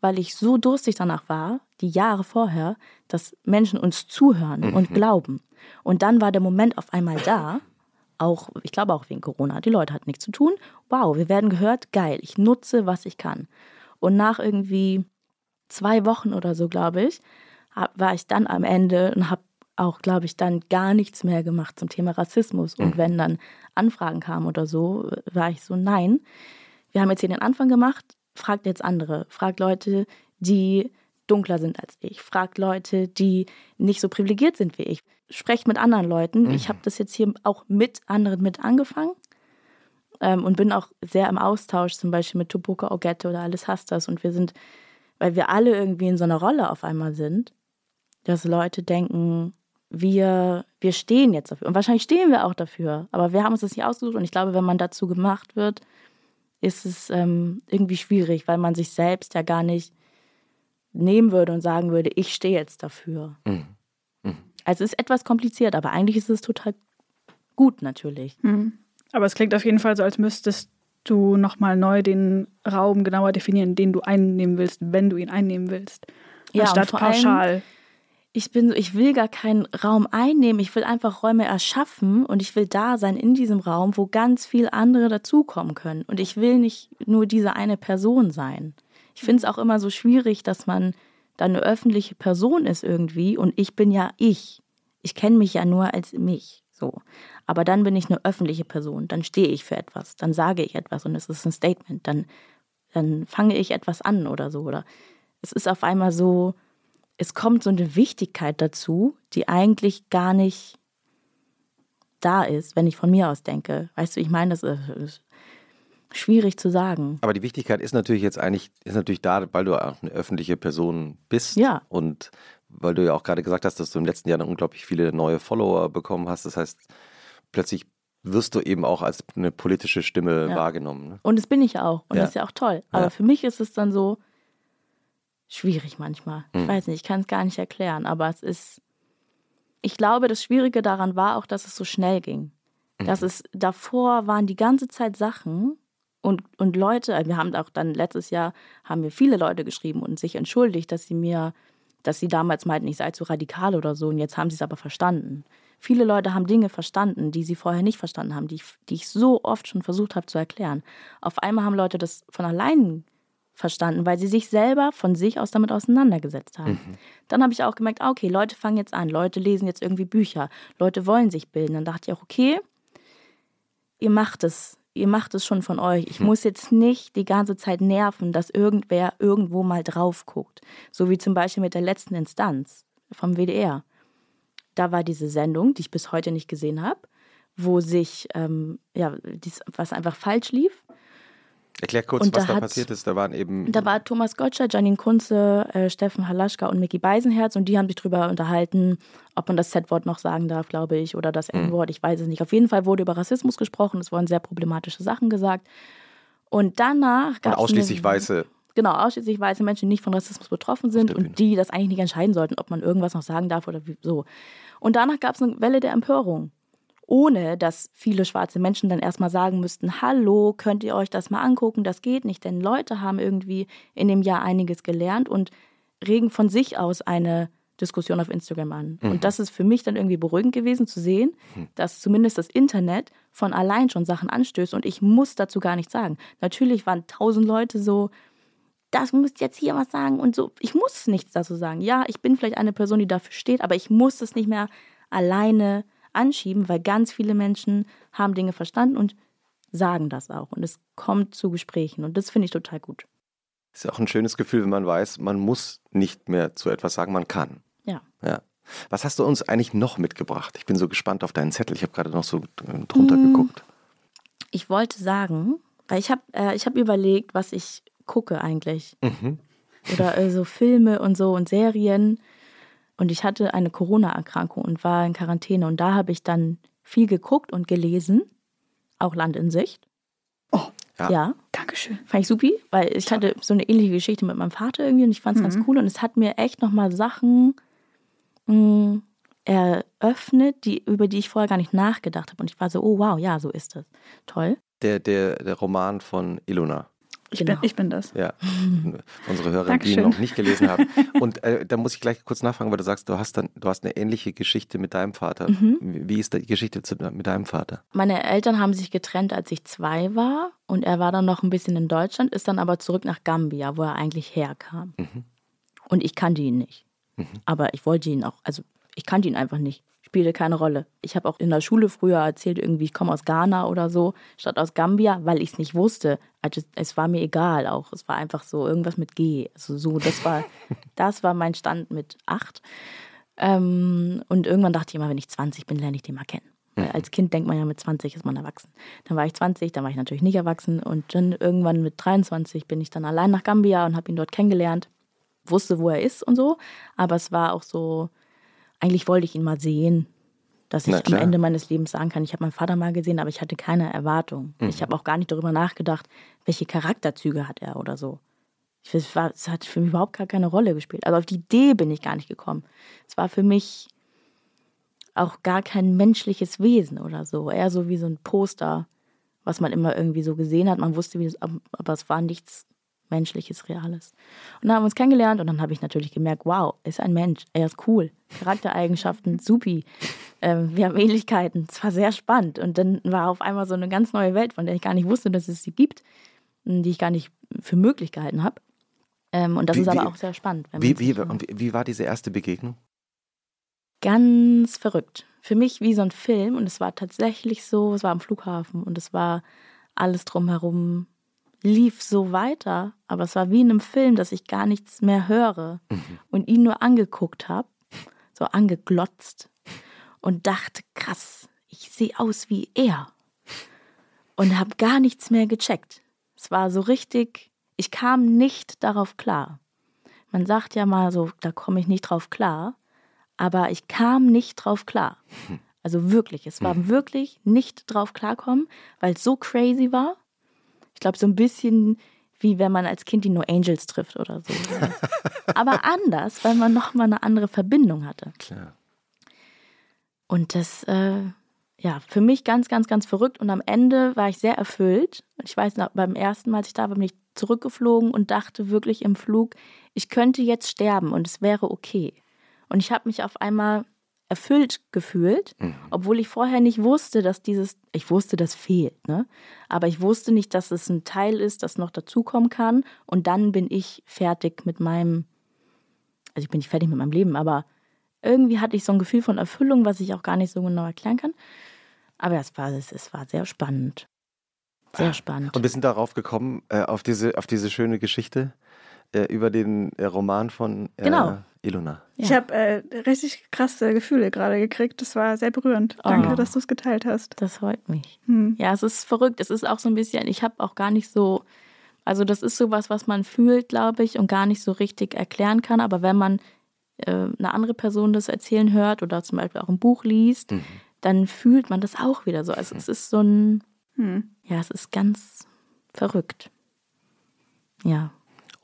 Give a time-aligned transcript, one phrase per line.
[0.01, 2.76] weil ich so durstig danach war, die Jahre vorher,
[3.07, 4.73] dass Menschen uns zuhören mhm.
[4.73, 5.41] und glauben.
[5.84, 7.61] Und dann war der Moment auf einmal da,
[8.17, 9.61] auch, ich glaube auch wegen Corona.
[9.61, 10.53] Die Leute hatten nichts zu tun.
[10.89, 13.47] Wow, wir werden gehört, geil, ich nutze, was ich kann.
[13.99, 15.05] Und nach irgendwie
[15.69, 17.21] zwei Wochen oder so, glaube ich,
[17.95, 19.41] war ich dann am Ende und habe
[19.76, 22.76] auch, glaube ich, dann gar nichts mehr gemacht zum Thema Rassismus.
[22.76, 22.97] Und mhm.
[22.97, 23.38] wenn dann
[23.76, 26.21] Anfragen kamen oder so, war ich so, nein,
[26.91, 30.05] wir haben jetzt hier den Anfang gemacht, fragt jetzt andere, fragt Leute,
[30.39, 30.91] die
[31.28, 33.47] dunkler sind als ich, fragt Leute, die
[33.78, 36.43] nicht so privilegiert sind wie ich sprecht mit anderen Leuten.
[36.43, 36.51] Mhm.
[36.51, 39.15] Ich habe das jetzt hier auch mit anderen mit angefangen
[40.21, 44.07] ähm, und bin auch sehr im Austausch, zum Beispiel mit Tupoka Ogette oder Alles Hastas.
[44.07, 44.53] Und wir sind,
[45.19, 47.53] weil wir alle irgendwie in so einer Rolle auf einmal sind,
[48.23, 49.53] dass Leute denken,
[50.02, 51.68] wir, wir stehen jetzt dafür.
[51.68, 54.16] Und wahrscheinlich stehen wir auch dafür, aber wir haben uns das nicht ausgesucht.
[54.16, 55.82] Und ich glaube, wenn man dazu gemacht wird,
[56.62, 59.93] ist es ähm, irgendwie schwierig, weil man sich selbst ja gar nicht
[60.93, 63.36] nehmen würde und sagen würde, ich stehe jetzt dafür.
[63.46, 63.66] Mhm.
[64.66, 66.74] Also es ist etwas kompliziert, aber eigentlich ist es total
[67.56, 68.38] gut natürlich.
[68.41, 68.74] Mhm.
[69.12, 70.72] Aber es klingt auf jeden Fall so, als müsstest
[71.04, 75.70] du nochmal neu den Raum genauer definieren, den du einnehmen willst, wenn du ihn einnehmen
[75.70, 76.08] willst.
[76.52, 77.48] Ja, anstatt pauschal.
[77.48, 77.62] Allem,
[78.36, 82.41] ich bin so, ich will gar keinen Raum einnehmen, ich will einfach Räume erschaffen und
[82.41, 86.01] ich will da sein in diesem Raum, wo ganz viel andere dazukommen können.
[86.01, 88.73] Und ich will nicht nur diese eine Person sein.
[89.15, 90.93] Ich finde es auch immer so schwierig, dass man
[91.38, 94.61] dann eine öffentliche Person ist irgendwie und ich bin ja ich.
[95.01, 96.65] Ich kenne mich ja nur als mich.
[96.71, 97.01] So.
[97.45, 100.75] Aber dann bin ich eine öffentliche Person, dann stehe ich für etwas, dann sage ich
[100.75, 102.25] etwas und es ist ein Statement, dann,
[102.91, 104.63] dann fange ich etwas an oder so.
[104.63, 104.83] Oder
[105.41, 106.53] es ist auf einmal so,
[107.18, 110.80] es kommt so eine Wichtigkeit dazu, die eigentlich gar nicht
[112.20, 113.89] da ist, wenn ich von mir aus denke.
[113.95, 115.22] Weißt du, ich meine, das ist
[116.11, 117.20] schwierig zu sagen.
[117.22, 120.57] Aber die Wichtigkeit ist natürlich jetzt eigentlich, ist natürlich da, weil du auch eine öffentliche
[120.57, 121.55] Person bist.
[121.57, 121.82] Ja.
[121.89, 122.32] Und
[122.70, 125.39] weil du ja auch gerade gesagt hast, dass du im letzten Jahr unglaublich viele neue
[125.39, 126.45] Follower bekommen hast.
[126.45, 126.80] Das heißt,
[127.51, 127.86] plötzlich
[128.24, 130.55] wirst du eben auch als eine politische Stimme ja.
[130.55, 131.09] wahrgenommen.
[131.09, 131.20] Ne?
[131.22, 132.05] Und das bin ich auch.
[132.09, 132.24] Und ja.
[132.24, 132.84] das ist ja auch toll.
[132.91, 133.09] Aber ja.
[133.09, 134.18] für mich ist es dann so
[135.56, 136.45] schwierig manchmal.
[136.53, 136.68] Ich hm.
[136.68, 138.06] weiß nicht, ich kann es gar nicht erklären.
[138.06, 138.82] Aber es ist,
[139.82, 142.51] ich glaube, das Schwierige daran war auch, dass es so schnell ging.
[142.99, 143.06] Mhm.
[143.06, 145.78] Dass es davor waren die ganze Zeit Sachen,
[146.26, 148.53] und, und Leute, wir haben auch dann letztes Jahr,
[148.84, 151.53] haben mir viele Leute geschrieben und sich entschuldigt, dass sie mir,
[152.01, 154.64] dass sie damals meinten, ich sei zu radikal oder so und jetzt haben sie es
[154.64, 155.43] aber verstanden.
[155.78, 159.08] Viele Leute haben Dinge verstanden, die sie vorher nicht verstanden haben, die ich, die ich
[159.08, 160.82] so oft schon versucht habe zu erklären.
[161.22, 163.03] Auf einmal haben Leute das von allein
[163.56, 166.74] verstanden, weil sie sich selber von sich aus damit auseinandergesetzt haben.
[166.74, 166.97] Mhm.
[167.30, 170.06] Dann habe ich auch gemerkt, ah, okay, Leute fangen jetzt an, Leute lesen jetzt irgendwie
[170.06, 171.74] Bücher, Leute wollen sich bilden.
[171.74, 172.60] Dann dachte ich auch, okay,
[173.99, 176.06] ihr macht es, ihr macht es schon von euch.
[176.08, 176.26] Ich hm.
[176.26, 180.62] muss jetzt nicht die ganze Zeit nerven, dass irgendwer irgendwo mal drauf guckt.
[180.91, 183.86] So wie zum Beispiel mit der letzten Instanz vom WDR.
[184.76, 186.99] Da war diese Sendung, die ich bis heute nicht gesehen habe,
[187.56, 190.84] wo sich, ähm, ja, dies, was einfach falsch lief.
[191.82, 193.05] Erklär kurz, was da, da passiert ist.
[193.05, 193.69] Da waren eben.
[193.71, 197.88] Da war Thomas Gottschalk, Janine Kunze, äh, Steffen Halaschka und Mickey Beisenherz und die haben
[197.88, 198.97] sich darüber unterhalten,
[199.36, 201.65] ob man das Z-Wort noch sagen darf, glaube ich, oder das mhm.
[201.65, 202.41] N-Wort, ich weiß es nicht.
[202.41, 205.67] Auf jeden Fall wurde über Rassismus gesprochen, es wurden sehr problematische Sachen gesagt.
[206.49, 207.59] Und danach gab es.
[207.59, 208.45] ausschließlich eine, Weiße.
[208.76, 211.99] genau, ausschließlich weiße Menschen, die nicht von Rassismus betroffen sind und die das eigentlich nicht
[211.99, 214.23] entscheiden sollten, ob man irgendwas noch sagen darf oder wie, so.
[214.80, 216.51] Und danach gab es eine Welle der Empörung.
[217.08, 221.41] Ohne dass viele schwarze Menschen dann erstmal sagen müssten, hallo, könnt ihr euch das mal
[221.41, 222.43] angucken, das geht nicht.
[222.43, 225.51] Denn Leute haben irgendwie in dem Jahr einiges gelernt und
[226.06, 227.49] regen von sich aus eine
[227.80, 228.99] Diskussion auf Instagram an.
[229.01, 229.12] Mhm.
[229.12, 231.68] Und das ist für mich dann irgendwie beruhigend gewesen zu sehen, mhm.
[231.76, 235.91] dass zumindest das Internet von allein schon Sachen anstößt und ich muss dazu gar nichts
[235.91, 236.18] sagen.
[236.41, 238.10] Natürlich waren tausend Leute so,
[238.91, 240.51] das müsst jetzt hier was sagen und so.
[240.60, 241.82] Ich muss nichts dazu sagen.
[241.82, 244.70] Ja, ich bin vielleicht eine Person, die dafür steht, aber ich muss es nicht mehr
[245.10, 245.84] alleine
[246.16, 249.16] anschieben, weil ganz viele Menschen haben Dinge verstanden und
[249.72, 250.51] sagen das auch.
[250.51, 253.05] Und es kommt zu Gesprächen und das finde ich total gut.
[253.74, 256.93] Ist ja auch ein schönes Gefühl, wenn man weiß, man muss nicht mehr zu etwas
[256.93, 257.61] sagen, man kann.
[257.84, 258.01] Ja.
[258.22, 258.41] Ja.
[258.89, 260.55] Was hast du uns eigentlich noch mitgebracht?
[260.57, 261.76] Ich bin so gespannt auf deinen Zettel.
[261.76, 263.34] Ich habe gerade noch so äh, drunter hm.
[263.34, 263.63] geguckt.
[264.51, 265.55] Ich wollte sagen,
[265.88, 268.97] weil ich habe äh, hab überlegt, was ich gucke eigentlich.
[269.01, 269.39] Mhm.
[269.93, 272.20] Oder äh, so Filme und so und Serien.
[272.98, 275.68] Und ich hatte eine Corona-Erkrankung und war in Quarantäne.
[275.68, 278.24] Und da habe ich dann viel geguckt und gelesen.
[279.00, 279.88] Auch Land in Sicht.
[280.52, 280.68] Oh,
[280.98, 281.10] ja.
[281.10, 281.36] ja.
[281.52, 282.00] Dankeschön.
[282.06, 285.12] Fand ich supi, weil ich hatte so eine ähnliche Geschichte mit meinem Vater irgendwie und
[285.12, 285.50] ich fand es mhm.
[285.50, 287.56] ganz cool und es hat mir echt nochmal Sachen
[288.46, 289.04] mh, mm,
[289.46, 292.41] eröffnet, die, über die ich vorher gar nicht nachgedacht habe.
[292.41, 293.86] Und ich war so, oh wow, ja, so ist das.
[294.26, 294.58] Toll.
[294.82, 296.89] Der, der, der Roman von Ilona.
[297.32, 297.53] Ich, genau.
[297.53, 298.13] bin, ich bin das.
[298.13, 298.34] Ja,
[299.28, 300.88] unsere Hörer, die ihn noch nicht gelesen haben.
[301.19, 303.67] Und äh, da muss ich gleich kurz nachfragen, weil du sagst, du hast dann, du
[303.67, 305.49] hast eine ähnliche Geschichte mit deinem Vater.
[305.49, 305.78] Mhm.
[305.82, 307.84] Wie ist die Geschichte zu, mit deinem Vater?
[307.93, 310.51] Meine Eltern haben sich getrennt, als ich zwei war.
[310.67, 313.78] Und er war dann noch ein bisschen in Deutschland, ist dann aber zurück nach Gambia,
[313.78, 314.93] wo er eigentlich herkam.
[314.97, 315.23] Mhm.
[315.89, 316.86] Und ich kannte ihn nicht.
[317.17, 317.28] Mhm.
[317.45, 318.63] Aber ich wollte ihn auch, also
[318.95, 319.84] ich kannte ihn einfach nicht
[320.16, 320.86] spielte keine Rolle.
[321.01, 324.13] Ich habe auch in der Schule früher erzählt, irgendwie, ich komme aus Ghana oder so,
[324.38, 326.20] statt aus Gambia, weil ich es nicht wusste.
[326.41, 327.91] Also es war mir egal auch.
[327.91, 329.49] Es war einfach so irgendwas mit G.
[329.53, 330.45] Also so, das war,
[330.95, 332.61] das war mein Stand mit acht.
[333.36, 336.49] Ähm, und irgendwann dachte ich immer, wenn ich 20 bin, lerne ich den mal kennen.
[336.76, 336.91] Weil mhm.
[336.93, 338.72] als Kind denkt man ja, mit 20 ist man erwachsen.
[339.03, 340.82] Dann war ich 20, dann war ich natürlich nicht erwachsen.
[340.82, 344.32] Und dann irgendwann mit 23 bin ich dann allein nach Gambia und habe ihn dort
[344.32, 344.88] kennengelernt.
[345.43, 346.57] Wusste, wo er ist und so.
[346.95, 348.11] Aber es war auch so,
[348.80, 350.07] eigentlich wollte ich ihn mal sehen,
[350.69, 353.30] dass ich am Ende meines Lebens sagen kann, ich habe meinen Vater mal gesehen, aber
[353.30, 354.55] ich hatte keine Erwartung.
[354.59, 354.69] Mhm.
[354.69, 356.07] Ich habe auch gar nicht darüber nachgedacht,
[356.43, 358.19] welche Charakterzüge hat er oder so.
[358.91, 361.05] Es hat für mich überhaupt gar keine Rolle gespielt.
[361.05, 362.63] Also auf die Idee bin ich gar nicht gekommen.
[363.07, 363.88] Es war für mich
[365.15, 367.49] auch gar kein menschliches Wesen oder so.
[367.49, 368.88] Eher so wie so ein Poster,
[369.43, 370.78] was man immer irgendwie so gesehen hat.
[370.78, 372.67] Man wusste, wie das, aber es war nichts
[373.10, 374.14] Menschliches, Reales.
[374.62, 377.14] Und dann haben wir uns kennengelernt und dann habe ich natürlich gemerkt, wow, ist ein
[377.14, 379.84] Mensch, er ist cool, Charaktereigenschaften, supi.
[380.41, 382.60] Ähm, wir haben Ähnlichkeiten, es war sehr spannend.
[382.60, 385.08] Und dann war auf einmal so eine ganz neue Welt, von der ich gar nicht
[385.08, 386.03] wusste, dass es sie gibt,
[386.66, 387.32] die ich gar nicht
[387.62, 388.62] für möglich gehalten habe.
[389.32, 390.68] Ähm, und das wie, ist aber wie, auch sehr spannend.
[390.72, 392.78] Wie, wie, und wie war diese erste Begegnung?
[394.01, 395.26] Ganz verrückt.
[395.41, 398.84] Für mich wie so ein Film und es war tatsächlich so, es war am Flughafen
[398.84, 399.43] und es war
[399.93, 401.08] alles drumherum
[401.66, 405.28] lief so weiter, aber es war wie in einem Film, dass ich gar nichts mehr
[405.28, 406.20] höre mhm.
[406.32, 407.68] und ihn nur angeguckt habe,
[408.34, 409.49] so angeglotzt
[410.22, 413.07] und dachte, krass, ich sehe aus wie er
[414.36, 416.01] und habe gar nichts mehr gecheckt.
[416.36, 419.59] Es war so richtig, ich kam nicht darauf klar.
[420.32, 422.76] Man sagt ja mal so, da komme ich nicht drauf klar,
[423.38, 425.18] aber ich kam nicht drauf klar.
[425.84, 426.88] Also wirklich, es war mhm.
[426.88, 428.68] wirklich nicht drauf klarkommen,
[428.99, 430.18] weil es so crazy war
[430.96, 431.98] ich glaube, so ein bisschen
[432.39, 434.54] wie wenn man als Kind die No Angels trifft oder so.
[435.56, 438.34] Aber anders, weil man nochmal eine andere Verbindung hatte.
[438.38, 438.76] Klar.
[440.28, 441.22] Und das, äh,
[441.80, 443.39] ja, für mich ganz, ganz, ganz verrückt.
[443.39, 445.24] Und am Ende war ich sehr erfüllt.
[445.43, 448.70] Ich weiß noch, beim ersten Mal, als ich da war, bin ich zurückgeflogen und dachte
[448.70, 449.56] wirklich im Flug,
[449.93, 452.14] ich könnte jetzt sterben und es wäre okay.
[452.70, 453.86] Und ich habe mich auf einmal
[454.28, 455.76] erfüllt gefühlt, mhm.
[455.91, 459.28] obwohl ich vorher nicht wusste, dass dieses, ich wusste, das fehlt, ne?
[459.69, 462.84] Aber ich wusste nicht, dass es ein Teil ist, das noch dazukommen kann.
[463.05, 465.26] Und dann bin ich fertig mit meinem,
[466.34, 467.65] also ich bin nicht fertig mit meinem Leben, aber
[468.23, 470.86] irgendwie hatte ich so ein Gefühl von Erfüllung, was ich auch gar nicht so genau
[470.86, 471.34] erklären kann.
[472.17, 474.07] Aber es war, es, es war sehr spannend.
[474.93, 475.55] Sehr spannend.
[475.55, 478.53] Und wir sind darauf gekommen, äh, auf, diese, auf diese schöne Geschte
[479.14, 481.38] äh, über den äh, Roman von äh, genau.
[481.66, 482.01] Ilona.
[482.16, 482.26] Ja.
[482.26, 485.01] Ich habe äh, richtig krasse Gefühle gerade gekriegt.
[485.01, 485.97] Das war sehr berührend.
[485.99, 486.10] Oh.
[486.10, 487.41] Danke, dass du es geteilt hast.
[487.41, 488.20] Das freut mich.
[488.26, 488.56] Hm.
[488.60, 489.41] Ja, es ist verrückt.
[489.41, 491.43] Es ist auch so ein bisschen, ich habe auch gar nicht so,
[492.06, 495.62] also das ist sowas, was man fühlt, glaube ich, und gar nicht so richtig erklären
[495.62, 495.82] kann.
[495.82, 496.39] Aber wenn man
[496.97, 500.64] äh, eine andere Person das erzählen hört oder zum Beispiel auch ein Buch liest, mhm.
[501.01, 502.53] dann fühlt man das auch wieder so.
[502.53, 503.64] Also es ist so ein,
[503.95, 504.30] hm.
[504.43, 505.47] ja, es ist ganz
[505.93, 506.51] verrückt.
[507.84, 508.12] Ja.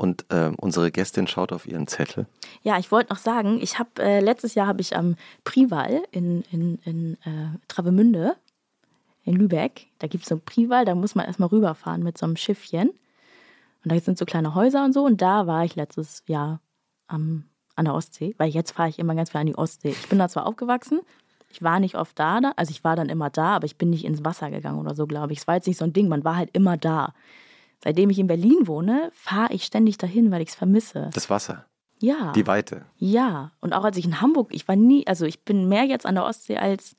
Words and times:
Und 0.02 0.26
äh, 0.30 0.52
unsere 0.58 0.90
Gästin 0.90 1.28
schaut 1.28 1.52
auf 1.52 1.68
ihren 1.68 1.86
Zettel. 1.86 2.26
Ja, 2.64 2.80
ich 2.80 2.92
wollte 2.92 3.14
noch 3.14 3.20
sagen, 3.20 3.60
ich 3.62 3.78
habe 3.78 4.02
äh, 4.02 4.20
letztes 4.20 4.56
Jahr 4.56 4.66
habe 4.66 4.82
ich 4.82 4.98
am 4.98 5.16
Prival 5.44 6.02
in, 6.10 6.42
in, 6.52 6.80
in 6.84 7.14
äh, 7.24 7.56
Travemünde 7.68 8.36
in 9.26 9.36
Lübeck, 9.36 9.90
da 10.00 10.08
gibt 10.08 10.24
es 10.24 10.30
so 10.30 10.36
ein 10.38 10.42
Prival, 10.42 10.86
da 10.86 10.96
muss 10.96 11.14
man 11.14 11.28
erstmal 11.28 11.50
rüberfahren 11.50 12.02
mit 12.02 12.18
so 12.18 12.26
einem 12.26 12.36
Schiffchen. 12.36 12.90
Und 12.90 13.92
da 13.92 14.00
sind 14.00 14.18
so 14.18 14.26
kleine 14.26 14.56
Häuser 14.56 14.84
und 14.84 14.94
so. 14.94 15.06
Und 15.06 15.22
da 15.22 15.46
war 15.46 15.66
ich 15.66 15.76
letztes 15.76 16.24
Jahr 16.26 16.62
am, 17.06 17.44
an 17.76 17.86
der 17.86 17.94
Ostsee, 17.94 18.34
weil 18.40 18.50
jetzt 18.50 18.72
fahre 18.72 18.90
ich 18.90 18.98
immer 18.98 19.14
ganz 19.14 19.30
viel 19.30 19.42
an 19.42 19.46
die 19.46 19.56
Ostsee. 19.56 19.90
Ich 19.90 20.10
bin 20.10 20.18
da 20.18 20.30
zwar 20.30 20.48
aufgewachsen, 20.48 21.02
ich 21.52 21.62
war 21.62 21.80
nicht 21.80 21.94
oft 21.94 22.18
da, 22.18 22.40
also 22.56 22.72
ich 22.72 22.84
war 22.84 22.96
dann 22.96 23.10
immer 23.10 23.30
da, 23.30 23.56
aber 23.58 23.66
ich 23.66 23.78
bin 23.78 23.92
nicht 23.92 24.06
ins 24.06 24.26
Wasser 24.26 24.50
gegangen 24.50 24.80
oder 24.80 24.96
so, 24.96 25.06
glaube 25.06 25.34
ich. 25.34 25.40
Es 25.40 25.48
war 25.48 25.56
jetzt 25.56 25.68
nicht 25.68 25.78
so 25.78 25.86
ein 25.86 25.94
Ding, 25.94 26.08
man 26.08 26.24
war 26.24 26.38
halt 26.38 26.50
immer 26.54 26.76
da. 26.76 27.14
Seitdem 27.84 28.10
ich 28.10 28.20
in 28.20 28.28
Berlin 28.28 28.68
wohne, 28.68 29.12
fahre 29.14 29.54
ich 29.54 29.64
ständig 29.64 29.98
dahin, 29.98 30.32
weil 30.32 30.42
ich 30.42 30.50
es 30.50 30.56
vermisse. 30.56 31.10
Das 31.14 31.30
Wasser. 31.30 31.66
Ja. 32.00 32.32
Die 32.34 32.48
Weite. 32.48 32.86
Ja. 32.98 33.52
Und 33.60 33.74
auch 33.74 33.84
als 33.84 33.98
ich 33.98 34.06
in 34.06 34.22
Hamburg, 34.22 34.50
ich 34.52 34.68
war 34.68 34.76
nie, 34.76 35.06
also 35.08 35.26
ich 35.26 35.44
bin 35.44 35.68
mehr 35.68 35.84
jetzt 35.84 36.06
an 36.06 36.16
der 36.16 36.26
Ostsee 36.26 36.58
als 36.58 36.96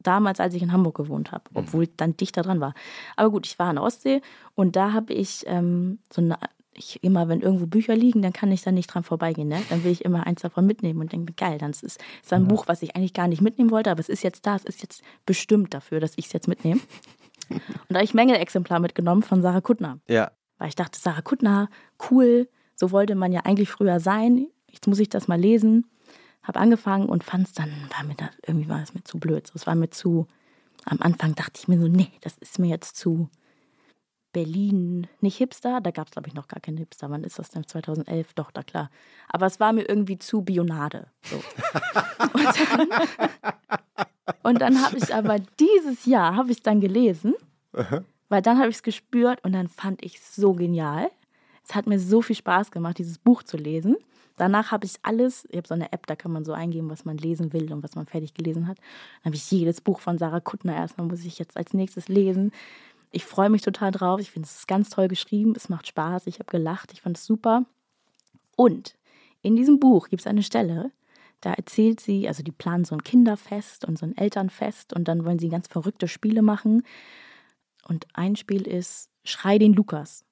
damals, 0.00 0.40
als 0.40 0.54
ich 0.54 0.62
in 0.62 0.72
Hamburg 0.72 0.96
gewohnt 0.96 1.32
habe, 1.32 1.44
mhm. 1.50 1.56
obwohl 1.56 1.82
ich 1.84 1.96
dann 1.96 2.16
dichter 2.16 2.42
dran 2.42 2.60
war. 2.60 2.74
Aber 3.16 3.30
gut, 3.30 3.46
ich 3.46 3.58
war 3.58 3.68
an 3.68 3.76
der 3.76 3.84
Ostsee 3.84 4.22
und 4.54 4.76
da 4.76 4.92
habe 4.92 5.12
ich 5.12 5.44
ähm, 5.46 5.98
so 6.12 6.22
eine, 6.22 6.38
ich 6.72 7.02
immer, 7.02 7.28
wenn 7.28 7.40
irgendwo 7.40 7.66
Bücher 7.66 7.96
liegen, 7.96 8.22
dann 8.22 8.32
kann 8.32 8.52
ich 8.52 8.62
da 8.62 8.70
nicht 8.70 8.86
dran 8.86 9.02
vorbeigehen. 9.02 9.48
Ne? 9.48 9.60
Dann 9.68 9.84
will 9.84 9.92
ich 9.92 10.04
immer 10.04 10.26
eins 10.26 10.42
davon 10.42 10.66
mitnehmen 10.66 11.00
und 11.00 11.12
denke, 11.12 11.32
geil, 11.32 11.58
dann 11.58 11.70
ist 11.70 11.82
es 11.82 11.98
ein 12.30 12.44
mhm. 12.44 12.48
Buch, 12.48 12.68
was 12.68 12.82
ich 12.82 12.94
eigentlich 12.96 13.14
gar 13.14 13.28
nicht 13.28 13.42
mitnehmen 13.42 13.70
wollte, 13.70 13.90
aber 13.90 14.00
es 14.00 14.08
ist 14.08 14.22
jetzt 14.22 14.46
da, 14.46 14.56
es 14.56 14.64
ist 14.64 14.82
jetzt 14.82 15.02
bestimmt 15.26 15.74
dafür, 15.74 16.00
dass 16.00 16.12
ich 16.16 16.26
es 16.26 16.32
jetzt 16.32 16.48
mitnehme. 16.48 16.80
Und 17.50 17.60
da 17.88 17.96
habe 17.96 18.04
ich 18.04 18.14
Menge-Exemplar 18.14 18.80
mitgenommen 18.80 19.22
von 19.22 19.42
Sarah 19.42 19.60
Kuttner. 19.60 20.00
Ja. 20.08 20.32
Weil 20.58 20.68
ich 20.68 20.76
dachte, 20.76 20.98
Sarah 20.98 21.22
Kuttner, 21.22 21.68
cool, 22.10 22.48
so 22.74 22.90
wollte 22.90 23.14
man 23.14 23.32
ja 23.32 23.40
eigentlich 23.44 23.70
früher 23.70 24.00
sein. 24.00 24.48
Jetzt 24.70 24.86
muss 24.86 24.98
ich 24.98 25.08
das 25.08 25.28
mal 25.28 25.40
lesen 25.40 25.86
habe 26.48 26.60
angefangen 26.60 27.08
und 27.08 27.24
fand 27.24 27.46
es 27.46 27.52
dann, 27.52 27.70
war 27.94 28.04
mir 28.04 28.14
da, 28.14 28.30
irgendwie 28.46 28.68
war 28.68 28.82
es 28.82 28.94
mir 28.94 29.04
zu 29.04 29.18
blöd. 29.18 29.52
Es 29.54 29.66
war 29.66 29.74
mir 29.74 29.90
zu, 29.90 30.26
am 30.86 31.00
Anfang 31.02 31.34
dachte 31.34 31.60
ich 31.60 31.68
mir 31.68 31.78
so, 31.78 31.88
nee, 31.88 32.10
das 32.22 32.38
ist 32.38 32.58
mir 32.58 32.68
jetzt 32.68 32.96
zu 32.96 33.28
Berlin, 34.32 35.06
nicht 35.20 35.36
Hipster, 35.36 35.80
da 35.80 35.90
gab 35.90 36.06
es 36.06 36.12
glaube 36.12 36.28
ich 36.28 36.34
noch 36.34 36.48
gar 36.48 36.60
keinen 36.60 36.78
Hipster, 36.78 37.10
wann 37.10 37.24
ist 37.24 37.38
das 37.38 37.50
denn, 37.50 37.66
2011, 37.66 38.32
doch, 38.34 38.50
da 38.50 38.62
klar. 38.62 38.90
Aber 39.28 39.46
es 39.46 39.60
war 39.60 39.72
mir 39.72 39.88
irgendwie 39.88 40.18
zu 40.18 40.42
Bionade. 40.42 41.08
So. 41.22 41.36
und 42.32 42.44
dann, 42.44 42.88
dann 44.42 44.82
habe 44.82 44.96
ich 44.98 45.14
aber 45.14 45.38
dieses 45.58 46.06
Jahr, 46.06 46.36
habe 46.36 46.50
ich 46.50 46.58
es 46.58 46.62
dann 46.62 46.80
gelesen, 46.80 47.34
weil 48.28 48.42
dann 48.42 48.58
habe 48.58 48.68
ich 48.68 48.76
es 48.76 48.82
gespürt 48.82 49.42
und 49.44 49.52
dann 49.52 49.68
fand 49.68 50.02
ich 50.04 50.16
es 50.16 50.36
so 50.36 50.54
genial. 50.54 51.10
Es 51.66 51.74
hat 51.74 51.86
mir 51.86 51.98
so 51.98 52.22
viel 52.22 52.36
Spaß 52.36 52.70
gemacht, 52.70 52.98
dieses 52.98 53.18
Buch 53.18 53.42
zu 53.42 53.56
lesen. 53.56 53.96
Danach 54.36 54.70
habe 54.70 54.86
ich 54.86 54.94
alles, 55.02 55.46
ich 55.50 55.56
habe 55.56 55.66
so 55.66 55.74
eine 55.74 55.92
App, 55.92 56.06
da 56.06 56.14
kann 56.16 56.32
man 56.32 56.44
so 56.44 56.52
eingeben, 56.52 56.88
was 56.90 57.04
man 57.04 57.18
lesen 57.18 57.52
will 57.52 57.72
und 57.72 57.82
was 57.82 57.96
man 57.96 58.06
fertig 58.06 58.34
gelesen 58.34 58.68
hat. 58.68 58.78
Dann 58.78 59.30
habe 59.30 59.36
ich 59.36 59.50
jedes 59.50 59.80
Buch 59.80 60.00
von 60.00 60.16
Sarah 60.16 60.40
Kuttner 60.40 60.76
erstmal, 60.76 61.06
muss 61.06 61.24
ich 61.24 61.38
jetzt 61.38 61.56
als 61.56 61.74
nächstes 61.74 62.08
lesen. 62.08 62.52
Ich 63.10 63.24
freue 63.24 63.50
mich 63.50 63.62
total 63.62 63.90
drauf. 63.90 64.20
Ich 64.20 64.30
finde, 64.30 64.46
es 64.46 64.58
ist 64.60 64.68
ganz 64.68 64.90
toll 64.90 65.08
geschrieben. 65.08 65.54
Es 65.56 65.68
macht 65.68 65.88
Spaß. 65.88 66.26
Ich 66.26 66.38
habe 66.38 66.50
gelacht. 66.50 66.92
Ich 66.92 67.02
fand 67.02 67.16
es 67.16 67.24
super. 67.24 67.64
Und 68.54 68.96
in 69.42 69.56
diesem 69.56 69.80
Buch 69.80 70.08
gibt 70.08 70.20
es 70.20 70.26
eine 70.26 70.42
Stelle, 70.42 70.92
da 71.40 71.52
erzählt 71.52 72.00
sie, 72.00 72.26
also 72.26 72.42
die 72.42 72.52
planen 72.52 72.84
so 72.84 72.94
ein 72.94 73.02
Kinderfest 73.02 73.84
und 73.84 73.98
so 73.98 74.06
ein 74.06 74.16
Elternfest 74.16 74.92
und 74.92 75.06
dann 75.08 75.24
wollen 75.24 75.38
sie 75.38 75.48
ganz 75.48 75.68
verrückte 75.68 76.08
Spiele 76.08 76.42
machen. 76.42 76.82
Und 77.86 78.06
ein 78.12 78.36
Spiel 78.36 78.66
ist 78.66 79.08
Schrei 79.24 79.58
den 79.58 79.72
Lukas. 79.72 80.24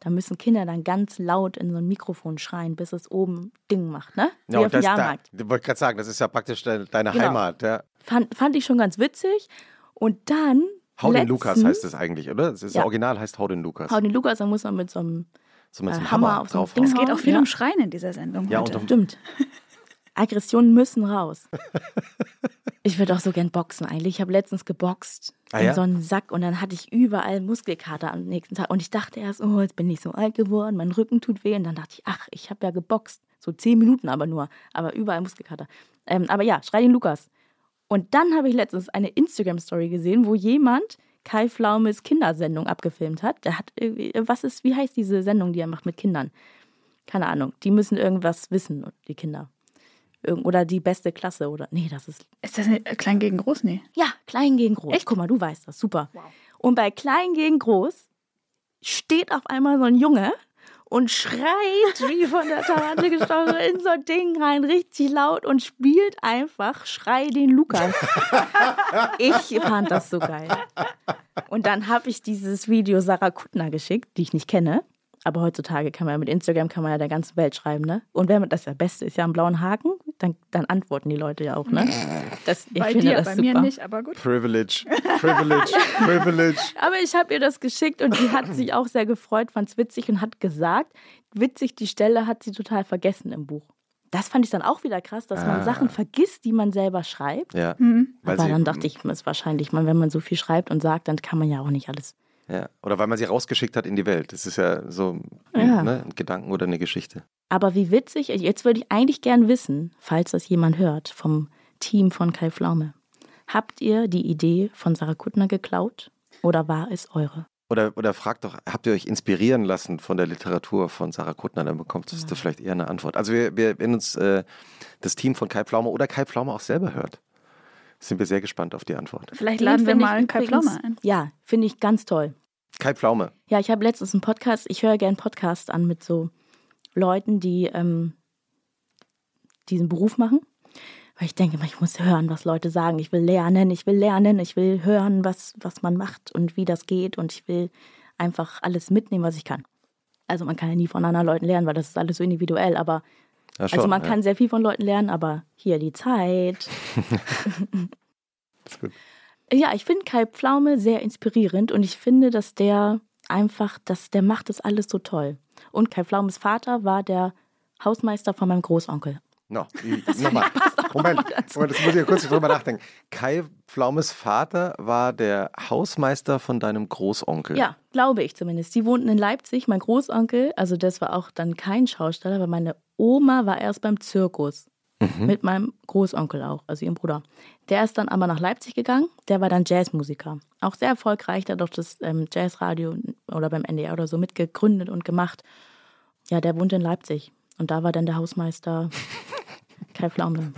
Da 0.00 0.10
müssen 0.10 0.38
Kinder 0.38 0.64
dann 0.64 0.84
ganz 0.84 1.18
laut 1.18 1.56
in 1.56 1.70
so 1.70 1.78
ein 1.78 1.88
Mikrofon 1.88 2.38
schreien, 2.38 2.76
bis 2.76 2.92
es 2.92 3.10
oben 3.10 3.52
Ding 3.70 3.88
macht, 3.88 4.16
ne? 4.16 4.30
Wie 4.46 4.54
ja, 4.54 4.60
auf 4.60 4.70
dem 4.70 4.82
Jahrmarkt. 4.82 5.28
Da, 5.32 5.42
ich 5.42 5.50
wollte 5.50 5.66
gerade 5.66 5.78
sagen, 5.78 5.98
das 5.98 6.06
ist 6.06 6.20
ja 6.20 6.28
praktisch 6.28 6.62
deine 6.62 6.84
genau. 6.88 7.12
Heimat. 7.12 7.62
Ja. 7.62 7.82
Fand, 8.00 8.32
fand 8.34 8.54
ich 8.54 8.64
schon 8.64 8.78
ganz 8.78 8.98
witzig. 8.98 9.48
Und 9.94 10.30
dann. 10.30 10.62
Hau 11.02 11.12
den 11.12 11.26
Lukas 11.26 11.64
heißt 11.64 11.84
es 11.84 11.94
eigentlich, 11.94 12.30
oder? 12.30 12.52
Das 12.52 12.72
ja. 12.72 12.82
Original 12.82 13.18
heißt 13.18 13.38
Hau 13.38 13.48
den 13.48 13.62
Lukas. 13.62 13.90
Hau 13.90 14.00
den 14.00 14.12
Lukas, 14.12 14.38
dann 14.38 14.48
muss 14.48 14.62
man 14.64 14.76
mit 14.76 14.90
so 14.90 15.00
einem, 15.00 15.26
so 15.72 15.84
mit 15.84 15.94
so 15.94 16.00
einem 16.00 16.06
äh, 16.06 16.10
Hammer, 16.10 16.28
Hammer 16.28 16.40
auf 16.42 16.48
drauf. 16.48 16.74
Es 16.76 16.94
geht 16.94 17.10
auch 17.10 17.18
viel 17.18 17.32
ja. 17.32 17.38
um 17.40 17.46
Schreien 17.46 17.80
in 17.80 17.90
dieser 17.90 18.12
Sendung. 18.12 18.48
Ja, 18.48 18.60
heute. 18.60 18.80
stimmt. 18.80 19.18
Aggressionen 20.18 20.74
müssen 20.74 21.04
raus. 21.04 21.48
Ich 22.88 22.98
würde 22.98 23.14
auch 23.14 23.20
so 23.20 23.32
gern 23.32 23.50
boxen 23.50 23.86
eigentlich. 23.86 24.14
Ich 24.14 24.20
habe 24.22 24.32
letztens 24.32 24.64
geboxt 24.64 25.34
ah, 25.52 25.58
in 25.58 25.66
ja? 25.66 25.74
so 25.74 25.82
einen 25.82 26.00
Sack 26.00 26.32
und 26.32 26.40
dann 26.40 26.60
hatte 26.62 26.74
ich 26.74 26.90
überall 26.90 27.42
Muskelkater 27.42 28.10
am 28.10 28.24
nächsten 28.24 28.54
Tag. 28.54 28.70
Und 28.70 28.80
ich 28.80 28.88
dachte 28.88 29.20
erst, 29.20 29.42
oh, 29.42 29.60
jetzt 29.60 29.76
bin 29.76 29.90
ich 29.90 30.00
so 30.00 30.12
alt 30.12 30.34
geworden, 30.34 30.76
mein 30.76 30.92
Rücken 30.92 31.20
tut 31.20 31.44
weh. 31.44 31.54
Und 31.54 31.64
dann 31.64 31.74
dachte 31.74 31.96
ich, 31.98 32.02
ach, 32.06 32.28
ich 32.30 32.48
habe 32.48 32.64
ja 32.64 32.70
geboxt. 32.70 33.22
So 33.40 33.52
zehn 33.52 33.78
Minuten 33.78 34.08
aber 34.08 34.26
nur, 34.26 34.48
aber 34.72 34.94
überall 34.94 35.20
Muskelkater. 35.20 35.66
Ähm, 36.06 36.24
aber 36.28 36.44
ja, 36.44 36.62
schrei 36.62 36.80
den 36.80 36.92
Lukas. 36.92 37.28
Und 37.88 38.14
dann 38.14 38.34
habe 38.34 38.48
ich 38.48 38.54
letztens 38.54 38.88
eine 38.88 39.08
Instagram-Story 39.08 39.90
gesehen, 39.90 40.24
wo 40.24 40.34
jemand 40.34 40.96
Kai 41.24 41.50
Flaumes 41.50 42.02
Kindersendung 42.04 42.66
abgefilmt 42.66 43.22
hat. 43.22 43.44
Der 43.44 43.58
hat 43.58 43.70
irgendwie, 43.76 44.12
was 44.18 44.44
ist, 44.44 44.64
wie 44.64 44.74
heißt 44.74 44.96
diese 44.96 45.22
Sendung, 45.22 45.52
die 45.52 45.60
er 45.60 45.66
macht 45.66 45.84
mit 45.84 45.98
Kindern? 45.98 46.30
Keine 47.06 47.26
Ahnung. 47.26 47.52
Die 47.64 47.70
müssen 47.70 47.98
irgendwas 47.98 48.50
wissen, 48.50 48.86
die 49.08 49.14
Kinder. 49.14 49.50
Oder 50.26 50.64
die 50.64 50.80
beste 50.80 51.12
Klasse 51.12 51.48
oder. 51.48 51.68
Nee, 51.70 51.88
das 51.90 52.08
ist. 52.08 52.26
Ist 52.42 52.58
das 52.58 52.66
eine, 52.66 52.80
klein 52.80 53.18
gegen 53.20 53.36
groß? 53.36 53.62
Nee. 53.64 53.82
Ja, 53.94 54.06
klein 54.26 54.56
gegen 54.56 54.74
groß. 54.74 54.94
Echt? 54.94 55.06
Guck 55.06 55.16
mal, 55.16 55.28
du 55.28 55.40
weißt 55.40 55.68
das. 55.68 55.78
Super. 55.78 56.10
Wow. 56.12 56.22
Und 56.58 56.74
bei 56.74 56.90
klein 56.90 57.34
gegen 57.34 57.58
groß 57.58 58.08
steht 58.82 59.32
auf 59.32 59.46
einmal 59.46 59.78
so 59.78 59.84
ein 59.84 59.94
Junge 59.94 60.32
und 60.84 61.10
schreit 61.10 61.44
wie 62.08 62.26
von 62.26 62.46
der 62.48 62.62
Tarantel 62.62 63.10
gestochen 63.10 63.56
in 63.56 63.80
so 63.80 63.90
ein 63.90 64.04
Ding 64.04 64.42
rein, 64.42 64.64
richtig 64.64 65.10
laut 65.10 65.46
und 65.46 65.62
spielt 65.62 66.16
einfach 66.22 66.86
Schrei 66.86 67.28
den 67.28 67.50
Lukas. 67.50 67.94
ich 69.18 69.60
fand 69.60 69.90
das 69.90 70.10
so 70.10 70.18
geil. 70.18 70.48
Und 71.48 71.66
dann 71.66 71.86
habe 71.88 72.08
ich 72.08 72.22
dieses 72.22 72.68
Video 72.68 73.00
Sarah 73.00 73.30
Kuttner 73.30 73.70
geschickt, 73.70 74.16
die 74.16 74.22
ich 74.22 74.32
nicht 74.32 74.48
kenne. 74.48 74.82
Aber 75.28 75.42
heutzutage 75.42 75.90
kann 75.90 76.06
man 76.06 76.14
ja 76.14 76.18
mit 76.18 76.30
Instagram 76.30 76.68
kann 76.68 76.82
man 76.82 76.90
ja 76.90 76.96
der 76.96 77.08
ganzen 77.08 77.36
Welt 77.36 77.54
schreiben, 77.54 77.84
ne? 77.84 78.00
Und 78.12 78.30
wenn 78.30 78.40
man 78.40 78.48
das 78.48 78.64
ja 78.64 78.72
Beste 78.72 79.04
ist 79.04 79.18
ja 79.18 79.24
einen 79.24 79.34
blauen 79.34 79.60
Haken, 79.60 79.92
dann, 80.16 80.36
dann 80.50 80.64
antworten 80.64 81.10
die 81.10 81.16
Leute 81.16 81.44
ja 81.44 81.58
auch, 81.58 81.68
ne? 81.68 81.86
Das, 82.46 82.66
ich 82.72 82.80
bei 82.80 82.92
finde 82.92 83.08
dir, 83.08 83.16
das 83.16 83.26
bei 83.26 83.34
super. 83.34 83.42
mir 83.42 83.60
nicht, 83.60 83.80
aber 83.80 84.02
gut. 84.02 84.14
Privilege, 84.14 84.86
Privilege, 85.20 85.70
Privilege. 85.98 86.58
Aber 86.80 86.96
ich 87.04 87.14
habe 87.14 87.34
ihr 87.34 87.40
das 87.40 87.60
geschickt 87.60 88.00
und 88.00 88.16
sie 88.16 88.30
hat 88.30 88.54
sich 88.54 88.72
auch 88.72 88.86
sehr 88.86 89.04
gefreut, 89.04 89.50
fand 89.50 89.68
es 89.68 89.76
witzig 89.76 90.08
und 90.08 90.22
hat 90.22 90.40
gesagt, 90.40 90.94
witzig, 91.34 91.74
die 91.74 91.86
Stelle 91.86 92.26
hat 92.26 92.42
sie 92.42 92.52
total 92.52 92.84
vergessen 92.84 93.30
im 93.30 93.44
Buch. 93.44 93.66
Das 94.10 94.28
fand 94.28 94.46
ich 94.46 94.50
dann 94.50 94.62
auch 94.62 94.82
wieder 94.82 95.02
krass, 95.02 95.26
dass 95.26 95.40
ah. 95.40 95.46
man 95.46 95.64
Sachen 95.64 95.90
vergisst, 95.90 96.46
die 96.46 96.52
man 96.52 96.72
selber 96.72 97.04
schreibt. 97.04 97.52
Ja. 97.52 97.74
Mhm. 97.76 98.14
Aber 98.24 98.48
dann 98.48 98.64
dachte 98.64 98.86
ich, 98.86 99.04
ist 99.04 99.26
wahrscheinlich, 99.26 99.74
wenn 99.74 99.98
man 99.98 100.08
so 100.08 100.20
viel 100.20 100.38
schreibt 100.38 100.70
und 100.70 100.80
sagt, 100.80 101.08
dann 101.08 101.16
kann 101.16 101.38
man 101.38 101.50
ja 101.50 101.60
auch 101.60 101.70
nicht 101.70 101.90
alles 101.90 102.16
ja. 102.48 102.68
Oder 102.82 102.98
weil 102.98 103.06
man 103.06 103.18
sie 103.18 103.24
rausgeschickt 103.24 103.76
hat 103.76 103.86
in 103.86 103.96
die 103.96 104.06
Welt. 104.06 104.32
Das 104.32 104.46
ist 104.46 104.56
ja 104.56 104.90
so 104.90 105.20
ja. 105.54 105.82
Ne, 105.82 106.04
ein 106.04 106.14
Gedanken 106.14 106.50
oder 106.50 106.66
eine 106.66 106.78
Geschichte. 106.78 107.22
Aber 107.48 107.74
wie 107.74 107.90
witzig, 107.90 108.28
jetzt 108.28 108.64
würde 108.64 108.80
ich 108.80 108.86
eigentlich 108.90 109.20
gern 109.20 109.48
wissen, 109.48 109.94
falls 109.98 110.32
das 110.32 110.48
jemand 110.48 110.78
hört, 110.78 111.08
vom 111.08 111.48
Team 111.80 112.10
von 112.10 112.32
Kai 112.32 112.50
Pflaume. 112.50 112.94
Habt 113.46 113.80
ihr 113.80 114.08
die 114.08 114.26
Idee 114.26 114.70
von 114.74 114.94
Sarah 114.94 115.14
Kuttner 115.14 115.48
geklaut 115.48 116.10
oder 116.42 116.68
war 116.68 116.88
es 116.90 117.10
eure? 117.14 117.46
Oder, 117.70 117.92
oder 117.96 118.14
fragt 118.14 118.44
doch, 118.44 118.56
habt 118.66 118.86
ihr 118.86 118.94
euch 118.94 119.04
inspirieren 119.04 119.62
lassen 119.62 119.98
von 119.98 120.16
der 120.16 120.26
Literatur 120.26 120.88
von 120.88 121.12
Sarah 121.12 121.34
Kuttner? 121.34 121.64
Dann 121.64 121.76
bekommt 121.76 122.12
es 122.12 122.22
ja. 122.28 122.34
vielleicht 122.34 122.60
eher 122.60 122.72
eine 122.72 122.88
Antwort. 122.88 123.16
Also 123.16 123.32
wir, 123.32 123.56
wir, 123.56 123.78
wenn 123.78 123.92
uns 123.92 124.16
äh, 124.16 124.44
das 125.00 125.16
Team 125.16 125.34
von 125.34 125.48
Kai 125.48 125.64
Pflaume 125.64 125.90
oder 125.90 126.06
Kai 126.06 126.24
Pflaume 126.24 126.52
auch 126.52 126.60
selber 126.60 126.94
hört, 126.94 127.20
sind 128.00 128.18
wir 128.18 128.26
sehr 128.26 128.40
gespannt 128.40 128.74
auf 128.74 128.84
die 128.84 128.94
Antwort. 128.94 129.30
Vielleicht 129.34 129.60
laden 129.60 129.86
wir 129.86 129.96
mal 129.96 130.26
Kai 130.26 130.46
Pflaume 130.46 130.78
ein. 130.82 130.96
Ja, 131.02 131.32
finde 131.42 131.66
ich 131.66 131.80
ganz 131.80 132.04
toll. 132.04 132.34
Kai 132.78 132.94
Pflaume. 132.94 133.32
Ja, 133.48 133.58
ich 133.58 133.70
habe 133.70 133.82
letztens 133.82 134.14
einen 134.14 134.20
Podcast, 134.20 134.66
ich 134.68 134.82
höre 134.82 134.98
gerne 134.98 135.16
Podcasts 135.16 135.68
an 135.70 135.86
mit 135.86 136.04
so 136.04 136.30
Leuten, 136.94 137.40
die 137.40 137.66
ähm, 137.66 138.14
diesen 139.68 139.88
Beruf 139.88 140.18
machen. 140.18 140.40
Weil 141.18 141.26
ich 141.26 141.34
denke, 141.34 141.58
ich 141.64 141.80
muss 141.80 141.98
hören, 141.98 142.30
was 142.30 142.44
Leute 142.44 142.70
sagen. 142.70 143.00
Ich 143.00 143.10
will 143.10 143.22
lernen, 143.22 143.70
ich 143.72 143.86
will 143.86 143.96
lernen, 143.96 144.38
ich 144.38 144.54
will 144.54 144.84
hören, 144.84 145.24
was, 145.24 145.54
was 145.58 145.82
man 145.82 145.96
macht 145.96 146.30
und 146.32 146.56
wie 146.56 146.64
das 146.64 146.86
geht. 146.86 147.18
Und 147.18 147.32
ich 147.32 147.48
will 147.48 147.70
einfach 148.18 148.62
alles 148.62 148.90
mitnehmen, 148.90 149.24
was 149.24 149.36
ich 149.36 149.44
kann. 149.44 149.64
Also 150.28 150.44
man 150.44 150.54
kann 150.54 150.68
ja 150.68 150.76
nie 150.76 150.86
von 150.86 151.04
anderen 151.04 151.26
Leuten 151.26 151.46
lernen, 151.46 151.66
weil 151.66 151.74
das 151.74 151.88
ist 151.88 151.98
alles 151.98 152.18
so 152.18 152.24
individuell. 152.24 152.76
Aber 152.76 153.02
ja, 153.58 153.68
schon, 153.68 153.78
also 153.78 153.88
man 153.88 154.02
ja. 154.02 154.08
kann 154.08 154.22
sehr 154.22 154.36
viel 154.36 154.48
von 154.48 154.62
Leuten 154.62 154.82
lernen, 154.82 155.10
aber 155.10 155.44
hier 155.54 155.78
die 155.78 155.92
Zeit. 155.92 156.68
ist 158.64 158.80
gut. 158.80 158.92
Ja, 159.52 159.72
ich 159.74 159.84
finde 159.84 160.04
Kai 160.04 160.26
Pflaume 160.26 160.78
sehr 160.78 161.00
inspirierend 161.00 161.72
und 161.72 161.82
ich 161.82 161.96
finde, 161.96 162.30
dass 162.30 162.54
der 162.54 163.00
einfach, 163.28 163.78
dass 163.84 164.10
der 164.10 164.22
macht 164.22 164.48
das 164.48 164.60
alles 164.60 164.86
so 164.88 164.98
toll. 164.98 165.38
Und 165.72 165.90
Kai 165.90 166.04
Pflaumes 166.04 166.38
Vater 166.38 166.84
war 166.84 167.02
der 167.02 167.32
Hausmeister 167.82 168.34
von 168.34 168.48
meinem 168.48 168.62
Großonkel. 168.62 169.20
No, 169.50 169.66
nochmal. 170.18 170.50
Moment, 170.92 171.20
Moment, 171.54 171.70
das 171.70 171.84
muss 171.86 171.94
ich 171.94 172.06
kurz 172.06 172.28
drüber 172.28 172.48
nachdenken. 172.48 172.82
Kai 173.10 173.44
Pflaumes 173.66 174.12
Vater 174.12 174.74
war 174.78 175.14
der 175.14 175.50
Hausmeister 175.70 176.38
von 176.38 176.60
deinem 176.60 176.88
Großonkel. 176.88 177.56
Ja, 177.56 177.76
glaube 177.90 178.22
ich 178.22 178.36
zumindest. 178.36 178.74
Die 178.74 178.84
wohnten 178.84 179.08
in 179.08 179.16
Leipzig. 179.16 179.66
Mein 179.66 179.78
Großonkel, 179.78 180.52
also 180.56 180.76
das 180.76 181.00
war 181.00 181.14
auch 181.14 181.30
dann 181.30 181.56
kein 181.56 181.86
Schausteller, 181.86 182.36
aber 182.36 182.46
meine 182.46 182.76
Oma 182.98 183.46
war 183.46 183.60
erst 183.60 183.80
beim 183.80 183.98
Zirkus. 184.00 184.66
Mhm. 185.00 185.26
Mit 185.26 185.42
meinem 185.44 185.72
Großonkel 185.86 186.42
auch, 186.42 186.64
also 186.66 186.84
ihrem 186.84 186.96
Bruder. 186.96 187.22
Der 187.68 187.84
ist 187.84 187.96
dann 187.98 188.08
aber 188.08 188.26
nach 188.26 188.40
Leipzig 188.40 188.74
gegangen. 188.74 189.08
Der 189.28 189.40
war 189.40 189.48
dann 189.48 189.62
Jazzmusiker. 189.64 190.40
Auch 190.60 190.74
sehr 190.74 190.88
erfolgreich. 190.88 191.44
Der 191.44 191.54
hat 191.54 191.60
doch 191.60 191.68
das 191.68 191.98
ähm, 192.00 192.26
Jazzradio 192.32 192.96
oder 193.30 193.48
beim 193.48 193.62
NDR 193.62 193.92
oder 193.92 194.08
so 194.08 194.18
mitgegründet 194.18 194.90
und 194.90 195.04
gemacht. 195.04 195.44
Ja, 196.30 196.40
der 196.40 196.58
wohnt 196.58 196.72
in 196.72 196.80
Leipzig. 196.80 197.32
Und 197.58 197.70
da 197.70 197.84
war 197.84 197.92
dann 197.92 198.06
der 198.06 198.16
Hausmeister 198.16 198.90
Kai 199.94 200.10
Pflaume. 200.10 200.52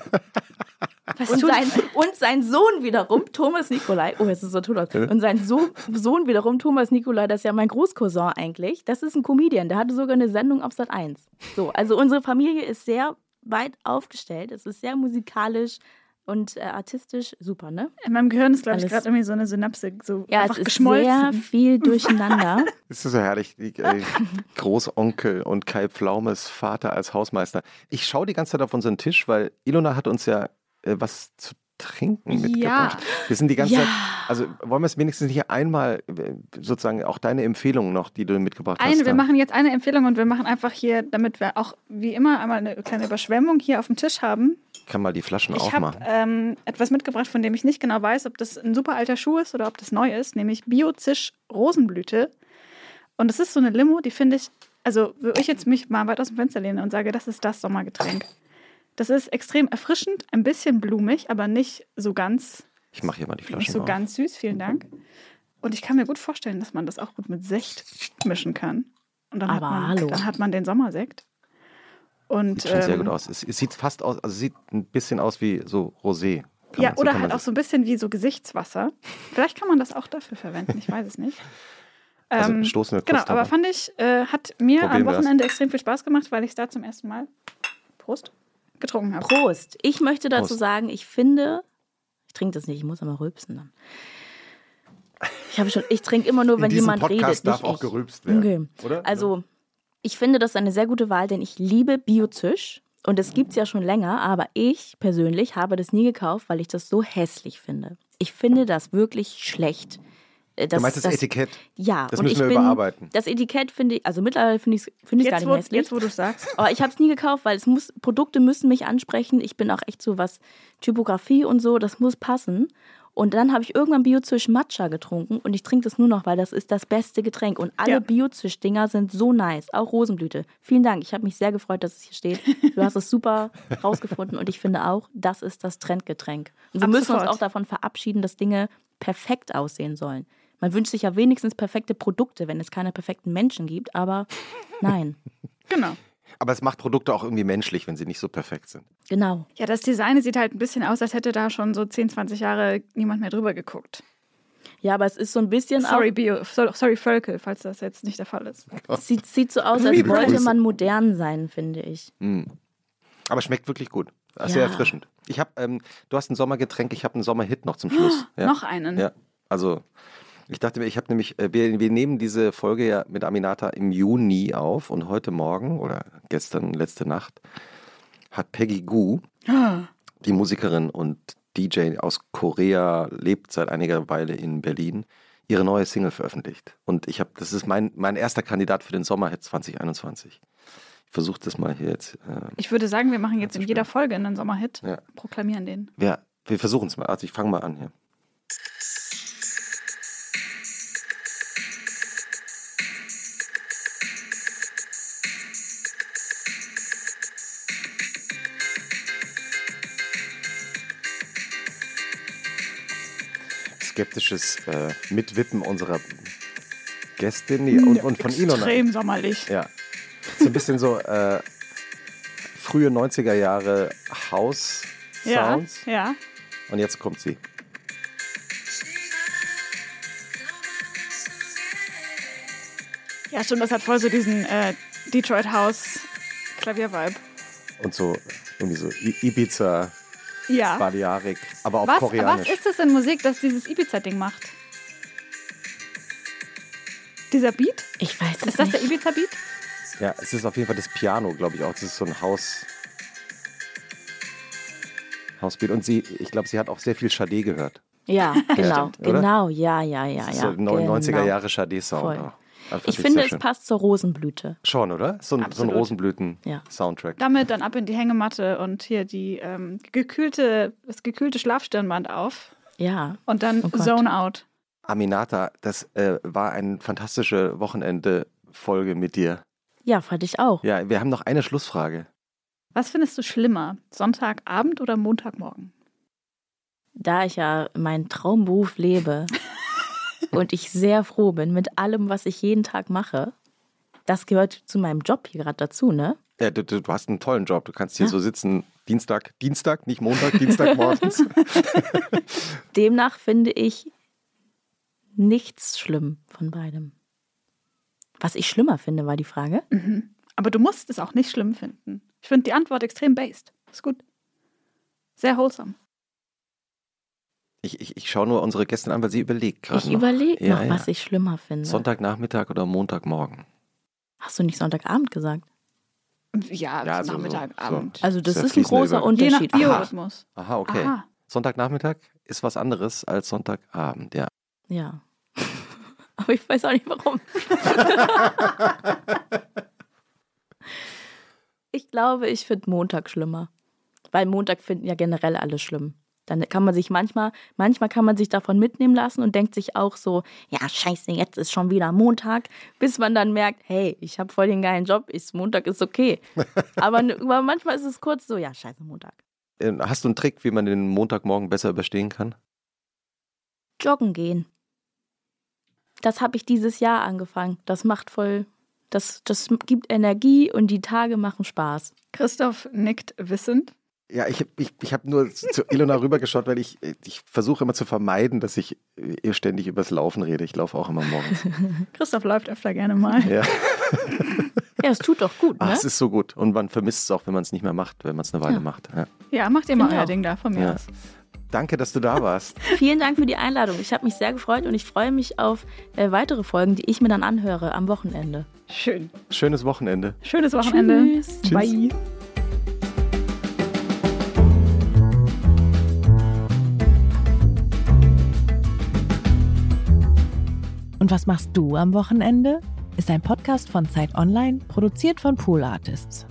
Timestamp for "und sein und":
1.19-2.15